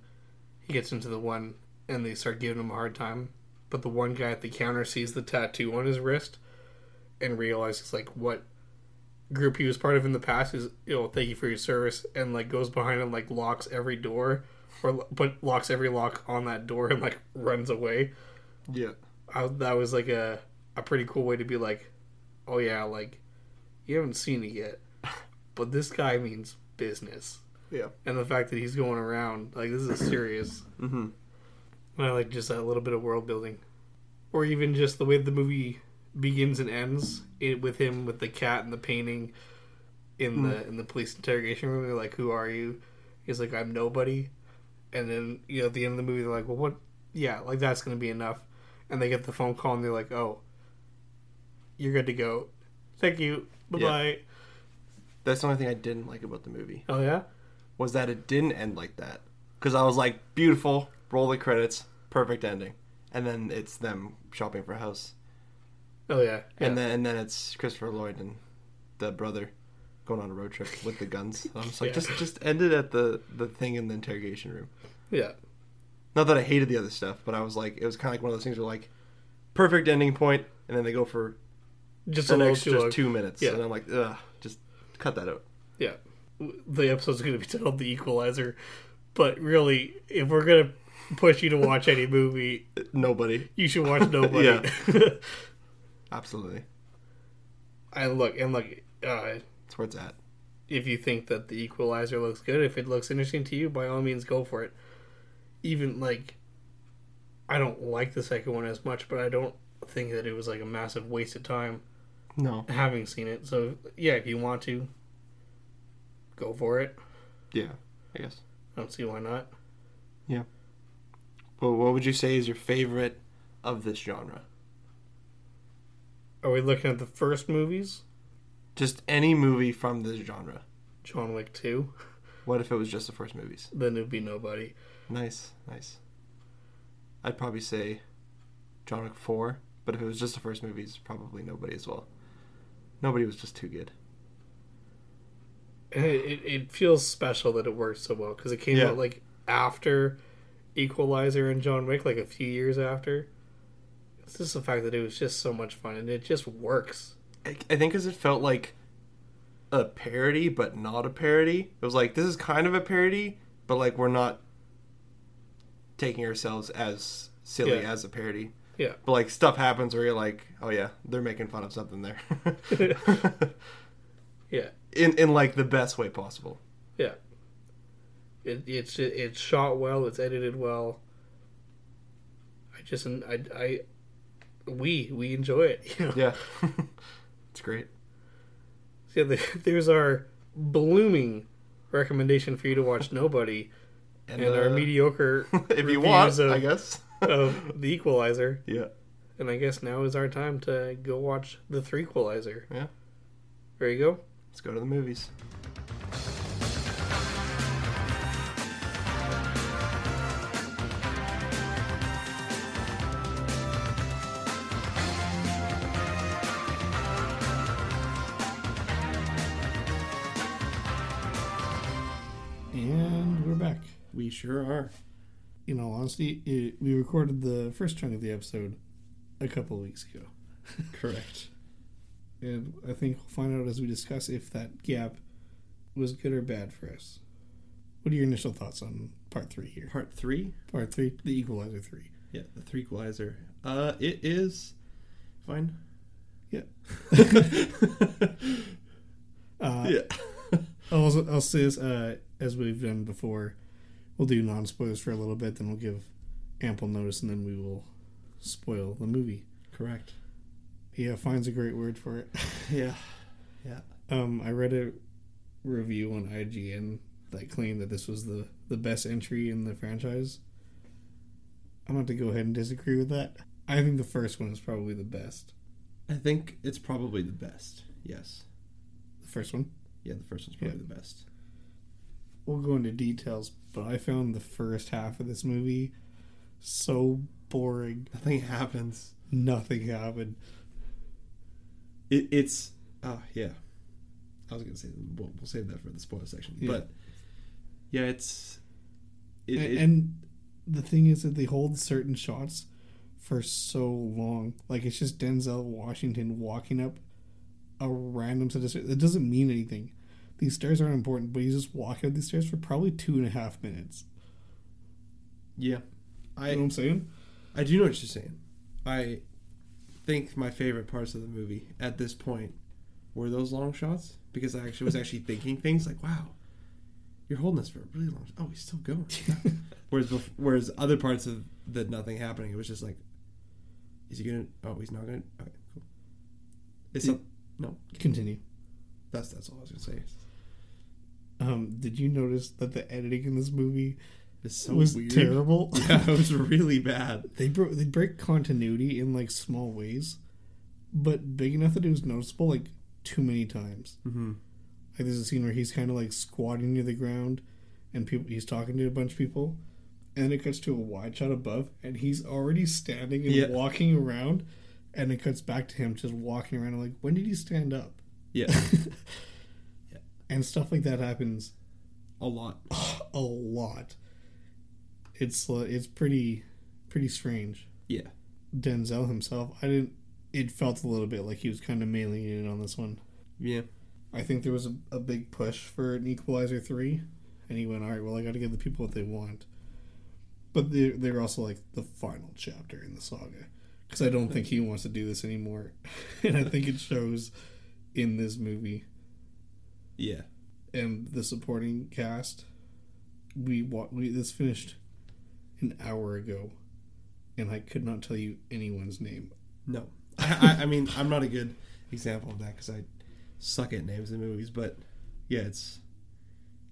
he 0.62 0.74
gets 0.74 0.92
into 0.92 1.08
the 1.10 1.20
one, 1.20 1.54
and 1.88 2.04
they 2.06 2.16
start 2.16 2.40
giving 2.40 2.60
him 2.60 2.72
a 2.72 2.74
hard 2.74 2.96
time, 2.96 3.30
but 3.70 3.82
the 3.84 3.90
one 3.90 4.14
guy 4.16 4.32
at 4.32 4.42
the 4.42 4.50
counter 4.50 4.84
sees 4.86 5.14
the 5.14 5.22
tattoo 5.22 5.78
on 5.78 5.86
his 5.86 6.00
wrist, 6.00 6.38
and 7.20 7.38
realizes 7.38 7.94
like 7.94 8.10
what 8.16 8.44
group 9.34 9.58
he 9.58 9.64
was 9.66 9.78
part 9.78 9.96
of 9.98 10.06
in 10.06 10.12
the 10.14 10.20
past 10.20 10.54
is 10.54 10.70
you 10.86 10.94
know 10.96 11.08
thank 11.08 11.30
you 11.30 11.36
for 11.36 11.48
your 11.48 11.58
service 11.58 12.06
and 12.16 12.34
like 12.34 12.50
goes 12.50 12.70
behind 12.70 13.02
and 13.02 13.12
like 13.12 13.30
locks 13.30 13.68
every 13.72 13.96
door 13.96 14.44
or 14.84 15.06
but 15.12 15.36
locks 15.42 15.70
every 15.70 15.90
lock 15.90 16.24
on 16.28 16.46
that 16.46 16.68
door 16.68 16.88
and 16.90 17.02
like 17.02 17.18
runs 17.34 17.70
away 17.70 18.12
Yeah. 18.72 18.92
I, 19.34 19.48
that 19.48 19.78
was 19.78 19.94
like 19.94 20.08
a 20.10 20.40
a 20.76 20.82
pretty 20.82 21.06
cool 21.06 21.24
way 21.24 21.38
to 21.38 21.44
be 21.46 21.58
like 21.58 21.92
oh 22.48 22.58
yeah 22.58 22.84
like 22.84 23.20
you 23.86 23.96
haven't 23.98 24.16
seen 24.16 24.44
it 24.44 24.52
yet 24.52 24.80
but 25.56 25.72
this 25.72 25.90
guy 25.90 26.18
means 26.18 26.56
business 26.78 27.40
Yeah. 27.70 27.88
and 28.06 28.18
the 28.18 28.26
fact 28.26 28.50
that 28.50 28.58
he's 28.60 28.76
going 28.76 28.98
around 29.00 29.54
like 29.56 29.70
this 29.70 29.82
is 29.84 30.00
serious 30.00 30.62
Mm-hmm. 30.82 31.08
and 31.98 32.06
I 32.08 32.12
like 32.12 32.30
just 32.30 32.50
that 32.50 32.64
little 32.64 32.82
bit 32.84 32.94
of 32.94 33.04
world 33.04 33.28
building 33.28 33.60
or 34.34 34.46
even 34.46 34.74
just 34.76 34.98
the 34.98 35.06
way 35.06 35.18
the 35.18 35.32
movie 35.32 35.80
begins 36.20 36.60
and 36.60 36.70
ends 36.70 37.22
it, 37.40 37.62
with 37.62 37.78
him 37.78 38.06
with 38.06 38.20
the 38.20 38.28
cat 38.28 38.64
and 38.64 38.74
the 38.74 38.78
painting 38.78 39.34
in 40.20 40.44
the 40.44 40.58
hmm. 40.58 40.70
in 40.70 40.78
the 40.78 40.84
police 40.84 41.16
interrogation 41.16 41.70
room. 41.70 41.86
They're 41.86 41.96
like, 41.96 42.16
"Who 42.16 42.32
are 42.32 42.50
you?" 42.50 42.82
He's 43.24 43.40
like, 43.40 43.54
"I'm 43.54 43.72
nobody." 43.72 44.30
And 44.94 45.10
then 45.10 45.40
you 45.48 45.62
know 45.62 45.68
at 45.68 45.74
the 45.74 45.86
end 45.86 45.94
of 45.94 45.98
the 45.98 46.12
movie, 46.12 46.24
they're 46.24 46.32
like, 46.32 46.48
"Well, 46.48 46.58
what?" 46.58 46.76
Yeah, 47.14 47.40
like 47.40 47.60
that's 47.60 47.82
gonna 47.82 47.98
be 47.98 48.10
enough. 48.10 48.40
And 48.90 49.02
they 49.02 49.10
get 49.10 49.24
the 49.24 49.32
phone 49.32 49.56
call 49.56 49.76
and 49.76 49.84
they're 49.84 49.94
like, 49.94 50.12
"Oh, 50.12 50.40
you're 51.78 51.94
good 51.94 52.08
to 52.08 52.14
go. 52.14 52.48
Thank 53.00 53.20
you. 53.20 53.48
Bye 53.70 53.80
bye." 53.80 54.18
That's 55.24 55.42
the 55.42 55.48
only 55.48 55.58
thing 55.58 55.68
I 55.68 55.74
didn't 55.74 56.08
like 56.08 56.24
about 56.24 56.44
the 56.44 56.50
movie 56.50 56.84
Oh 56.90 57.02
yeah. 57.02 57.22
was 57.78 57.94
that 57.94 58.10
it 58.10 58.28
didn't 58.28 58.54
end 58.54 58.76
like 58.76 58.96
that. 58.98 59.22
Because 59.60 59.76
I 59.76 59.84
was 59.84 59.96
like, 59.96 60.20
beautiful, 60.34 60.90
roll 61.12 61.28
the 61.28 61.38
credits, 61.38 61.86
perfect 62.10 62.44
ending, 62.44 62.74
and 63.14 63.28
then 63.28 63.52
it's 63.54 63.78
them 63.78 64.16
shopping 64.32 64.64
for 64.64 64.74
a 64.74 64.80
house. 64.80 65.14
Oh 66.12 66.22
yeah. 66.22 66.42
yeah. 66.60 66.68
And 66.68 66.78
then 66.78 66.92
and 66.92 67.06
then 67.06 67.16
it's 67.18 67.56
Christopher 67.56 67.90
Lloyd 67.90 68.20
and 68.20 68.36
the 69.00 69.12
brother 69.12 69.50
going 70.06 70.20
on 70.22 70.30
a 70.30 70.34
road 70.34 70.52
trip 70.52 70.68
with 70.84 71.00
the 71.00 71.06
guns. 71.06 71.48
I 71.56 71.60
was 71.60 71.82
like, 71.82 71.90
Yeah. 71.90 71.94
just 71.96 72.10
just 72.18 72.40
end 72.44 72.62
it 72.62 72.72
at 72.74 72.92
the 72.92 73.22
the 73.36 73.48
thing 73.48 73.76
in 73.76 73.88
the 73.88 73.94
interrogation 73.96 74.54
room. 74.54 74.70
yeah. 75.10 75.32
Not 76.16 76.28
that 76.28 76.38
I 76.38 76.42
hated 76.44 76.68
the 76.68 76.76
other 76.78 76.90
stuff, 76.90 77.18
but 77.24 77.34
I 77.34 77.42
was 77.42 77.56
like, 77.56 77.78
it 77.78 77.86
was 77.86 77.96
kind 77.96 78.14
of 78.14 78.20
like 78.20 78.22
one 78.24 78.32
of 78.34 78.38
those 78.38 78.44
things 78.44 78.58
where 78.60 78.68
like, 78.68 78.90
perfect 79.54 79.88
ending 79.88 80.14
point, 80.14 80.46
and 80.68 80.76
then 80.76 80.84
they 80.84 80.92
go 80.92 81.06
for 81.06 81.38
Just 82.10 82.28
the 82.28 82.36
next 82.36 82.66
just 82.66 82.76
long. 82.78 82.92
two 82.92 83.10
minutes, 83.10 83.42
Yeah. 83.42 83.52
and 83.52 83.62
I'm 83.64 83.70
like, 83.70 83.86
ugh, 83.90 84.18
just 84.42 84.60
cut 84.98 85.16
that 85.16 85.30
out. 85.30 85.44
Yeah. 85.80 85.94
The 86.68 86.90
episode's 86.90 87.22
going 87.22 87.32
to 87.34 87.40
be 87.40 87.46
titled 87.46 87.78
The 87.78 87.90
Equalizer. 87.90 88.58
But 89.14 89.40
really, 89.40 89.94
if 90.10 90.28
we're 90.28 90.44
going 90.44 90.68
to 90.68 91.16
push 91.16 91.42
you 91.44 91.50
to 91.52 91.58
watch 91.58 91.88
any 91.88 92.06
movie, 92.18 92.68
Nobody. 92.92 93.48
you 93.56 93.70
should 93.70 93.88
watch 93.88 94.10
Nobody. 94.10 94.70
Absolutely. 96.12 96.64
I 97.94 98.08
look 98.08 98.38
and 98.40 98.54
look. 98.54 98.66
Uh, 99.04 99.40
That's 99.66 99.78
where 99.78 99.86
it's 99.86 99.96
at. 99.96 100.16
if 100.70 100.88
you 100.88 100.98
think 100.98 101.28
that 101.28 101.48
the 101.48 101.56
Equalizer 101.64 102.20
looks 102.20 102.40
good, 102.42 102.62
if 102.64 102.78
it 102.78 102.88
looks 102.88 103.10
interesting 103.12 103.44
to 103.46 103.56
you, 103.56 103.70
by 103.70 103.88
all 103.88 104.02
means, 104.02 104.24
go 104.24 104.44
for 104.46 104.64
it. 104.64 104.74
Even 105.64 106.00
like, 106.00 106.36
I 107.50 107.58
don't 107.58 107.82
like 107.84 108.14
the 108.14 108.24
second 108.24 108.54
one 108.54 108.66
as 108.66 108.84
much, 108.86 109.08
but 109.10 109.20
I 109.20 109.30
don't 109.30 109.56
think 109.88 110.12
that 110.12 110.26
it 110.26 110.34
was 110.34 110.48
like 110.48 110.62
a 110.62 110.66
massive 110.66 111.10
waste 111.10 111.36
of 111.36 111.44
time 111.44 111.82
No. 112.38 112.66
having 112.70 113.06
seen 113.06 113.28
it. 113.28 113.48
So 113.48 113.76
yeah, 113.98 114.14
if 114.14 114.26
you 114.28 114.38
want 114.38 114.62
to, 114.64 114.88
go 116.36 116.54
for 116.54 116.80
it. 116.80 116.98
Yeah. 117.54 117.74
I 118.16 118.20
guess. 118.24 118.42
I 118.76 118.82
don't 118.82 118.92
see 118.92 119.04
why 119.04 119.20
not. 119.20 119.48
Yeah. 120.28 120.44
Well, 121.60 121.74
what 121.76 121.94
would 121.94 122.06
you 122.06 122.14
say 122.14 122.38
is 122.38 122.48
your 122.48 122.56
favorite 122.56 123.20
of 123.64 123.84
this 123.84 124.00
genre? 124.00 124.42
Are 126.44 126.52
we 126.52 126.62
looking 126.62 126.90
at 126.92 127.00
the 127.00 127.06
first 127.06 127.48
movies? 127.50 128.02
Just 128.76 129.02
any 129.08 129.34
movie 129.34 129.72
from 129.72 130.04
this 130.04 130.26
genre. 130.26 130.62
John 131.04 131.34
Wick 131.34 131.54
two. 131.54 131.94
What 132.44 132.60
if 132.60 132.72
it 132.72 132.76
was 132.76 132.90
just 132.90 133.06
the 133.06 133.14
first 133.14 133.36
movies? 133.36 133.70
Then 133.72 133.96
it'd 133.96 134.10
be 134.10 134.20
nobody. 134.20 134.74
Nice, 135.08 135.52
nice. 135.70 135.98
I'd 137.24 137.38
probably 137.38 137.60
say 137.62 138.02
John 138.88 139.04
Wick 139.04 139.14
4, 139.14 139.60
but 139.86 139.94
if 139.94 140.02
it 140.02 140.06
was 140.06 140.20
just 140.20 140.34
the 140.34 140.40
first 140.40 140.64
movies, 140.64 140.98
probably 140.98 141.44
nobody 141.44 141.76
as 141.76 141.86
well. 141.86 142.08
Nobody 143.00 143.28
was 143.28 143.36
just 143.36 143.56
too 143.56 143.68
good. 143.68 143.92
And 145.92 146.04
it, 146.04 146.26
it, 146.26 146.40
it 146.46 146.72
feels 146.72 147.06
special 147.06 147.54
that 147.54 147.68
it 147.68 147.76
worked 147.76 148.00
so 148.00 148.16
well 148.16 148.34
because 148.34 148.52
it 148.52 148.58
came 148.58 148.78
Yeah. 148.78 148.88
out 148.88 148.98
like 148.98 149.22
after 149.48 150.18
Equalizer 150.76 151.48
and 151.52 151.62
John 151.62 151.86
Wick, 151.86 152.06
like 152.06 152.18
a 152.18 152.26
few 152.26 152.48
years 152.48 152.80
after. 152.80 153.28
It's 154.32 154.38
just 154.38 154.54
the 154.54 154.62
fact 154.62 154.84
that 154.86 154.94
it 154.94 155.02
was 155.02 155.20
just 155.20 155.42
so 155.42 155.52
much 155.52 155.76
fun 155.76 155.98
and 155.98 156.10
it 156.10 156.24
just 156.24 156.48
works. 156.48 157.16
I, 157.46 157.50
I 157.70 157.76
think 157.76 157.92
because 157.92 158.06
it 158.06 158.16
felt 158.16 158.42
like 158.42 158.74
a 159.74 159.84
parody, 159.84 160.48
but 160.48 160.78
not 160.78 161.06
a 161.06 161.10
parody. 161.10 161.72
It 161.82 161.86
was 161.86 161.94
like, 161.94 162.14
this 162.14 162.24
is 162.26 162.38
kind 162.38 162.66
of 162.66 162.74
a 162.74 162.80
parody, 162.80 163.40
but 163.68 163.76
like 163.76 163.98
we're 163.98 164.08
not 164.08 164.40
taking 165.98 166.26
ourselves 166.26 166.70
as 166.70 167.30
silly 167.44 167.82
Yeah. 167.82 167.92
as 167.92 168.06
a 168.06 168.10
parody. 168.10 168.52
Yeah. 168.78 168.94
But 169.06 169.12
like 169.12 169.30
stuff 169.30 169.58
happens 169.58 169.94
where 169.94 170.06
you're 170.06 170.14
like, 170.14 170.48
oh 170.62 170.70
yeah, 170.70 170.90
they're 171.04 171.22
making 171.22 171.48
fun 171.48 171.64
of 171.66 171.74
something 171.74 172.02
there. 172.02 172.18
Yeah, 174.50 174.70
in 174.92 175.18
in 175.18 175.34
like 175.34 175.56
the 175.56 175.64
best 175.64 175.98
way 175.98 176.10
possible. 176.10 176.60
yeah. 176.98 177.14
It 178.44 178.64
it's 178.68 178.98
it's 179.00 179.40
shot 179.40 179.78
well. 179.78 180.06
It's 180.08 180.20
edited 180.20 180.56
well. 180.58 181.00
I 182.78 182.82
just 182.82 183.06
I 183.08 183.40
I 183.56 183.80
we 184.72 185.10
we 185.12 185.34
enjoy 185.34 185.64
it. 185.64 186.00
You 186.00 186.08
know? 186.08 186.14
Yeah. 186.16 186.34
it's 187.52 187.62
great. 187.62 187.88
So 189.14 189.24
the, 189.24 189.40
there's 189.64 189.90
our 189.90 190.28
blooming 190.56 191.48
recommendation 191.92 192.58
for 192.58 192.68
you 192.68 192.76
to 192.76 192.84
watch 192.84 193.12
Nobody 193.12 193.70
and, 194.28 194.44
our 194.44 194.70
uh, 194.70 194.70
mediocre 194.70 195.48
if 195.70 195.80
you 195.80 196.00
reviews 196.00 196.06
want, 196.06 196.40
of, 196.40 196.52
I 196.52 196.60
guess. 196.60 197.00
of 197.22 197.82
the 197.82 197.94
Equalizer. 197.94 198.62
yeah. 198.66 198.86
And 199.40 199.50
I 199.50 199.58
guess 199.58 199.82
now 199.82 200.04
is 200.04 200.16
our 200.16 200.28
time 200.28 200.60
to 200.62 200.96
go 201.02 201.18
watch 201.18 201.58
the 201.68 201.82
Three 201.82 202.04
Equalizer. 202.04 202.68
Yeah. 202.72 202.88
There 203.80 203.90
you 203.90 203.98
go. 203.98 204.20
Let's 204.52 204.62
go 204.62 204.72
to 204.72 204.80
the 204.80 204.86
movies. 204.86 205.30
Sure 224.42 224.60
are. 224.64 224.92
In 225.68 225.80
all 225.80 225.94
honesty, 225.94 226.42
it, 226.46 226.82
we 226.82 226.94
recorded 226.96 227.42
the 227.42 227.72
first 227.76 227.98
chunk 227.98 228.14
of 228.16 228.22
the 228.22 228.32
episode 228.32 228.76
a 229.40 229.48
couple 229.48 229.78
of 229.78 229.84
weeks 229.84 230.06
ago. 230.14 230.26
Correct. 231.00 231.48
And 232.42 232.74
I 232.88 232.94
think 232.94 233.18
we'll 233.18 233.26
find 233.46 233.62
out 233.62 233.68
as 233.68 233.80
we 233.80 233.86
discuss 233.88 234.28
if 234.30 234.50
that 234.52 234.82
gap 234.84 235.16
was 235.96 236.14
good 236.14 236.34
or 236.34 236.42
bad 236.42 236.74
for 236.74 236.88
us. 236.90 237.20
What 238.02 238.12
are 238.12 238.16
your 238.16 238.24
initial 238.26 238.52
thoughts 238.52 238.82
on 238.82 239.12
part 239.30 239.52
three 239.52 239.68
here? 239.70 239.90
Part 239.92 240.12
three, 240.14 240.54
Part 240.72 240.92
three, 240.92 241.14
the 241.24 241.38
Equalizer 241.40 241.80
3. 241.80 242.00
yeah, 242.32 242.42
the 242.56 242.62
three 242.64 242.82
equalizer. 242.82 243.38
Uh, 243.64 243.94
it 244.00 244.22
is 244.24 244.74
fine. 245.46 245.76
Yeah. 246.50 246.62
Uh, 249.60 249.86
yeah. 249.88 250.60
I'll, 250.92 251.30
I'll 251.30 251.40
say 251.40 251.62
this, 251.66 251.78
uh, 251.78 252.16
as 252.40 252.58
we've 252.58 252.82
done 252.82 253.04
before, 253.04 253.54
we'll 254.22 254.28
do 254.28 254.44
non 254.44 254.68
spoilers 254.68 255.02
for 255.02 255.10
a 255.10 255.16
little 255.16 255.36
bit, 255.36 255.56
then 255.56 255.68
we'll 255.68 255.78
give 255.78 256.04
ample 256.62 256.88
notice, 256.88 257.24
and 257.24 257.32
then 257.32 257.44
we 257.44 257.60
will 257.60 257.84
spoil 258.40 258.94
the 259.00 259.08
movie. 259.08 259.48
Correct. 259.72 260.14
Yeah, 260.94 261.16
fine's 261.16 261.48
a 261.48 261.52
great 261.52 261.76
word 261.76 261.98
for 261.98 262.20
it. 262.20 262.30
Yeah. 262.72 262.94
Yeah. 263.66 263.80
Um, 264.12 264.40
I 264.46 264.52
read 264.52 264.74
a 264.74 264.92
review 265.64 266.14
on 266.14 266.28
IGN 266.28 267.00
that 267.32 267.50
claimed 267.50 267.82
that 267.82 267.90
this 267.90 268.08
was 268.08 268.26
the, 268.26 268.48
the 268.70 268.78
best 268.78 269.08
entry 269.08 269.50
in 269.50 269.66
the 269.66 269.74
franchise. 269.74 270.38
I'm 271.90 271.96
going 271.96 272.06
to 272.06 272.14
go 272.14 272.30
ahead 272.30 272.46
and 272.46 272.54
disagree 272.54 272.98
with 272.98 273.10
that. 273.10 273.38
I 273.68 273.82
think 273.82 273.98
the 273.98 274.04
first 274.04 274.40
one 274.40 274.52
is 274.52 274.60
probably 274.60 274.94
the 274.94 275.04
best. 275.04 275.54
I 276.08 276.14
think 276.14 276.60
it's 276.64 276.80
probably 276.80 277.24
the 277.24 277.32
best. 277.32 277.84
Yes. 278.04 278.44
The 279.22 279.28
first 279.28 279.52
one. 279.52 279.72
Yeah, 280.04 280.14
the 280.14 280.24
first 280.24 280.48
one's 280.48 280.58
probably 280.58 280.78
the 280.78 280.94
best. 280.94 281.26
We'll 282.46 282.60
go 282.60 282.76
into 282.76 282.92
details, 282.92 283.50
but 283.74 283.86
I 283.86 283.98
found 283.98 284.34
the 284.36 284.40
first 284.40 284.90
half 284.90 285.20
of 285.20 285.28
this 285.28 285.44
movie 285.44 285.92
so 286.60 287.22
boring. 287.50 288.08
Nothing 288.14 288.42
happens. 288.42 289.14
Nothing 289.32 289.88
happened. 289.88 290.36
It, 292.10 292.28
it's 292.32 292.72
oh 293.04 293.22
yeah. 293.34 293.50
I 294.50 294.54
was 294.56 294.64
gonna 294.64 294.76
say 294.76 294.90
we'll, 295.16 295.32
we'll 295.40 295.48
save 295.48 295.68
that 295.70 295.82
for 295.82 295.90
the 295.90 296.00
spoiler 296.00 296.26
section, 296.26 296.58
Yeah. 296.60 296.72
but 296.72 296.90
yeah, 297.92 298.02
it's 298.02 298.60
it, 299.48 299.58
and, 299.58 299.66
it- 299.66 299.78
and 299.78 300.16
the 300.68 300.82
thing 300.82 301.08
is 301.08 301.24
that 301.24 301.36
they 301.36 301.46
hold 301.46 301.78
certain 301.80 302.16
shots 302.16 302.66
for 303.18 303.42
so 303.42 303.88
long. 303.90 304.54
Like 304.68 304.84
it's 304.84 305.00
just 305.00 305.18
Denzel 305.20 305.64
Washington 305.64 306.40
walking 306.40 306.82
up 306.82 306.98
a 307.80 307.88
random 307.90 308.50
set 308.50 308.64
of 308.64 308.70
stairs. 308.70 308.90
It 308.90 309.00
doesn't 309.00 309.28
mean 309.28 309.50
anything. 309.50 309.92
These 310.42 310.56
stairs 310.56 310.82
aren't 310.82 310.96
important, 310.96 311.32
but 311.32 311.44
he's 311.44 311.54
just 311.56 311.74
walking 311.74 312.10
up 312.10 312.16
these 312.16 312.28
stairs 312.28 312.50
for 312.50 312.58
probably 312.58 312.92
two 312.92 313.14
and 313.14 313.26
a 313.26 313.30
half 313.30 313.62
minutes. 313.64 314.04
yeah. 315.58 315.78
You 315.78 315.82
I 316.38 316.52
know 316.52 316.58
what 316.58 316.64
I'm 316.64 316.72
saying? 316.72 317.08
I 317.56 317.64
do 317.64 317.78
know 317.78 317.84
what 317.84 318.02
you're 318.02 318.08
saying. 318.10 318.40
I 318.86 319.20
think 320.06 320.36
my 320.36 320.50
favorite 320.50 320.88
parts 320.88 321.14
of 321.14 321.22
the 321.22 321.28
movie 321.28 321.68
at 321.80 321.98
this 321.98 322.14
point 322.14 322.54
were 323.14 323.30
those 323.30 323.52
long 323.54 323.72
shots 323.72 324.14
because 324.34 324.56
I 324.56 324.66
actually 324.68 324.86
was 324.86 324.96
actually 324.96 325.20
thinking 325.28 325.58
things 325.58 325.86
like, 325.86 326.02
"Wow, 326.02 326.30
you're 327.30 327.38
holding 327.40 327.60
this 327.60 327.70
for 327.70 327.80
a 327.80 327.84
really 327.94 328.10
long. 328.10 328.26
Oh, 328.40 328.48
he's 328.48 328.62
still 328.62 328.80
going." 328.80 329.06
whereas 329.92 330.08
bef- 330.10 330.30
whereas 330.38 330.72
other 330.78 330.98
parts 330.98 331.28
of 331.28 331.44
the 331.68 331.84
nothing 331.84 332.18
happening, 332.18 332.52
it 332.52 332.56
was 332.56 332.68
just 332.68 332.82
like, 332.82 332.98
"Is 334.10 334.18
he 334.18 334.24
gonna? 334.24 334.46
Oh, 334.64 334.74
he's 334.80 334.90
not 334.92 335.06
gonna. 335.06 335.22
Okay, 335.42 335.52
cool." 335.76 335.84
It's 336.94 337.06
some- 337.06 337.22
no. 337.60 337.76
Continue. 338.00 338.38
That's 339.12 339.30
that's 339.30 339.50
all 339.50 339.58
I 339.58 339.62
was 339.62 339.72
gonna 339.72 339.84
say. 339.98 340.02
Um, 341.42 341.76
did 341.80 341.98
you 342.00 342.08
notice 342.10 342.50
that 342.52 342.74
the 342.74 342.90
editing 342.92 343.26
in 343.26 343.36
this 343.36 343.52
movie 343.52 343.98
It's 344.44 344.56
so 344.66 344.76
was 344.76 344.96
weird. 344.96 345.12
terrible? 345.12 345.72
Yeah, 345.90 346.02
it 346.02 346.08
was 346.08 346.34
really 346.54 346.80
bad. 346.80 347.26
they 347.38 347.50
broke 347.50 347.72
they 347.72 347.86
break 347.86 348.18
continuity 348.18 349.00
in 349.00 349.14
like 349.14 349.32
small 349.32 349.72
ways, 349.72 350.18
but 350.94 351.36
big 351.36 351.56
enough 351.56 351.74
that 351.74 351.86
it 351.86 351.90
was 351.90 352.06
noticeable 352.06 352.48
like 352.50 352.68
too 353.04 353.22
many 353.24 353.46
times. 353.46 353.98
Mm-hmm. 354.08 354.30
Like 354.94 355.06
there's 355.06 355.18
a 355.20 355.26
scene 355.26 355.44
where 355.44 355.54
he's 355.54 355.72
kind 355.72 355.90
of 355.90 355.96
like 355.96 356.14
squatting 356.14 356.74
near 356.74 356.84
the 356.84 356.94
ground, 356.94 357.42
and 357.94 358.06
people 358.06 358.28
he's 358.30 358.46
talking 358.46 358.78
to 358.78 358.86
a 358.88 358.92
bunch 358.92 359.14
of 359.14 359.18
people, 359.18 359.58
and 360.16 360.26
then 360.26 360.32
it 360.32 360.44
cuts 360.44 360.60
to 360.60 360.74
a 360.74 360.78
wide 360.78 361.16
shot 361.18 361.32
above, 361.32 361.70
and 361.82 361.98
he's 361.98 362.24
already 362.26 362.66
standing 362.68 363.26
and 363.26 363.34
Yeah. 363.34 363.48
walking 363.48 363.96
around, 363.98 364.46
and 364.94 365.12
it 365.12 365.24
cuts 365.24 365.42
back 365.42 365.68
to 365.70 365.76
him 365.78 365.96
just 365.96 366.14
walking 366.14 366.60
around. 366.60 366.74
I'm 366.76 366.82
like, 366.82 366.94
when 367.02 367.14
did 367.16 367.26
he 367.26 367.34
stand 367.34 367.74
up? 367.74 367.94
Yeah, 368.34 368.48
And 370.32 370.46
stuff 370.46 370.72
like 370.72 370.84
that 370.84 371.00
happens 371.00 371.52
a 372.22 372.26
lot. 372.26 372.60
a 373.14 373.20
lot. 373.20 373.96
It's 375.16 375.50
uh, 375.50 375.66
it's 375.68 375.88
pretty 375.88 376.46
pretty 376.88 377.10
strange. 377.10 377.68
Yeah. 377.90 378.08
Denzel 378.58 379.10
himself, 379.10 379.58
I 379.62 379.68
didn't. 379.68 379.94
It 380.32 380.50
felt 380.50 380.84
a 380.84 380.88
little 380.88 381.08
bit 381.08 381.24
like 381.24 381.40
he 381.40 381.50
was 381.50 381.60
kind 381.60 381.84
of 381.84 381.90
mailing 381.90 382.24
it 382.24 382.40
in 382.40 382.48
on 382.48 382.62
this 382.62 382.78
one. 382.78 383.00
Yeah. 383.40 383.62
I 384.14 384.22
think 384.22 384.44
there 384.44 384.54
was 384.54 384.66
a, 384.66 384.74
a 384.92 385.00
big 385.00 385.32
push 385.32 385.66
for 385.66 385.96
an 385.96 386.08
Equalizer 386.08 386.62
3, 386.62 387.02
and 387.50 387.58
he 387.58 387.66
went, 387.66 387.84
all 387.84 387.90
right, 387.90 388.04
well, 388.04 388.16
I 388.18 388.24
got 388.24 388.34
to 388.34 388.40
give 388.40 388.52
the 388.52 388.58
people 388.58 388.86
what 388.86 388.94
they 388.94 389.04
want. 389.04 389.46
But 390.54 390.72
they're, 390.72 390.96
they're 390.98 391.22
also 391.22 391.42
like 391.42 391.60
the 391.74 391.84
final 391.84 392.32
chapter 392.36 392.82
in 392.82 392.96
the 392.96 393.02
saga. 393.02 393.48
because 393.88 394.02
I 394.02 394.10
don't 394.10 394.32
think 394.32 394.48
he 394.48 394.60
wants 394.62 394.84
to 394.84 394.90
do 394.90 395.06
this 395.06 395.26
anymore, 395.26 395.74
and 396.24 396.38
I 396.38 396.44
think 396.44 396.68
it 396.68 396.80
shows 396.80 397.32
in 397.94 398.16
this 398.18 398.38
movie 398.38 398.86
Yeah. 400.02 400.22
and 400.74 401.08
the 401.12 401.24
supporting 401.24 401.88
cast. 401.92 402.46
We 403.36 403.64
we 403.64 404.10
this 404.10 404.32
finished 404.32 404.76
an 405.62 405.78
hour 405.84 406.16
ago, 406.16 406.52
and 407.38 407.52
I 407.52 407.60
could 407.60 407.86
not 407.86 408.02
tell 408.02 408.18
you 408.18 408.38
anyone's 408.50 409.00
name. 409.00 409.32
No. 409.68 409.88
I, 410.18 410.58
I, 410.60 410.64
I 410.64 410.66
mean, 410.66 410.90
I'm 410.98 411.10
not 411.10 411.24
a 411.24 411.28
good 411.28 411.56
example 411.92 412.32
of 412.32 412.40
that 412.40 412.56
because 412.56 412.70
I 412.70 412.84
suck 413.40 413.74
at 413.74 413.86
names 413.86 414.12
in 414.12 414.20
movies, 414.20 414.50
but 414.50 414.78
yeah, 415.30 415.42
it's 415.42 415.80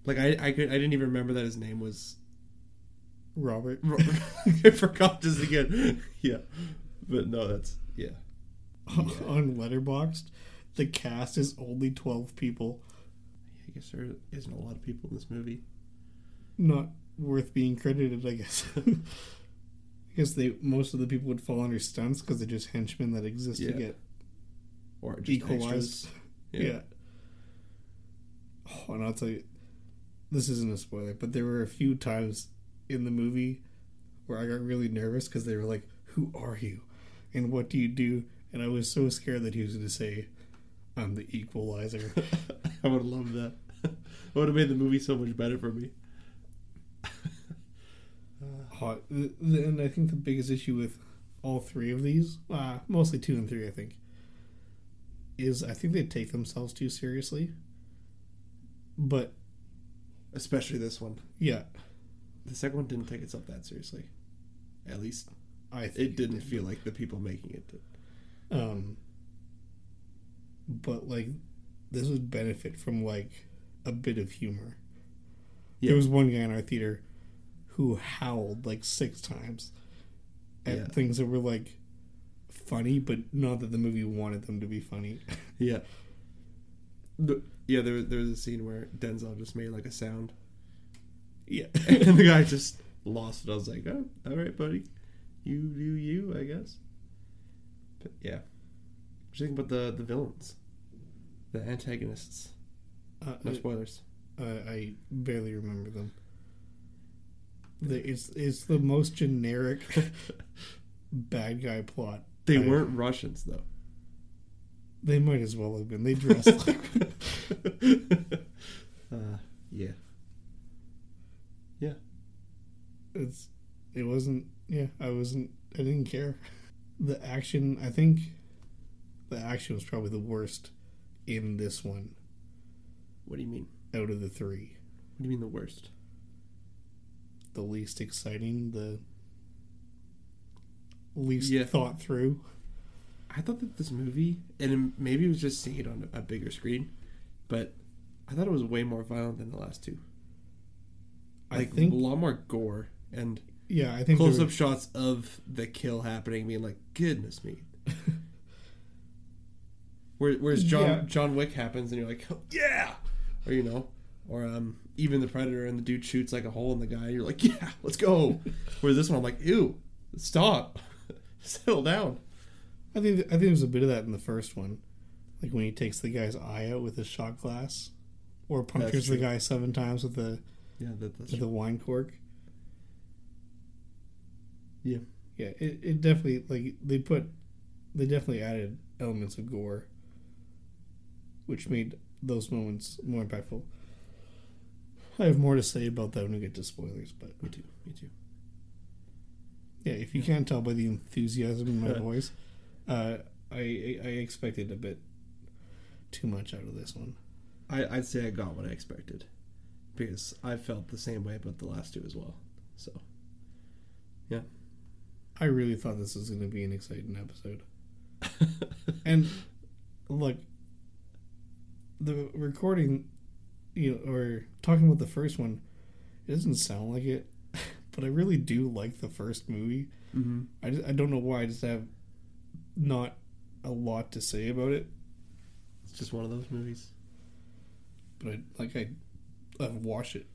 like 0.05 0.17
I 0.17 0.38
I 0.39 0.51
could 0.51 0.69
I 0.69 0.73
didn't 0.73 0.93
even 0.93 1.07
remember 1.07 1.34
that 1.34 1.45
his 1.45 1.57
name 1.57 1.80
was. 1.80 2.15
Robert. 3.36 3.80
I 4.65 4.69
forgot 4.71 5.21
just 5.21 5.41
again. 5.41 6.03
Yeah, 6.21 6.39
but 7.07 7.27
no, 7.30 7.47
that's 7.47 7.77
yeah. 7.95 8.09
on 8.88 9.55
Letterboxd, 9.55 10.23
the 10.75 10.86
cast 10.86 11.38
is 11.38 11.55
only 11.57 11.91
twelve 11.91 12.36
people. 12.36 12.82
Guess 13.80 13.91
there 13.91 14.07
isn't 14.34 14.51
a 14.51 14.59
lot 14.59 14.73
of 14.73 14.82
people 14.82 15.09
in 15.09 15.15
this 15.15 15.27
movie. 15.30 15.61
Not 16.57 16.88
worth 17.17 17.53
being 17.53 17.75
credited, 17.77 18.25
I 18.25 18.34
guess. 18.34 18.65
I 18.77 18.95
guess 20.15 20.32
they 20.34 20.55
most 20.61 20.93
of 20.93 20.99
the 20.99 21.07
people 21.07 21.30
would 21.30 21.39
fall 21.41 21.61
under 21.63 21.80
stunts 21.80 22.19
because 22.21 22.39
they're 22.39 22.47
just 22.47 22.69
henchmen 22.71 23.13
that 23.13 23.23
exist 23.25 23.59
Yeah. 23.61 23.71
to 23.71 23.77
get 23.77 23.99
Or 25.01 25.15
just 25.19 25.30
equalized. 25.30 26.05
extras. 26.05 26.07
Yeah. 26.51 26.80
Oh, 28.88 28.93
and 28.95 29.03
I'll 29.05 29.13
tell 29.13 29.30
you, 29.30 29.43
this 30.32 30.49
isn't 30.49 30.73
a 30.73 30.77
spoiler, 30.77 31.13
but 31.13 31.32
there 31.32 31.45
were 31.45 31.61
a 31.61 31.67
few 31.67 31.95
times 31.95 32.47
in 32.89 33.03
the 33.05 33.11
movie 33.11 33.61
where 34.27 34.39
I 34.39 34.45
got 34.47 34.61
really 34.61 34.88
nervous 34.89 35.27
because 35.27 35.45
they 35.45 35.55
were 35.55 35.63
like, 35.63 35.88
"Who 36.07 36.32
are 36.36 36.57
you? 36.57 36.82
And 37.34 37.51
what 37.51 37.69
do 37.69 37.77
you 37.77 37.88
do?" 37.88 38.23
And 38.51 38.61
I 38.63 38.67
was 38.67 38.91
so 38.91 39.09
scared 39.09 39.43
that 39.43 39.53
he 39.55 39.61
was 39.61 39.73
going 39.75 39.86
to 39.86 39.93
say, 39.93 40.27
"I'm 40.97 41.15
the 41.15 41.27
Equalizer." 41.36 42.13
I 42.84 42.88
would 42.88 43.03
love 43.05 43.32
loved 43.34 43.53
that. 43.82 43.91
It 43.91 44.36
would 44.36 44.47
have 44.47 44.55
made 44.55 44.69
the 44.69 44.75
movie 44.75 44.99
so 44.99 45.15
much 45.17 45.36
better 45.36 45.57
for 45.57 45.71
me. 45.71 45.91
hot. 48.73 49.01
th- 49.09 49.32
th- 49.39 49.65
And 49.65 49.82
I 49.82 49.88
think 49.88 50.09
the 50.09 50.15
biggest 50.15 50.49
issue 50.49 50.75
with 50.75 50.97
all 51.41 51.59
three 51.59 51.91
of 51.91 52.03
these, 52.03 52.38
uh, 52.49 52.80
mostly 52.88 53.19
two 53.19 53.36
and 53.36 53.47
three, 53.49 53.67
I 53.67 53.71
think, 53.71 53.95
is 55.38 55.63
I 55.63 55.73
think 55.73 55.93
they 55.93 56.03
take 56.03 56.32
themselves 56.32 56.73
too 56.73 56.89
seriously. 56.89 57.51
But 58.97 59.34
Especially 60.34 60.77
this 60.77 61.01
one. 61.01 61.17
yeah, 61.39 61.63
The 62.45 62.53
second 62.53 62.75
one 62.77 62.86
didn't 62.86 63.05
take 63.07 63.23
itself 63.23 63.47
that 63.47 63.65
seriously. 63.65 64.03
At 64.88 65.01
least 65.01 65.27
I 65.71 65.88
think 65.88 66.09
it 66.09 66.15
didn't 66.15 66.41
feel 66.41 66.61
like 66.63 66.84
the 66.84 66.91
people 66.91 67.19
making 67.19 67.51
it 67.51 67.67
did. 67.67 67.82
Um, 68.51 68.97
but 70.67 71.07
like, 71.07 71.30
this 71.91 72.07
would 72.09 72.30
benefit 72.30 72.80
from 72.80 73.03
like 73.03 73.32
a 73.86 73.91
bit 73.91 74.17
of 74.17 74.32
humor. 74.32 74.77
Yeah. 75.80 75.89
There 75.89 75.97
was 75.97 76.07
one 76.07 76.30
guy 76.30 76.38
in 76.39 76.51
our 76.51 76.61
theater 76.61 77.01
who 77.67 77.95
howled 77.95 78.65
like 78.65 78.84
six 78.84 79.21
times 79.21 79.71
at 80.65 80.77
Yeah. 80.77 80.86
things 80.88 81.17
that 81.17 81.25
were 81.27 81.39
like 81.39 81.80
funny, 82.49 82.99
but 82.99 83.19
not 83.34 83.59
that 83.61 83.71
the 83.71 83.77
movie 83.77 84.03
wanted 84.03 84.43
them 84.45 84.59
to 84.61 84.67
be 84.67 84.80
funny. 84.80 85.19
Yeah. 85.61 85.80
The, 87.17 87.41
yeah, 87.67 87.82
there, 87.82 88.01
there 88.01 88.19
was 88.19 88.30
a 88.30 88.38
scene 88.38 88.65
where 88.65 88.88
Denzel 88.97 89.38
just 89.38 89.55
made 89.55 89.69
like 89.71 89.86
a 89.86 89.91
sound, 89.91 90.32
yeah. 91.47 91.65
and 91.88 92.17
the 92.17 92.23
guy 92.25 92.43
just 92.45 92.82
lost 93.03 93.43
it. 93.45 93.51
I 93.51 93.55
was 93.55 93.67
like, 93.67 93.86
"Oh, 93.86 94.05
all 94.25 94.38
right, 94.38 94.55
buddy, 94.55 94.86
you 95.43 95.59
do 95.63 95.82
you, 95.95 96.34
I 96.39 96.45
guess." 96.45 96.77
But 98.01 98.13
yeah, 98.21 98.36
what 98.36 99.34
do 99.34 99.43
you 99.43 99.47
think 99.47 99.59
about 99.59 99.67
the 99.69 99.93
the 99.97 100.03
villains, 100.03 100.55
the 101.51 101.61
antagonists? 101.61 102.53
Uh, 103.26 103.34
No 103.43 103.53
spoilers. 103.53 104.01
I, 104.39 104.43
I 104.43 104.93
barely 105.11 105.53
remember 105.55 105.89
them. 105.89 106.13
The, 107.82 108.05
it's 108.09 108.30
it's 108.30 108.63
the 108.65 108.80
most 108.80 109.15
generic 109.15 109.82
bad 111.11 111.61
guy 111.61 111.82
plot. 111.82 112.24
They 112.45 112.57
I- 112.57 112.67
weren't 112.67 112.95
Russians 112.95 113.43
though. 113.43 113.61
They 115.01 115.17
might 115.20 115.39
as 115.41 115.55
well 115.55 115.78
have 115.78 115.88
been. 115.88 116.03
They 116.03 116.13
dressed 116.13 116.67
like. 116.67 116.78
uh, 119.13 119.38
yeah. 119.72 119.91
Yeah. 121.80 121.93
It's. 123.15 123.47
It 123.93 124.03
wasn't. 124.03 124.45
Yeah, 124.67 124.88
I 124.99 125.09
wasn't. 125.11 125.51
I 125.76 125.78
didn't 125.78 126.05
care. 126.05 126.38
The 126.99 127.26
action. 127.26 127.80
I 127.82 127.89
think. 127.89 128.20
The 129.30 129.38
action 129.39 129.76
was 129.76 129.84
probably 129.86 130.09
the 130.09 130.20
worst 130.20 130.72
in 131.28 131.55
this 131.57 131.86
one 131.86 132.09
What 133.30 133.38
do 133.38 133.43
you 133.43 133.47
mean? 133.47 133.67
out 133.93 134.09
of 134.11 134.19
the 134.21 134.27
three. 134.30 134.75
What 135.17 135.23
do 135.23 135.23
you 135.23 135.30
mean 135.30 135.39
the 135.39 135.47
worst? 135.47 135.89
The 137.53 137.61
least 137.61 138.01
exciting. 138.01 138.69
The 138.71 138.99
least 141.15 141.51
Yeah. 141.51 141.63
thought 141.65 141.99
through. 142.01 142.43
I 143.30 143.41
thought 143.41 143.59
that 143.61 143.77
this 143.77 143.89
movie, 143.91 144.41
and 144.59 144.93
maybe 144.97 145.25
it 145.25 145.30
was 145.30 145.41
just 145.41 145.61
seeing 145.63 145.77
it 145.77 145.88
on 145.88 146.07
a 146.13 146.21
bigger 146.21 146.51
screen, 146.51 146.89
but 147.47 147.73
I 148.27 148.34
thought 148.34 148.45
it 148.47 148.51
was 148.51 148.63
way 148.63 148.84
more 148.84 149.03
violent 149.03 149.38
than 149.39 149.49
the 149.51 149.57
last 149.57 149.84
two. 149.84 149.97
I 151.51 151.65
think. 151.65 151.91
a 151.93 151.95
lot 151.95 152.17
more 152.17 152.34
gore 152.47 152.89
and 153.11 153.41
Yeah, 153.67 153.95
I 153.95 154.03
think. 154.03 154.17
close-up 154.19 154.47
were- 154.47 154.51
shots 154.51 154.89
of 154.93 155.41
the 155.47 155.65
kill 155.67 156.01
happening, 156.03 156.45
being 156.47 156.61
like, 156.61 156.77
"Goodness 156.93 157.43
me." 157.43 157.63
Where, 160.17 160.34
whereas 160.34 160.63
John 160.63 160.82
Yeah. 160.86 161.01
John 161.05 161.36
Wick 161.36 161.53
happens, 161.53 161.91
and 161.91 161.99
you're 161.99 162.09
like, 162.09 162.25
"Oh, 162.30 162.41
"Yeah," 162.51 162.95
or 163.45 163.53
you 163.53 163.63
know, 163.63 163.87
or 164.27 164.43
um, 164.43 164.77
even 164.97 165.21
the 165.21 165.27
Predator, 165.27 165.65
and 165.65 165.77
the 165.79 165.83
dude 165.83 166.05
shoots 166.05 166.31
like 166.31 166.45
a 166.45 166.51
hole 166.51 166.73
in 166.73 166.79
the 166.79 166.87
guy. 166.87 167.09
You're 167.09 167.25
like, 167.25 167.43
"Yeah, 167.43 167.69
let's 167.83 167.97
go." 167.97 168.39
Whereas 168.81 168.97
this 168.97 169.09
one, 169.09 169.17
I'm 169.17 169.23
like, 169.23 169.41
"Ew, 169.41 169.79
stop, 170.17 170.79
settle 171.41 171.83
down." 171.83 172.19
I 172.95 173.01
think 173.01 173.19
I 173.27 173.29
think 173.29 173.41
there's 173.41 173.63
a 173.63 173.67
bit 173.67 173.83
of 173.83 173.89
that 173.89 174.03
in 174.05 174.11
the 174.11 174.19
first 174.19 174.57
one, 174.57 174.79
like 175.41 175.51
when 175.51 175.63
he 175.63 175.71
takes 175.71 175.99
the 175.99 176.09
guy's 176.09 176.35
eye 176.35 176.71
out 176.71 176.81
with 176.81 176.97
his 176.97 177.07
shot 177.07 177.39
glass, 177.39 177.91
or 178.47 178.63
punctures 178.63 179.07
the 179.07 179.17
guy 179.17 179.37
seven 179.37 179.73
times 179.73 180.03
with 180.03 180.15
the 180.15 180.39
Yeah, 180.79 180.89
that, 180.99 181.19
with 181.19 181.39
the 181.39 181.47
wine 181.47 181.79
cork. 181.79 182.13
Yeah. 184.83 184.99
yeah. 185.37 185.49
It, 185.59 185.79
it 185.83 186.01
definitely 186.01 186.43
like 186.47 186.75
they 186.83 186.99
put 186.99 187.29
they 187.93 188.05
definitely 188.05 188.41
added 188.41 188.77
elements 188.99 189.37
of 189.37 189.51
gore, 189.51 189.85
which 191.45 191.69
made 191.69 191.97
those 192.22 192.51
moments 192.51 192.99
more 193.03 193.24
impactful. 193.24 193.61
I 195.20 195.26
have 195.26 195.38
more 195.39 195.55
to 195.55 195.63
say 195.63 195.88
about 195.88 196.13
that 196.13 196.24
when 196.24 196.34
we 196.34 196.39
get 196.39 196.53
to 196.55 196.63
spoilers, 196.63 197.11
but 197.11 197.32
Me 197.43 197.49
too. 197.49 197.63
Me 197.86 197.93
too. 197.93 198.09
yeah, 199.84 199.93
if 199.93 200.15
you 200.15 200.22
can't 200.24 200.47
tell 200.47 200.61
by 200.61 200.74
the 200.74 200.86
enthusiasm 200.88 201.67
in 201.67 201.82
my 201.82 201.93
voice, 201.99 202.32
uh, 202.88 203.17
I 203.51 203.99
I 204.03 204.07
expected 204.24 204.72
a 204.72 204.76
bit 204.76 204.99
too 206.11 206.28
much 206.28 206.53
out 206.53 206.61
of 206.61 206.76
this 206.76 206.95
one. 206.95 207.15
I, 207.70 207.86
I'd 207.97 208.05
say 208.05 208.26
I 208.28 208.30
got 208.32 208.55
what 208.55 208.65
I 208.65 208.70
expected 208.70 209.26
because 209.95 210.34
I 210.43 210.55
felt 210.57 210.88
the 210.88 210.97
same 210.97 211.24
way 211.24 211.36
about 211.36 211.59
the 211.59 211.65
last 211.67 211.93
two 211.93 212.03
as 212.05 212.15
well. 212.15 212.36
So 212.78 212.91
yeah. 214.30 214.41
I 215.41 215.45
really 215.45 215.76
thought 215.76 215.97
this 215.99 216.15
was 216.15 216.30
going 216.30 216.41
to 216.41 216.47
be 216.47 216.63
an 216.63 216.74
exciting 216.74 217.17
episode. 217.17 217.61
And 219.05 219.30
look, 220.09 220.36
the 222.00 222.30
recording, 222.34 223.06
you 223.76 223.95
know, 223.95 224.12
or 224.12 224.45
talking 224.62 224.86
about 224.86 225.00
the 225.00 225.08
first 225.08 225.39
one, 225.39 225.62
it 226.28 226.32
doesn't 226.32 226.56
sound 226.56 226.93
like 226.93 227.04
it, 227.04 227.28
but 227.91 228.04
I 228.04 228.08
really 228.08 228.38
do 228.38 228.68
like 228.70 229.00
the 229.00 229.10
first 229.10 229.50
movie. 229.50 229.88
mm-hmm. 230.16 230.41
I, 230.64 230.70
just, 230.70 230.88
I 230.88 230.91
don't 230.91 231.10
know 231.10 231.18
why 231.18 231.41
I 231.41 231.45
just 231.45 231.62
have 231.62 231.84
not 232.76 233.16
a 233.64 233.70
lot 233.72 234.12
to 234.14 234.22
say 234.22 234.50
about 234.50 234.72
it, 234.72 234.88
it's 235.84 235.97
just 235.97 236.14
one 236.14 236.24
of 236.24 236.30
those 236.30 236.45
movies. 236.50 236.88
but 238.20 238.34
I 238.34 238.39
like 238.58 238.76
I 238.76 238.89
I've 239.60 239.76
watched 239.76 240.16
it 240.16 240.28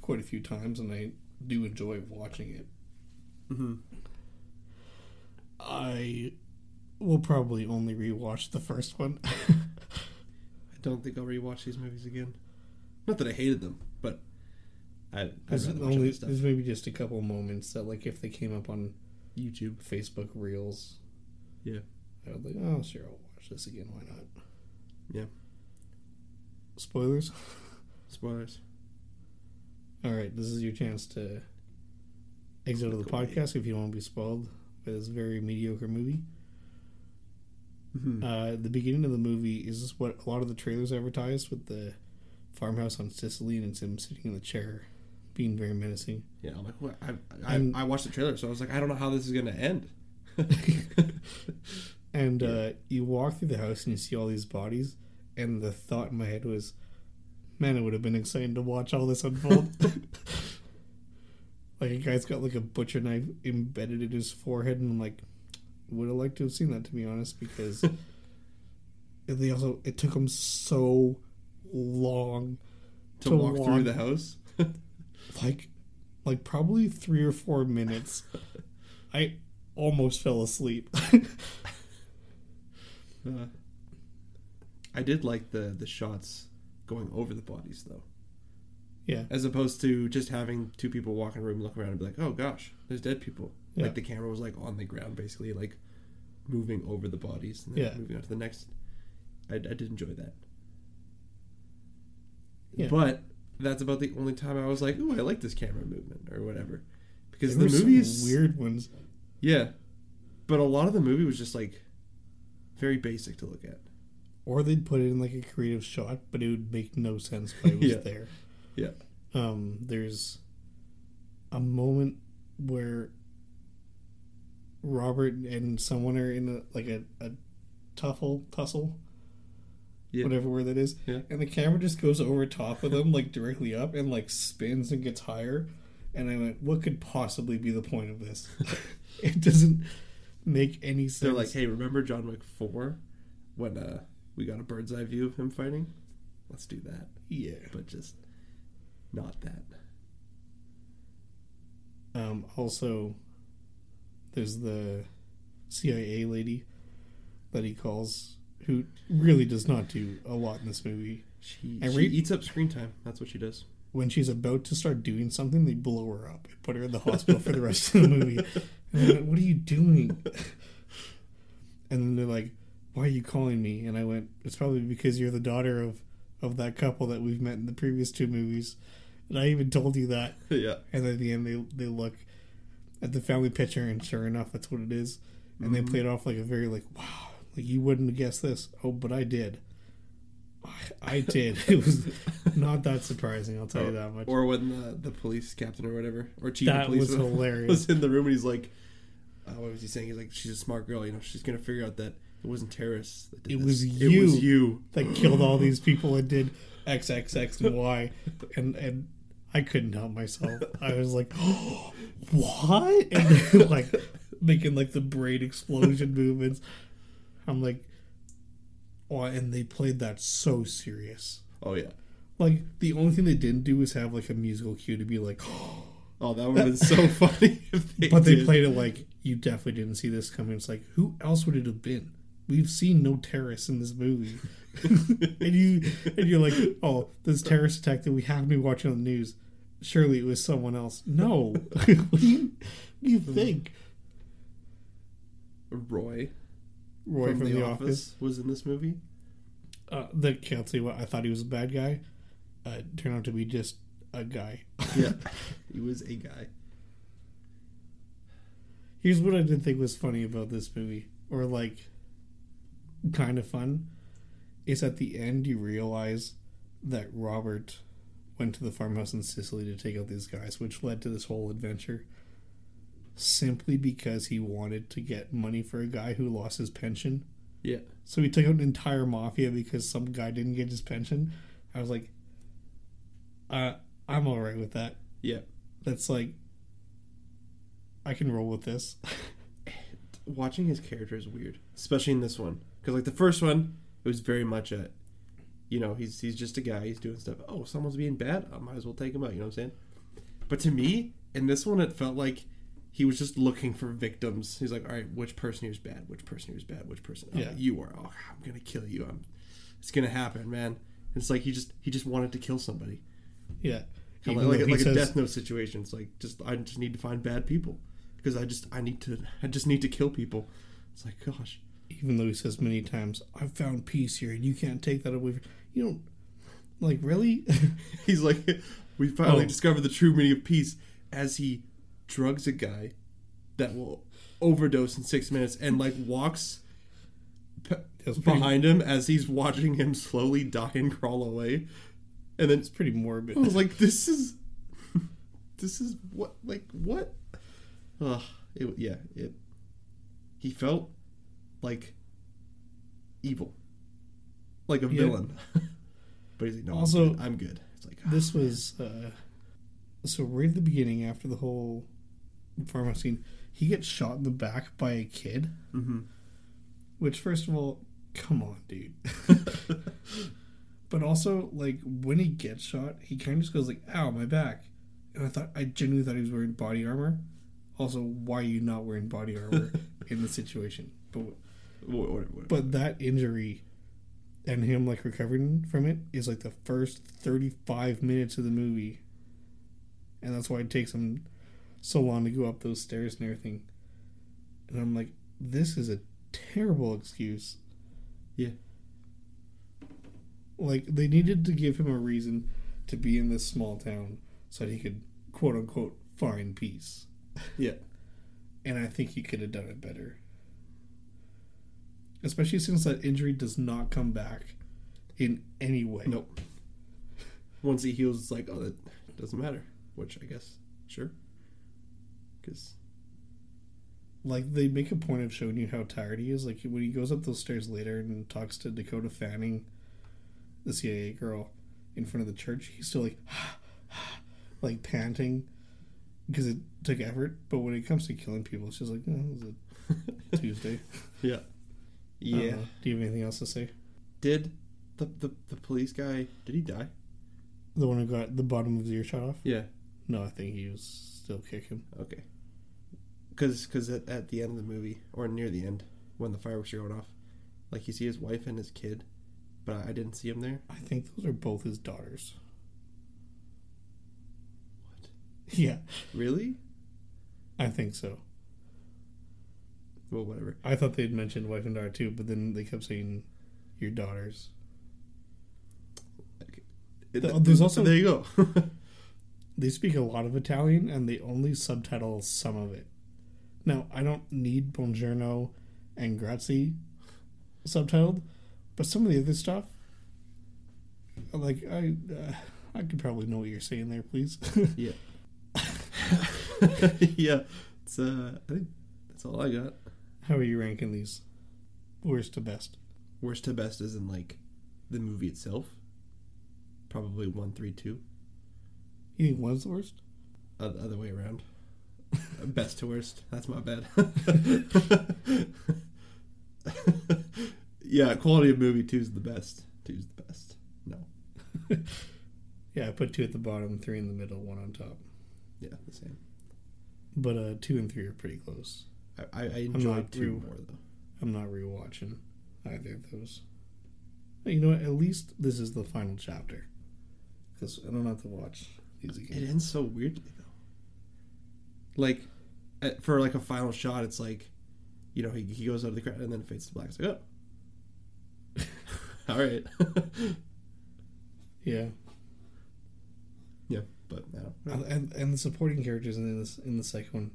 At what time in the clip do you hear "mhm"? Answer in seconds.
37.96-38.24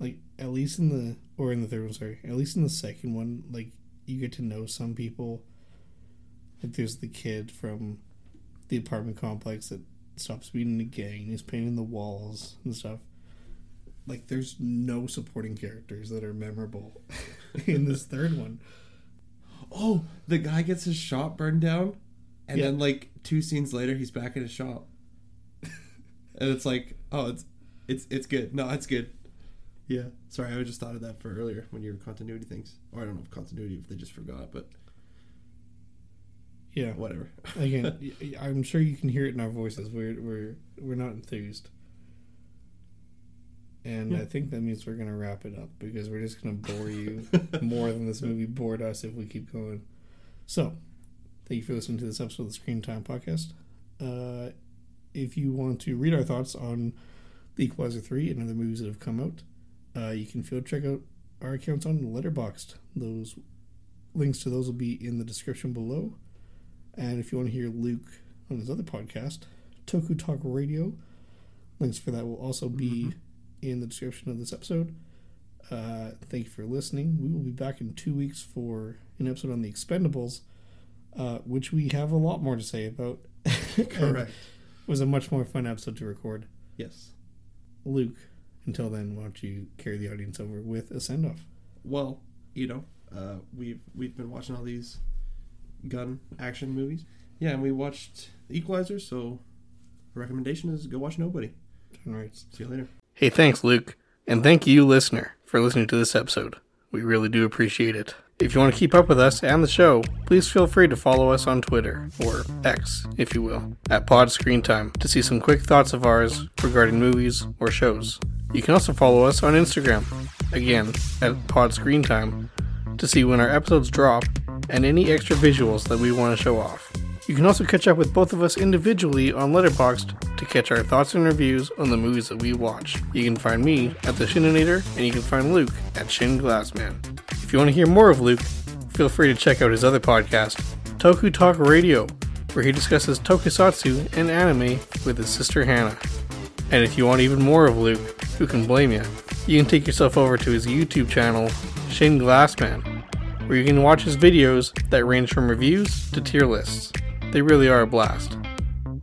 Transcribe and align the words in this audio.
like 0.00 0.16
at 0.40 0.48
least 0.48 0.78
in 0.78 0.88
the 0.88 1.16
or 1.36 1.52
in 1.52 1.60
the 1.60 1.68
third 1.68 1.84
one, 1.84 1.92
sorry, 1.92 2.18
at 2.24 2.32
least 2.36 2.56
in 2.56 2.62
the 2.62 2.68
second 2.70 3.14
one, 3.14 3.44
like 3.50 3.68
you 4.06 4.18
get 4.18 4.32
to 4.32 4.42
know 4.42 4.66
some 4.66 4.94
people. 4.94 5.42
Like 6.62 6.72
there's 6.74 6.96
the 6.98 7.08
kid 7.08 7.50
from 7.50 7.98
the 8.68 8.76
apartment 8.76 9.16
complex 9.16 9.68
that 9.68 9.80
stops 10.16 10.50
being 10.50 10.68
in 10.72 10.78
the 10.78 10.84
gang. 10.84 11.26
He's 11.26 11.42
painting 11.42 11.76
the 11.76 11.82
walls 11.82 12.56
and 12.64 12.74
stuff. 12.74 12.98
Like 14.06 14.26
there's 14.26 14.56
no 14.58 15.06
supporting 15.06 15.56
characters 15.56 16.10
that 16.10 16.24
are 16.24 16.34
memorable 16.34 17.00
in 17.66 17.84
this 17.86 18.04
third 18.04 18.36
one. 18.36 18.60
oh, 19.72 20.04
the 20.26 20.38
guy 20.38 20.62
gets 20.62 20.84
his 20.84 20.96
shop 20.96 21.36
burned 21.38 21.60
down, 21.60 21.96
and 22.48 22.58
Yeah. 22.58 22.66
then 22.66 22.78
like 22.78 23.08
two 23.22 23.40
scenes 23.40 23.72
later, 23.72 23.94
he's 23.94 24.10
back 24.10 24.36
in 24.36 24.42
his 24.42 24.50
shop, 24.50 24.88
and 25.62 26.50
it's 26.50 26.66
like, 26.66 26.96
oh, 27.12 27.28
it's 27.28 27.44
it's 27.88 28.06
it's 28.10 28.26
good. 28.26 28.54
No, 28.54 28.68
it's 28.70 28.86
good. 28.86 29.10
Yeah, 29.90 30.04
sorry, 30.28 30.54
I 30.54 30.62
just 30.62 30.78
thought 30.78 30.94
of 30.94 31.00
that 31.00 31.20
for 31.20 31.34
earlier 31.34 31.66
when 31.70 31.82
you 31.82 31.90
were 31.92 31.98
continuity 31.98 32.44
things, 32.44 32.76
or 32.92 33.02
I 33.02 33.06
don't 33.06 33.16
know 33.16 33.22
if 33.24 33.30
continuity 33.32 33.74
if 33.82 33.88
they 33.88 33.96
just 33.96 34.12
forgot, 34.12 34.52
but 34.52 34.68
Yeah. 36.74 36.92
whatever. 36.92 37.28
Again, 37.58 38.12
I'm 38.40 38.62
sure 38.62 38.80
you 38.80 38.96
can 38.96 39.08
hear 39.08 39.26
it 39.26 39.34
in 39.34 39.40
our 39.40 39.50
voices. 39.50 39.90
We're 39.90 40.14
we're 40.20 40.56
we're 40.80 40.94
not 40.94 41.10
enthused, 41.12 41.70
and 43.84 44.12
Yeah. 44.12 44.18
I 44.20 44.24
think 44.26 44.50
that 44.50 44.60
means 44.60 44.86
we're 44.86 44.94
gonna 44.94 45.16
wrap 45.16 45.44
it 45.44 45.58
up 45.58 45.70
because 45.80 46.08
we're 46.08 46.20
just 46.20 46.40
gonna 46.40 46.54
bore 46.54 46.88
you 46.88 47.26
more 47.60 47.90
than 47.92 48.06
this 48.06 48.22
movie 48.22 48.46
bored 48.46 48.82
us 48.82 49.02
if 49.02 49.14
we 49.14 49.26
keep 49.26 49.52
going. 49.52 49.82
So, 50.46 50.76
thank 51.46 51.58
you 51.58 51.64
for 51.64 51.72
listening 51.74 51.98
to 51.98 52.04
this 52.04 52.20
episode 52.20 52.44
of 52.44 52.48
the 52.50 52.54
Screen 52.54 52.80
Time 52.80 53.02
Podcast. 53.02 53.52
Uh, 54.00 54.50
if 55.14 55.36
you 55.36 55.52
want 55.52 55.80
to 55.80 55.96
read 55.96 56.14
our 56.14 56.22
thoughts 56.22 56.54
on 56.54 56.92
The 57.56 57.64
Equalizer 57.64 57.98
three 58.00 58.30
and 58.30 58.40
other 58.40 58.54
movies 58.54 58.78
that 58.78 58.86
have 58.86 59.00
come 59.00 59.18
out, 59.20 59.42
uh, 59.96 60.10
you 60.10 60.26
can 60.26 60.42
feel 60.42 60.60
check 60.60 60.84
out 60.84 61.00
our 61.42 61.54
accounts 61.54 61.86
on 61.86 61.98
Letterboxd. 61.98 62.74
Those 62.94 63.36
links 64.14 64.40
to 64.40 64.50
those 64.50 64.66
will 64.66 64.74
be 64.74 64.92
in 65.04 65.18
the 65.18 65.24
description 65.24 65.72
below. 65.72 66.14
And 66.96 67.20
if 67.20 67.32
you 67.32 67.38
want 67.38 67.50
to 67.50 67.54
hear 67.54 67.68
Luke 67.68 68.06
on 68.50 68.58
his 68.58 68.68
other 68.68 68.82
podcast, 68.82 69.40
Toku 69.86 70.18
Talk 70.18 70.40
Radio, 70.42 70.92
links 71.78 71.98
for 71.98 72.10
that 72.10 72.26
will 72.26 72.36
also 72.36 72.68
be 72.68 73.14
in 73.62 73.80
the 73.80 73.86
description 73.86 74.30
of 74.30 74.38
this 74.38 74.52
episode. 74.52 74.94
Uh, 75.70 76.10
thank 76.28 76.44
you 76.44 76.50
for 76.50 76.64
listening. 76.64 77.18
We 77.20 77.32
will 77.32 77.44
be 77.44 77.52
back 77.52 77.80
in 77.80 77.94
two 77.94 78.14
weeks 78.14 78.42
for 78.42 78.96
an 79.18 79.28
episode 79.28 79.52
on 79.52 79.62
the 79.62 79.72
Expendables, 79.72 80.40
uh, 81.16 81.38
which 81.38 81.72
we 81.72 81.88
have 81.90 82.10
a 82.10 82.16
lot 82.16 82.42
more 82.42 82.56
to 82.56 82.62
say 82.62 82.86
about. 82.86 83.20
Correct. 83.90 84.30
It 84.30 84.88
was 84.88 85.00
a 85.00 85.06
much 85.06 85.30
more 85.30 85.44
fun 85.44 85.66
episode 85.66 85.96
to 85.98 86.06
record. 86.06 86.46
Yes. 86.76 87.10
Luke, 87.84 88.16
until 88.66 88.90
then, 88.90 89.16
why 89.16 89.22
don't 89.22 89.42
you 89.42 89.66
carry 89.78 89.98
the 89.98 90.12
audience 90.12 90.40
over 90.40 90.60
with 90.60 90.90
a 90.90 91.00
send 91.00 91.26
off? 91.26 91.44
Well, 91.84 92.20
you 92.54 92.66
know, 92.66 92.84
uh, 93.14 93.36
we've 93.56 93.80
we've 93.94 94.16
been 94.16 94.30
watching 94.30 94.56
all 94.56 94.62
these 94.62 94.98
gun 95.88 96.20
action 96.38 96.70
movies. 96.70 97.04
Yeah, 97.38 97.50
and 97.50 97.62
we 97.62 97.72
watched 97.72 98.30
The 98.48 98.58
Equalizer. 98.58 98.98
So, 98.98 99.40
the 100.14 100.20
recommendation 100.20 100.72
is 100.72 100.86
go 100.86 100.98
watch 100.98 101.18
Nobody. 101.18 101.52
All 102.06 102.12
right. 102.14 102.34
See 102.34 102.64
you 102.64 102.68
later. 102.68 102.88
Hey, 103.14 103.30
thanks, 103.30 103.64
Luke. 103.64 103.96
And 104.26 104.42
thank 104.42 104.66
you, 104.66 104.86
listener, 104.86 105.36
for 105.44 105.60
listening 105.60 105.86
to 105.88 105.96
this 105.96 106.14
episode. 106.14 106.56
We 106.92 107.02
really 107.02 107.28
do 107.28 107.44
appreciate 107.44 107.96
it. 107.96 108.14
If 108.40 108.54
you 108.54 108.60
want 108.60 108.72
to 108.72 108.78
keep 108.78 108.94
up 108.94 109.06
with 109.06 109.20
us 109.20 109.42
and 109.42 109.62
the 109.62 109.68
show, 109.68 110.02
please 110.24 110.48
feel 110.48 110.66
free 110.66 110.88
to 110.88 110.96
follow 110.96 111.30
us 111.30 111.46
on 111.46 111.60
Twitter, 111.60 112.08
or 112.24 112.42
X, 112.64 113.06
if 113.18 113.34
you 113.34 113.42
will, 113.42 113.76
at 113.90 114.06
Pod 114.06 114.32
Screen 114.32 114.62
Time 114.62 114.92
to 114.92 115.08
see 115.08 115.20
some 115.20 115.40
quick 115.40 115.60
thoughts 115.60 115.92
of 115.92 116.06
ours 116.06 116.46
regarding 116.62 116.98
movies 116.98 117.46
or 117.60 117.70
shows. 117.70 118.18
You 118.54 118.62
can 118.62 118.72
also 118.72 118.94
follow 118.94 119.24
us 119.24 119.42
on 119.42 119.52
Instagram, 119.52 120.04
again, 120.54 120.90
at 121.20 121.46
Pod 121.48 121.74
Screen 121.74 122.02
Time, 122.02 122.50
to 122.96 123.06
see 123.06 123.24
when 123.24 123.40
our 123.40 123.50
episodes 123.50 123.90
drop 123.90 124.24
and 124.70 124.86
any 124.86 125.12
extra 125.12 125.36
visuals 125.36 125.86
that 125.88 125.98
we 125.98 126.10
want 126.10 126.34
to 126.36 126.42
show 126.42 126.58
off. 126.58 126.90
You 127.28 127.34
can 127.34 127.44
also 127.44 127.64
catch 127.64 127.86
up 127.86 127.98
with 127.98 128.14
both 128.14 128.32
of 128.32 128.42
us 128.42 128.56
individually 128.56 129.32
on 129.34 129.52
Letterboxd 129.52 130.38
to 130.38 130.44
catch 130.46 130.70
our 130.72 130.82
thoughts 130.82 131.14
and 131.14 131.24
reviews 131.24 131.70
on 131.78 131.90
the 131.90 131.96
movies 131.96 132.28
that 132.30 132.40
we 132.40 132.54
watch. 132.54 132.96
You 133.12 133.22
can 133.22 133.36
find 133.36 133.62
me 133.62 133.94
at 134.04 134.16
the 134.16 134.24
Schininator, 134.24 134.84
and 134.96 135.06
you 135.06 135.12
can 135.12 135.20
find 135.20 135.52
Luke 135.52 135.70
at 135.94 136.10
Shin 136.10 136.40
Glassman. 136.40 137.19
If 137.32 137.52
you 137.52 137.58
want 137.58 137.68
to 137.68 137.74
hear 137.74 137.86
more 137.86 138.10
of 138.10 138.20
Luke, 138.20 138.40
feel 138.90 139.08
free 139.08 139.28
to 139.28 139.34
check 139.34 139.62
out 139.62 139.70
his 139.70 139.84
other 139.84 140.00
podcast, 140.00 140.62
Toku 140.98 141.32
Talk 141.32 141.58
Radio, 141.58 142.06
where 142.52 142.64
he 142.64 142.72
discusses 142.72 143.18
tokusatsu 143.20 144.16
and 144.16 144.30
anime 144.30 144.78
with 145.04 145.16
his 145.18 145.28
sister 145.28 145.64
Hannah. 145.64 145.96
And 146.70 146.84
if 146.84 146.96
you 146.96 147.06
want 147.06 147.20
even 147.20 147.42
more 147.42 147.66
of 147.66 147.76
Luke, 147.78 148.22
who 148.38 148.46
can 148.46 148.66
blame 148.66 148.92
you? 148.92 149.02
You 149.46 149.58
can 149.58 149.68
take 149.68 149.86
yourself 149.86 150.16
over 150.16 150.36
to 150.36 150.50
his 150.50 150.66
YouTube 150.66 151.08
channel, 151.08 151.48
Shin 151.88 152.18
Glassman, 152.18 152.82
where 153.48 153.58
you 153.58 153.64
can 153.64 153.82
watch 153.82 154.02
his 154.02 154.16
videos 154.16 154.72
that 154.90 155.04
range 155.04 155.32
from 155.32 155.48
reviews 155.48 156.10
to 156.12 156.20
tier 156.20 156.46
lists. 156.46 156.92
They 157.32 157.42
really 157.42 157.68
are 157.68 157.82
a 157.82 157.86
blast. 157.86 158.36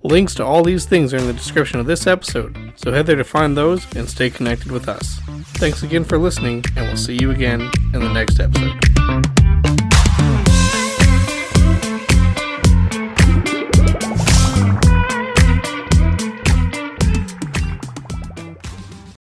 Links 0.04 0.36
to 0.36 0.46
all 0.46 0.64
these 0.64 0.86
things 0.86 1.14
are 1.14 1.18
in 1.18 1.28
the 1.28 1.34
description 1.34 1.80
of 1.80 1.86
this 1.86 2.06
episode, 2.06 2.74
so 2.76 2.92
head 2.92 3.08
there 3.08 3.16
to 3.16 3.24
find 3.24 3.58
those 3.58 3.92
and 3.96 4.08
stay 4.08 4.30
connected 4.30 4.72
with 4.72 4.88
us. 4.88 5.20
Thanks 5.56 5.82
again 5.82 6.04
for 6.04 6.18
listening, 6.18 6.64
and 6.76 6.88
we'll 6.88 6.98
see 6.98 7.18
you 7.20 7.32
again 7.32 7.62
in 7.94 8.02
the 8.02 8.14
next 8.14 8.40
episode. 8.40 9.87